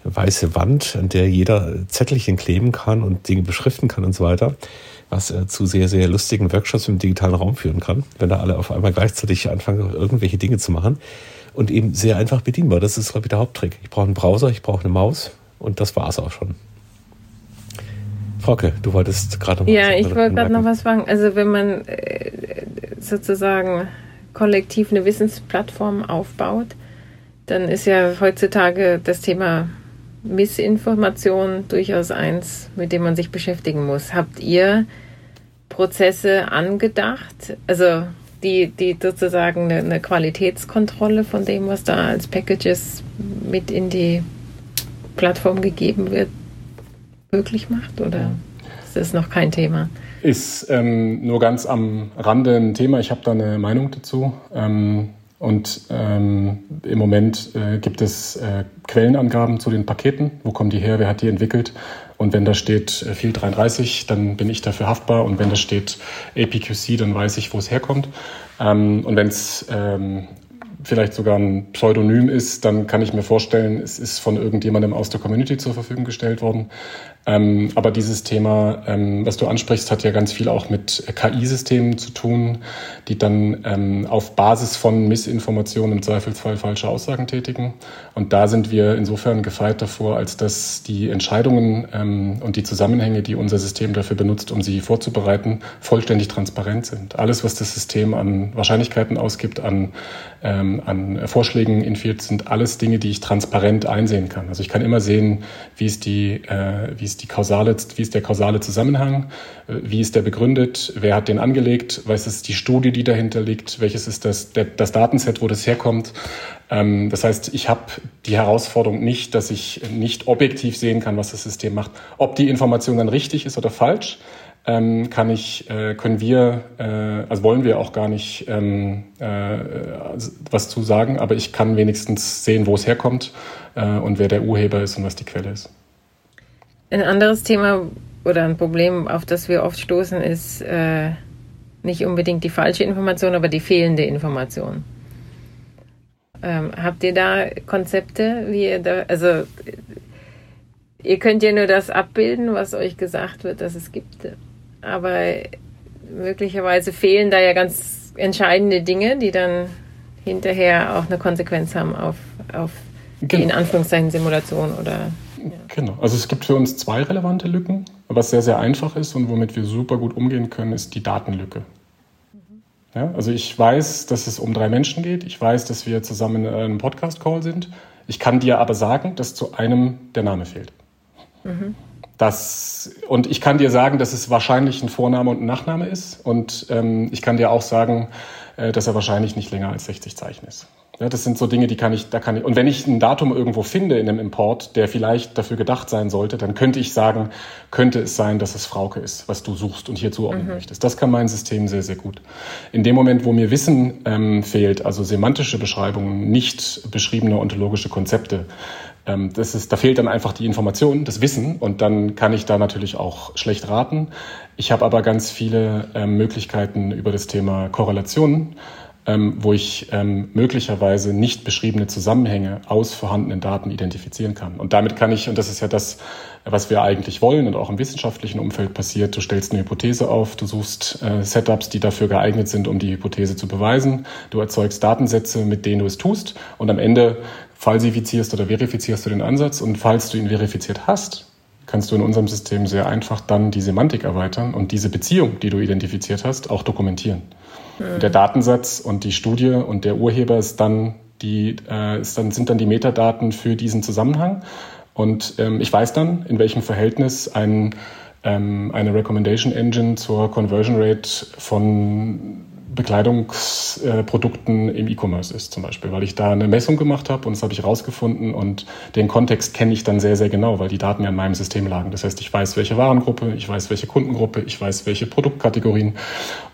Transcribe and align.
weiße 0.05 0.55
Wand, 0.55 0.97
an 0.99 1.09
der 1.09 1.29
jeder 1.29 1.87
Zettelchen 1.89 2.37
kleben 2.37 2.73
kann 2.73 3.03
und 3.03 3.29
Dinge 3.29 3.43
beschriften 3.43 3.89
kann 3.89 4.05
und 4.05 4.15
so 4.15 4.25
weiter, 4.25 4.55
was 5.11 5.31
äh, 5.31 5.47
zu 5.47 5.67
sehr, 5.67 5.89
sehr 5.89 6.09
lustigen 6.09 6.53
Workshops 6.53 6.89
im 6.89 6.99
digitalen 6.99 7.35
Raum 7.35 7.57
führen 7.57 7.81
kann, 7.81 8.05
wenn 8.19 8.29
da 8.29 8.41
alle 8.41 8.59
auf 8.59 8.71
einmal 8.71 8.93
gleichzeitig 8.93 9.51
anfangen, 9.51 9.93
irgendwelche 9.93 10.39
Dinge 10.39 10.59
zu 10.59 10.73
machen 10.73 10.99
und 11.53 11.71
eben 11.71 11.95
sehr 11.95 12.17
einfach 12.17 12.41
bedienbar. 12.41 12.81
Das 12.81 12.97
ist, 12.97 13.13
glaube 13.13 13.27
ich, 13.27 13.31
der 13.31 13.39
Haupttrick. 13.39 13.79
Ich 13.83 13.91
brauche 13.91 14.07
einen 14.07 14.15
Browser, 14.15 14.49
ich 14.49 14.63
brauche 14.63 14.85
eine 14.85 14.93
Maus 14.93 15.33
und 15.59 15.81
das 15.81 15.97
war 15.97 16.09
es 16.09 16.19
auch 16.19 16.31
schon. 16.31 16.55
Frauke, 18.41 18.73
du 18.81 18.95
wolltest 18.95 19.39
gerade 19.39 19.63
noch 19.63 19.69
Ja, 19.69 19.89
was 19.89 19.97
ich 19.97 20.15
wollte 20.15 20.35
gerade 20.35 20.53
noch 20.53 20.65
was 20.65 20.83
fragen. 20.83 21.05
Also 21.07 21.35
wenn 21.35 21.49
man 21.49 21.85
äh, 21.87 22.33
sozusagen 22.99 23.89
kollektiv 24.33 24.91
eine 24.91 25.05
Wissensplattform 25.05 26.05
aufbaut, 26.05 26.69
dann 27.47 27.69
ist 27.69 27.85
ja 27.85 28.13
heutzutage 28.21 29.01
das 29.03 29.21
Thema 29.21 29.69
Missinformation 30.23 31.65
durchaus 31.69 32.11
eins, 32.11 32.71
mit 32.77 32.93
dem 32.93 33.03
man 33.03 33.17
sich 33.17 33.31
beschäftigen 33.31 33.87
muss. 33.87 34.15
Habt 34.15 34.41
ihr 34.41 34.87
Prozesse 35.69 36.51
angedacht? 36.53 37.57
Also 37.67 38.05
die, 38.43 38.69
die 38.69 38.97
sozusagen 39.01 39.65
eine, 39.71 39.79
eine 39.79 40.01
Qualitätskontrolle 40.01 41.25
von 41.25 41.45
dem, 41.45 41.69
was 41.69 41.85
da 41.85 42.09
als 42.09 42.27
Packages 42.27 43.03
mit 43.51 43.71
in 43.71 43.91
die 43.91 44.23
Plattform 45.17 45.61
gegeben 45.61 46.11
wird, 46.11 46.29
möglich 47.31 47.71
macht? 47.71 48.01
Oder 48.01 48.31
ist 48.85 48.97
das 48.97 49.13
noch 49.13 49.31
kein 49.31 49.51
Thema? 49.51 49.89
Ist 50.23 50.69
ähm, 50.69 51.27
nur 51.27 51.41
ganz 51.41 51.65
am 51.65 52.11
Rande 52.17 52.57
ein 52.57 52.75
Thema. 52.75 53.01
Ich 53.01 53.11
habe 53.11 53.21
da 53.25 53.31
eine 53.31 53.59
Meinung 53.59 53.91
dazu. 53.91 54.35
Ähm, 54.55 55.11
und 55.41 55.87
ähm, 55.89 56.65
im 56.83 56.99
Moment 56.99 57.55
äh, 57.55 57.79
gibt 57.79 58.03
es 58.03 58.37
äh, 58.37 58.65
Quellenangaben 58.87 59.59
zu 59.59 59.71
den 59.71 59.87
Paketen. 59.87 60.33
Wo 60.45 60.53
kommen 60.53 60.69
die 60.69 60.81
her? 60.81 60.99
Wer 60.99 61.09
hat 61.09 61.23
die 61.23 61.29
entwickelt? 61.29 61.73
Und 62.19 62.35
wenn 62.35 62.45
da 62.45 62.53
steht 62.53 63.03
äh, 63.03 63.15
Field 63.15 63.41
33, 63.41 64.05
dann 64.05 64.37
bin 64.37 64.51
ich 64.51 64.61
dafür 64.61 64.87
haftbar. 64.87 65.25
Und 65.25 65.39
wenn 65.39 65.49
da 65.49 65.57
steht 65.57 65.97
APQC, 66.37 66.99
dann 66.99 67.15
weiß 67.15 67.39
ich, 67.39 67.55
wo 67.55 67.59
es 67.59 67.71
herkommt. 67.71 68.09
Ähm, 68.61 69.03
und 69.07 69.17
wenn 69.17 69.29
es 69.29 69.65
ähm, 69.71 70.29
vielleicht 70.83 71.15
sogar 71.15 71.37
ein 71.39 71.73
Pseudonym 71.73 72.29
ist, 72.29 72.65
dann 72.65 72.87
kann 72.87 73.03
ich 73.03 73.13
mir 73.13 73.23
vorstellen, 73.23 73.81
es 73.83 73.99
ist 73.99 74.19
von 74.19 74.37
irgendjemandem 74.37 74.93
aus 74.93 75.11
der 75.11 75.21
Community 75.21 75.57
zur 75.57 75.75
Verfügung 75.75 76.05
gestellt 76.05 76.43
worden. 76.43 76.71
Ähm, 77.27 77.71
aber 77.75 77.91
dieses 77.91 78.23
Thema, 78.23 78.83
ähm, 78.87 79.27
was 79.27 79.37
du 79.37 79.47
ansprichst, 79.47 79.91
hat 79.91 80.03
ja 80.05 80.11
ganz 80.11 80.33
viel 80.33 80.49
auch 80.49 80.71
mit 80.71 81.05
KI-Systemen 81.15 81.99
zu 81.99 82.13
tun, 82.13 82.59
die 83.09 83.19
dann 83.19 83.63
ähm, 83.65 84.07
auf 84.07 84.37
Basis 84.37 84.77
von 84.77 85.07
Missinformationen 85.07 85.99
im 85.99 86.03
Zweifelsfall 86.03 86.57
falsche 86.57 86.89
Aussagen 86.89 87.27
tätigen. 87.27 87.75
Und 88.15 88.33
da 88.33 88.49
sind 88.49 88.71
wir 88.71 88.95
insofern 88.95 89.43
gefeit 89.43 89.83
davor, 89.83 90.17
als 90.17 90.39
dass 90.39 90.83
die 90.83 91.11
Entscheidungen 91.11 91.87
ähm, 91.93 92.39
und 92.41 92.57
die 92.57 92.63
Zusammenhänge, 92.63 93.21
die 93.21 93.35
unser 93.35 93.59
System 93.59 93.93
dafür 93.93 94.17
benutzt, 94.17 94.51
um 94.51 94.63
sie 94.63 94.81
vorzubereiten, 94.81 95.61
vollständig 95.81 96.29
transparent 96.29 96.87
sind. 96.87 97.19
Alles, 97.19 97.45
was 97.45 97.55
das 97.55 97.75
System 97.75 98.15
an 98.15 98.57
Wahrscheinlichkeiten 98.57 99.19
ausgibt, 99.19 99.61
an, 99.61 99.91
ähm, 100.43 100.70
an 100.79 101.27
Vorschlägen 101.27 101.83
infiziert, 101.83 102.23
sind 102.23 102.47
alles 102.47 102.79
Dinge, 102.79 103.01
die 103.01 103.11
ich 103.11 103.19
transparent 103.19 103.87
einsehen 103.87 104.29
kann. 104.29 104.49
Also 104.49 104.63
ich 104.63 104.69
kann 104.69 104.83
immer 104.83 105.01
sehen, 105.01 105.43
wie 105.77 105.87
ist 105.87 106.05
die, 106.05 106.43
äh, 106.47 106.93
wie 106.97 107.05
ist 107.05 107.23
die 107.23 107.27
kausale, 107.27 107.75
wie 107.97 108.03
ist 108.03 108.15
der 108.15 108.23
kausale 108.23 108.61
Zusammenhang, 108.61 109.31
äh, 109.67 109.75
wie 109.83 110.01
ist 110.01 110.15
der 110.15 110.23
begründet, 110.23 110.93
wer 110.97 111.17
hat 111.17 111.27
den 111.27 111.39
angelegt, 111.39 112.03
was 112.05 112.27
ist 112.29 112.47
die 112.47 112.55
Studie, 112.55 112.93
die 112.93 113.03
dahinter 113.03 113.41
liegt, 113.41 113.81
welches 113.81 114.07
ist 114.07 114.25
das, 114.25 114.53
der, 114.53 114.67
das 114.67 114.93
Datenset, 114.93 115.43
wo 115.43 115.49
das 115.49 115.67
herkommt. 115.67 116.13
Ähm, 116.71 117.11
das 117.11 117.25
heißt, 117.25 117.53
ich 117.55 117.69
habe 117.69 117.81
die 118.27 118.37
Herausforderung 118.37 119.03
nicht, 119.03 119.35
dass 119.35 119.51
ich 119.51 119.83
nicht 119.91 120.29
objektiv 120.29 120.77
sehen 120.77 121.01
kann, 121.01 121.17
was 121.17 121.33
das 121.33 121.43
System 121.43 121.75
macht. 121.75 121.91
Ob 122.19 122.37
die 122.37 122.49
Information 122.49 122.99
dann 122.99 123.09
richtig 123.09 123.47
ist 123.47 123.59
oder 123.59 123.71
falsch, 123.71 124.19
ähm, 124.67 125.11
kann 125.11 125.31
ich, 125.31 125.69
äh, 125.71 125.95
können 125.95 126.21
wir, 126.21 126.65
äh, 126.79 126.83
also 127.29 127.43
wollen 127.43 127.65
wir 127.65 127.79
auch 127.79 127.93
gar 127.93 128.09
nicht 128.09 128.47
ähm, 128.49 129.05
äh, 129.19 129.59
was 130.51 130.69
zu 130.69 130.83
sagen, 130.83 131.19
aber 131.19 131.35
ich 131.35 131.53
kann 131.53 131.77
wenigstens 131.77 132.45
sehen, 132.45 132.67
wo 132.67 132.75
es 132.75 132.87
herkommt 132.87 133.33
äh, 133.75 133.85
und 133.85 134.19
wer 134.19 134.29
der 134.29 134.43
Urheber 134.43 134.83
ist 134.83 134.97
und 134.97 135.05
was 135.05 135.17
die 135.17 135.25
Quelle 135.25 135.51
ist. 135.51 135.71
Ein 136.91 137.03
anderes 137.03 137.43
Thema 137.43 137.83
oder 138.25 138.45
ein 138.45 138.57
Problem, 138.57 139.09
auf 139.09 139.25
das 139.25 139.49
wir 139.49 139.63
oft 139.63 139.79
stoßen, 139.79 140.21
ist 140.21 140.61
äh, 140.61 141.11
nicht 141.83 142.05
unbedingt 142.05 142.45
die 142.45 142.51
falsche 142.51 142.85
Information, 142.85 143.35
aber 143.35 143.49
die 143.49 143.61
fehlende 143.61 144.05
Information. 144.05 144.85
Ähm, 146.43 146.73
habt 146.77 147.03
ihr 147.05 147.15
da 147.15 147.47
Konzepte, 147.67 148.47
wie 148.49 148.65
ihr 148.65 148.79
da, 148.79 149.05
also 149.09 149.45
ihr 151.03 151.19
könnt 151.19 151.43
ja 151.43 151.53
nur 151.53 151.67
das 151.67 151.91
abbilden, 151.91 152.55
was 152.55 152.75
euch 152.75 152.97
gesagt 152.97 153.45
wird, 153.45 153.61
dass 153.61 153.75
es 153.75 153.93
gibt, 153.93 154.27
aber 154.83 155.35
möglicherweise 156.11 156.93
fehlen 156.93 157.31
da 157.31 157.41
ja 157.41 157.53
ganz 157.53 158.13
entscheidende 158.17 158.83
Dinge, 158.83 159.19
die 159.19 159.31
dann 159.31 159.67
hinterher 160.25 160.99
auch 160.99 161.07
eine 161.07 161.19
Konsequenz 161.19 161.75
haben 161.75 161.95
auf, 161.95 162.17
auf 162.53 162.73
die 163.21 163.29
genau. 163.29 163.45
in 163.45 163.53
Anführungszeichen 163.53 164.11
Simulation 164.11 164.73
oder 164.75 165.11
Genau. 165.69 165.97
Also 166.01 166.17
es 166.17 166.29
gibt 166.29 166.45
für 166.45 166.55
uns 166.55 166.77
zwei 166.77 167.03
relevante 167.03 167.49
Lücken. 167.49 167.85
Was 168.09 168.31
sehr, 168.31 168.43
sehr 168.43 168.59
einfach 168.59 168.97
ist 168.97 169.15
und 169.15 169.29
womit 169.29 169.57
wir 169.57 169.65
super 169.65 169.97
gut 169.97 170.17
umgehen 170.17 170.51
können, 170.51 170.73
ist 170.73 170.95
die 170.95 171.03
Datenlücke. 171.03 171.63
Ja, 172.95 173.13
also 173.15 173.31
ich 173.31 173.57
weiß, 173.57 174.07
dass 174.07 174.27
es 174.27 174.41
um 174.41 174.53
drei 174.53 174.69
Menschen 174.69 175.03
geht. 175.03 175.23
Ich 175.25 175.41
weiß, 175.41 175.65
dass 175.65 175.87
wir 175.87 176.03
zusammen 176.03 176.45
in 176.45 176.53
einem 176.53 176.79
Podcast-Call 176.79 177.43
sind. 177.43 177.71
Ich 178.09 178.19
kann 178.19 178.41
dir 178.41 178.59
aber 178.59 178.75
sagen, 178.75 179.15
dass 179.15 179.35
zu 179.35 179.55
einem 179.55 179.99
der 180.15 180.25
Name 180.25 180.45
fehlt. 180.45 180.73
Mhm. 181.45 181.77
Das, 182.21 182.91
und 183.09 183.27
ich 183.29 183.41
kann 183.41 183.57
dir 183.57 183.71
sagen, 183.71 183.97
dass 183.97 184.13
es 184.13 184.29
wahrscheinlich 184.29 184.83
ein 184.83 184.91
Vorname 184.91 185.31
und 185.31 185.41
ein 185.41 185.47
Nachname 185.47 185.87
ist. 185.87 186.21
Und 186.23 186.67
ähm, 186.69 187.09
ich 187.13 187.23
kann 187.23 187.39
dir 187.39 187.51
auch 187.51 187.63
sagen, 187.63 188.09
äh, 188.59 188.73
dass 188.73 188.87
er 188.87 188.95
wahrscheinlich 188.95 189.37
nicht 189.37 189.51
länger 189.51 189.71
als 189.71 189.87
60 189.87 190.19
Zeichen 190.19 190.47
ist. 190.47 190.67
Ja, 190.99 191.09
das 191.09 191.25
sind 191.25 191.39
so 191.39 191.47
Dinge, 191.47 191.67
die 191.67 191.79
kann 191.79 191.95
ich, 191.95 192.11
da 192.11 192.21
kann 192.21 192.37
ich, 192.37 192.45
und 192.45 192.57
wenn 192.57 192.67
ich 192.67 192.87
ein 192.87 193.01
Datum 193.01 193.35
irgendwo 193.35 193.63
finde 193.63 193.99
in 193.99 194.07
einem 194.07 194.19
Import, 194.19 194.77
der 194.77 194.87
vielleicht 194.87 195.39
dafür 195.39 195.57
gedacht 195.57 195.89
sein 195.89 196.11
sollte, 196.11 196.37
dann 196.37 196.53
könnte 196.53 196.79
ich 196.79 196.93
sagen, 196.93 197.31
könnte 197.71 198.01
es 198.01 198.17
sein, 198.17 198.39
dass 198.39 198.55
es 198.55 198.67
Frauke 198.67 199.01
ist, 199.01 199.27
was 199.27 199.43
du 199.43 199.55
suchst 199.55 199.89
und 199.89 199.97
hier 199.97 200.13
zuordnen 200.13 200.47
mhm. 200.47 200.53
möchtest. 200.53 200.85
Das 200.85 200.99
kann 200.99 201.11
mein 201.11 201.27
System 201.27 201.69
sehr, 201.69 201.83
sehr 201.83 201.97
gut. 201.97 202.21
In 202.71 202.83
dem 202.83 202.95
Moment, 202.97 203.25
wo 203.25 203.33
mir 203.33 203.51
Wissen 203.51 204.03
ähm, 204.05 204.43
fehlt, 204.43 204.85
also 204.85 205.03
semantische 205.03 205.57
Beschreibungen, 205.57 206.31
nicht 206.31 206.91
beschriebene 206.91 207.39
ontologische 207.39 207.89
Konzepte, 207.89 208.45
das 209.33 209.55
ist, 209.55 209.73
da 209.73 209.77
fehlt 209.77 209.99
dann 209.99 210.09
einfach 210.09 210.33
die 210.33 210.47
Information, 210.47 211.05
das 211.05 211.21
Wissen 211.21 211.57
und 211.57 211.81
dann 211.81 212.15
kann 212.15 212.33
ich 212.33 212.45
da 212.47 212.59
natürlich 212.59 212.97
auch 212.97 213.37
schlecht 213.37 213.69
raten. 213.69 214.09
Ich 214.57 214.73
habe 214.73 214.85
aber 214.85 215.03
ganz 215.03 215.31
viele 215.31 215.89
ähm, 215.95 216.17
Möglichkeiten 216.17 216.93
über 216.93 217.13
das 217.13 217.27
Thema 217.27 217.69
Korrelationen, 217.69 218.57
ähm, 219.07 219.39
wo 219.39 219.53
ich 219.53 219.89
ähm, 219.93 220.29
möglicherweise 220.35 221.15
nicht 221.15 221.45
beschriebene 221.45 221.87
Zusammenhänge 221.87 222.61
aus 222.67 222.93
vorhandenen 222.93 223.41
Daten 223.41 223.71
identifizieren 223.71 224.35
kann. 224.35 224.61
Und 224.61 224.73
damit 224.73 224.97
kann 224.97 225.11
ich, 225.11 225.29
und 225.29 225.39
das 225.39 225.51
ist 225.51 225.61
ja 225.61 225.69
das, 225.69 225.99
was 226.45 226.71
wir 226.71 226.83
eigentlich 226.83 227.23
wollen 227.23 227.47
und 227.47 227.57
auch 227.57 227.71
im 227.71 227.79
wissenschaftlichen 227.79 228.39
Umfeld 228.39 228.75
passiert, 228.75 229.17
du 229.17 229.21
stellst 229.21 229.53
eine 229.53 229.63
Hypothese 229.63 230.09
auf, 230.09 230.37
du 230.37 230.47
suchst 230.47 231.03
äh, 231.03 231.23
Setups, 231.23 231.71
die 231.71 231.81
dafür 231.81 232.09
geeignet 232.09 232.49
sind, 232.49 232.69
um 232.69 232.79
die 232.79 232.93
Hypothese 232.93 233.37
zu 233.37 233.49
beweisen, 233.49 234.07
du 234.31 234.41
erzeugst 234.41 234.83
Datensätze, 234.83 235.45
mit 235.45 235.67
denen 235.67 235.81
du 235.81 235.87
es 235.87 235.99
tust 235.99 236.35
und 236.59 236.71
am 236.71 236.79
Ende 236.79 237.19
falsifizierst 237.61 238.33
oder 238.33 238.47
verifizierst 238.47 239.05
du 239.05 239.11
den 239.11 239.21
Ansatz 239.21 239.61
und 239.61 239.77
falls 239.77 240.09
du 240.09 240.17
ihn 240.17 240.31
verifiziert 240.31 240.87
hast, 240.87 241.27
kannst 241.67 241.91
du 241.91 241.95
in 241.95 242.01
unserem 242.01 242.27
System 242.27 242.67
sehr 242.67 242.87
einfach 242.87 243.21
dann 243.21 243.51
die 243.51 243.61
Semantik 243.61 244.03
erweitern 244.03 244.55
und 244.55 244.73
diese 244.73 244.89
Beziehung, 244.89 245.41
die 245.41 245.51
du 245.51 245.59
identifiziert 245.59 246.25
hast, 246.25 246.49
auch 246.49 246.63
dokumentieren. 246.63 247.21
Mhm. 247.79 248.01
Der 248.01 248.09
Datensatz 248.09 248.81
und 248.81 249.05
die 249.05 249.13
Studie 249.13 249.51
und 249.51 249.85
der 249.85 249.99
Urheber 249.99 250.39
ist 250.39 250.59
dann 250.59 250.95
die, 251.21 251.57
äh, 251.71 252.01
ist 252.01 252.17
dann, 252.17 252.31
sind 252.31 252.49
dann 252.49 252.57
die 252.57 252.65
Metadaten 252.65 253.31
für 253.31 253.57
diesen 253.57 253.83
Zusammenhang. 253.83 254.43
Und 254.95 255.35
ähm, 255.37 255.61
ich 255.61 255.71
weiß 255.71 255.93
dann, 255.93 256.25
in 256.31 256.39
welchem 256.39 256.63
Verhältnis 256.63 257.29
ein, 257.29 257.75
ähm, 258.25 258.71
eine 258.73 258.95
Recommendation 258.95 259.53
Engine 259.53 259.97
zur 259.97 260.31
Conversion 260.31 260.81
Rate 260.81 261.11
von 261.37 262.47
Bekleidungsprodukten 262.73 264.69
im 264.69 264.89
E-Commerce 264.89 265.35
ist 265.35 265.53
zum 265.53 265.63
Beispiel, 265.63 265.91
weil 265.91 266.03
ich 266.03 266.15
da 266.15 266.31
eine 266.33 266.47
Messung 266.47 266.77
gemacht 266.77 267.11
habe 267.11 267.27
und 267.27 267.35
das 267.35 267.43
habe 267.43 267.53
ich 267.53 267.65
rausgefunden 267.65 268.33
und 268.33 268.67
den 268.95 269.09
Kontext 269.09 269.55
kenne 269.55 269.73
ich 269.73 269.83
dann 269.83 269.99
sehr, 269.99 270.17
sehr 270.17 270.29
genau, 270.29 270.59
weil 270.59 270.69
die 270.69 270.79
Daten 270.79 271.03
ja 271.03 271.09
in 271.09 271.17
meinem 271.17 271.35
System 271.35 271.67
lagen. 271.67 271.91
Das 271.91 272.05
heißt, 272.05 272.21
ich 272.21 272.33
weiß, 272.33 272.57
welche 272.57 272.77
Warengruppe, 272.77 273.35
ich 273.35 273.49
weiß, 273.49 273.71
welche 273.71 273.87
Kundengruppe, 273.87 274.43
ich 274.43 274.61
weiß, 274.61 274.87
welche 274.87 275.07
Produktkategorien 275.07 275.95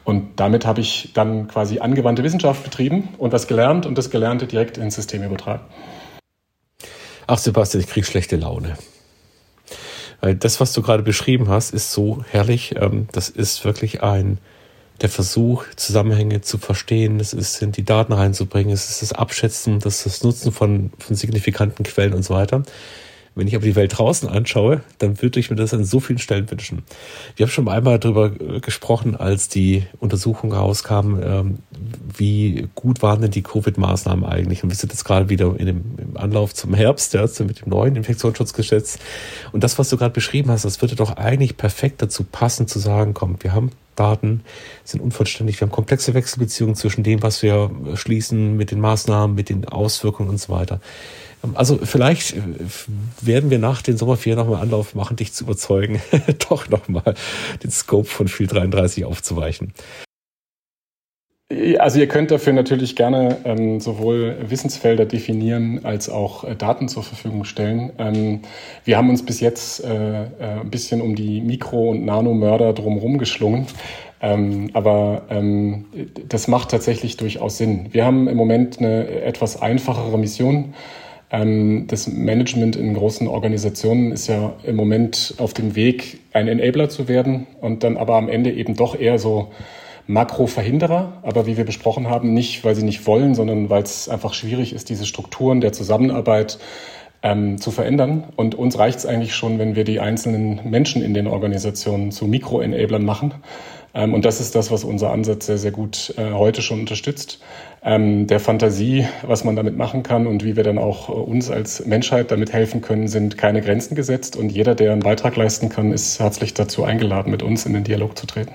und 0.05 0.41
damit 0.41 0.65
habe 0.65 0.81
ich 0.81 1.11
dann 1.15 1.49
quasi 1.49 1.81
angewandte 1.81 2.25
Wissenschaft 2.25 2.65
betrieben 2.65 3.09
und 3.19 3.33
was 3.33 3.47
gelernt 3.47 3.85
und 3.85 3.99
das 3.99 4.11
Gelernte 4.11 4.47
direkt 4.47 4.79
ins 4.79 4.95
System 4.95 5.23
übertragen. 5.23 5.65
Ach 7.27 7.39
Sebastian, 7.39 7.83
ich 7.83 7.91
kriege 7.91 8.07
schlechte 8.07 8.37
Laune. 8.37 8.77
Weil 10.21 10.35
das, 10.37 10.61
was 10.61 10.73
du 10.73 10.81
gerade 10.81 11.03
beschrieben 11.03 11.49
hast, 11.49 11.75
ist 11.75 11.93
so 11.93 12.25
herrlich. 12.31 12.75
Ähm, 12.81 13.09
das 13.13 13.29
ist 13.29 13.65
wirklich 13.65 14.03
ein 14.03 14.39
der 15.01 15.09
Versuch, 15.09 15.65
Zusammenhänge 15.77 16.41
zu 16.41 16.59
verstehen, 16.59 17.21
es 17.21 17.33
ist, 17.33 17.55
sind 17.55 17.77
die 17.77 17.85
Daten 17.85 18.13
reinzubringen, 18.13 18.73
es 18.73 18.89
ist 18.89 19.03
das 19.03 19.13
Abschätzen, 19.13 19.81
das, 19.81 20.05
das 20.05 20.23
Nutzen 20.23 20.53
von, 20.53 20.91
von 20.99 21.17
signifikanten 21.17 21.85
Quellen 21.85 22.15
und 22.15 22.25
so 22.25 22.35
weiter. 22.35 22.63
Wenn 23.37 23.47
ich 23.47 23.55
aber 23.55 23.67
die 23.67 23.77
Welt 23.77 23.97
draußen 23.97 24.31
anschaue, 24.31 24.81
dann 24.99 25.21
würde 25.21 25.39
ich 25.39 25.51
mir 25.51 25.57
das 25.57 25.75
an 25.75 25.85
so 25.85 26.01
vielen 26.01 26.19
Stellen 26.19 26.51
wünschen. 26.51 26.83
Wir 27.37 27.45
haben 27.45 27.51
schon 27.53 27.69
einmal 27.69 27.99
darüber 27.99 28.33
äh, 28.41 28.61
gesprochen, 28.61 29.15
als 29.15 29.51
die 29.51 29.85
Untersuchung 30.01 30.55
rauskam, 30.55 31.21
ähm, 31.23 31.59
wie 32.17 32.67
gut 32.75 33.03
waren 33.03 33.21
denn 33.21 33.31
die 33.31 33.43
Covid-Maßnahmen 33.43 34.25
eigentlich? 34.25 34.65
Und 34.65 34.71
wir 34.71 34.77
sind 34.77 34.91
jetzt 34.91 35.05
gerade 35.05 35.29
wieder 35.29 35.55
in 35.59 35.67
dem, 35.67 35.83
im 35.99 36.17
Anlauf 36.17 36.55
zum 36.55 36.73
Herbst, 36.73 37.13
ja, 37.13 37.27
mit 37.41 37.61
dem 37.61 37.69
neuen 37.69 37.95
Infektionsschutzgesetz. 37.97 38.99
Und 39.53 39.63
das, 39.63 39.79
was 39.79 39.91
du 39.91 39.99
gerade 39.99 40.15
beschrieben 40.15 40.51
hast, 40.51 40.65
das 40.65 40.81
würde 40.81 40.97
doch 40.97 41.19
eigentlich 41.19 41.59
perfekt 41.59 42.01
dazu 42.01 42.25
passen, 42.25 42.67
zu 42.67 42.79
sagen, 42.79 43.13
komm, 43.13 43.37
wir 43.41 43.53
haben 43.53 43.71
Daten 43.97 44.43
sind 44.85 45.01
unvollständig. 45.01 45.61
Wir 45.61 45.67
haben 45.67 45.73
komplexe 45.73 46.15
Wechselbeziehungen 46.15 46.77
zwischen 46.77 47.03
dem, 47.03 47.23
was 47.23 47.43
wir 47.43 47.71
schließen, 47.95 48.57
mit 48.57 48.71
den 48.71 48.81
Maßnahmen, 48.81 49.35
mit 49.35 49.49
den 49.49 49.65
Auswirkungen 49.67 50.29
und 50.29 50.41
so 50.41 50.53
weiter. 50.53 50.81
Also 51.55 51.79
vielleicht 51.83 52.35
äh, 52.35 52.41
werden 53.21 53.51
wir 53.51 53.59
nach 53.59 53.83
den 53.83 53.97
Sommerferien 53.97 54.39
nochmal 54.39 54.63
Anlauf 54.63 54.95
machen, 54.95 55.17
dich 55.17 55.33
zu 55.33 55.45
überzeugen, 55.45 56.01
doch 56.49 56.69
nochmal 56.69 57.15
den 57.63 57.71
Scope 57.71 58.09
von 58.09 58.29
Field 58.29 58.53
33 58.53 59.05
aufzuweichen. 59.05 59.73
Also 61.79 62.01
ihr 62.01 62.09
könnt 62.09 62.33
dafür 62.33 62.53
natürlich 62.53 62.97
gerne 62.97 63.37
ähm, 63.45 63.79
sowohl 63.79 64.37
Wissensfelder 64.49 65.07
definieren 65.07 65.85
als 65.85 66.09
auch 66.09 66.43
äh, 66.43 66.57
Daten 66.57 66.89
zur 66.89 67.05
Verfügung 67.05 67.45
stellen. 67.45 67.93
Ähm, 67.99 68.41
wir 68.85 68.97
haben 68.97 69.11
uns 69.11 69.25
bis 69.25 69.39
jetzt 69.39 69.85
äh, 69.85 70.25
äh, 70.25 70.27
ein 70.63 70.71
bisschen 70.71 71.01
um 71.01 71.15
die 71.15 71.41
Mikro- 71.41 71.91
und 71.91 72.05
Nanomörder 72.05 72.73
drumherum 72.73 73.19
geschlungen. 73.19 73.69
Ähm, 74.21 74.71
aber 74.73 75.23
ähm, 75.31 75.85
das 76.29 76.49
macht 76.49 76.73
tatsächlich 76.73 77.17
durchaus 77.17 77.59
Sinn. 77.59 77.91
Wir 77.93 78.05
haben 78.05 78.27
im 78.27 78.37
Moment 78.37 78.79
eine 78.79 79.09
etwas 79.09 79.63
einfachere 79.63 80.19
Mission. 80.19 80.75
Ähm, 81.31 81.87
das 81.89 82.07
Management 82.07 82.77
in 82.77 82.95
großen 82.95 83.27
Organisationen 83.27 84.13
ist 84.13 84.29
ja 84.29 84.55
im 84.65 84.77
Moment 84.77 85.35
auf 85.39 85.55
dem 85.55 85.75
Weg, 85.75 86.21
ein 86.33 86.49
Enabler 86.49 86.89
zu 86.89 87.09
werden 87.09 87.47
und 87.61 87.83
dann 87.83 87.97
aber 87.97 88.17
am 88.17 88.29
Ende 88.29 88.53
eben 88.53 88.77
doch 88.77 88.99
eher 88.99 89.19
so 89.19 89.49
Makroverhinderer, 90.07 91.21
aber 91.23 91.47
wie 91.47 91.57
wir 91.57 91.65
besprochen 91.65 92.09
haben, 92.09 92.33
nicht, 92.33 92.65
weil 92.65 92.77
sie 92.77 92.85
nicht 92.85 93.07
wollen, 93.07 93.35
sondern 93.35 93.71
weil 93.71 93.83
es 93.83 94.09
einfach 94.09 94.35
schwierig 94.35 94.73
ist, 94.73 94.89
diese 94.89 95.05
Strukturen 95.05 95.61
der 95.61 95.73
Zusammenarbeit 95.73 96.59
ähm, 97.23 97.59
zu 97.59 97.73
verändern. 97.73 98.25
Und 98.37 98.55
uns 98.55 98.79
reicht 98.79 98.99
es 98.99 99.07
eigentlich 99.07 99.35
schon, 99.35 99.59
wenn 99.59 99.75
wir 99.75 99.83
die 99.83 99.99
einzelnen 99.99 100.61
Menschen 100.71 101.03
in 101.03 101.13
den 101.13 101.27
Organisationen 101.27 102.13
zu 102.13 102.27
Mikro-Enablern 102.27 103.05
machen. 103.05 103.35
Ähm, 103.95 104.15
und 104.15 104.25
das 104.25 104.41
ist 104.41 104.55
das, 104.55 104.71
was 104.71 104.85
unser 104.85 105.11
Ansatz 105.11 105.47
sehr, 105.47 105.59
sehr 105.59 105.73
gut 105.73 106.15
äh, 106.19 106.31
heute 106.33 106.63
schon 106.63 106.81
unterstützt. 106.81 107.41
Ähm, 107.87 108.27
der 108.27 108.41
Fantasie, 108.41 109.07
was 109.23 109.45
man 109.45 109.55
damit 109.55 109.77
machen 109.77 110.03
kann 110.03 110.27
und 110.27 110.43
wie 110.43 110.57
wir 110.57 110.65
dann 110.65 110.77
auch 110.77 111.09
äh, 111.09 111.13
uns 111.13 111.53
als 111.53 111.87
Menschheit 111.87 112.33
damit 112.33 112.53
helfen 112.53 112.81
können, 112.81 113.07
sind 113.07 113.39
keine 113.39 113.61
Grenzen 113.61 113.95
gesetzt. 113.95 114.35
Und 114.35 114.51
jeder, 114.51 114.75
der 114.75 114.91
einen 114.91 115.03
Beitrag 115.03 115.37
leisten 115.37 115.69
kann, 115.69 115.93
ist 115.93 116.19
herzlich 116.19 116.53
dazu 116.53 116.83
eingeladen, 116.83 117.31
mit 117.31 117.45
uns 117.45 117.65
in 117.65 117.75
den 117.75 117.85
Dialog 117.85 118.19
zu 118.19 118.27
treten. 118.27 118.51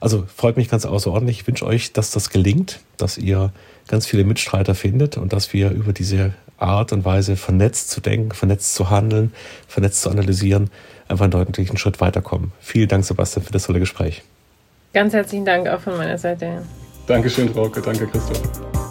Also 0.00 0.24
freut 0.26 0.56
mich 0.56 0.68
ganz 0.68 0.84
außerordentlich. 0.84 1.42
Ich 1.42 1.46
wünsche 1.46 1.64
euch, 1.64 1.92
dass 1.92 2.10
das 2.10 2.30
gelingt, 2.30 2.80
dass 2.96 3.18
ihr 3.18 3.52
ganz 3.86 4.04
viele 4.04 4.24
Mitstreiter 4.24 4.74
findet 4.74 5.16
und 5.16 5.32
dass 5.32 5.52
wir 5.52 5.70
über 5.70 5.92
diese 5.92 6.34
Art 6.58 6.92
und 6.92 7.04
Weise 7.04 7.36
vernetzt 7.36 7.90
zu 7.90 8.00
denken, 8.00 8.32
vernetzt 8.32 8.74
zu 8.74 8.90
handeln, 8.90 9.32
vernetzt 9.68 10.02
zu 10.02 10.10
analysieren, 10.10 10.70
einfach 11.06 11.24
einen 11.26 11.30
deutlichen 11.30 11.76
Schritt 11.76 12.00
weiterkommen. 12.00 12.50
Vielen 12.58 12.88
Dank, 12.88 13.04
Sebastian, 13.04 13.44
für 13.44 13.52
das 13.52 13.62
tolle 13.62 13.78
Gespräch. 13.78 14.24
Ganz 14.92 15.12
herzlichen 15.12 15.44
Dank 15.44 15.68
auch 15.68 15.80
von 15.80 15.96
meiner 15.96 16.18
Seite. 16.18 16.62
Dankeschön, 17.06 17.52
Frauke. 17.52 17.80
Danke, 17.82 18.06
Christoph. 18.06 18.83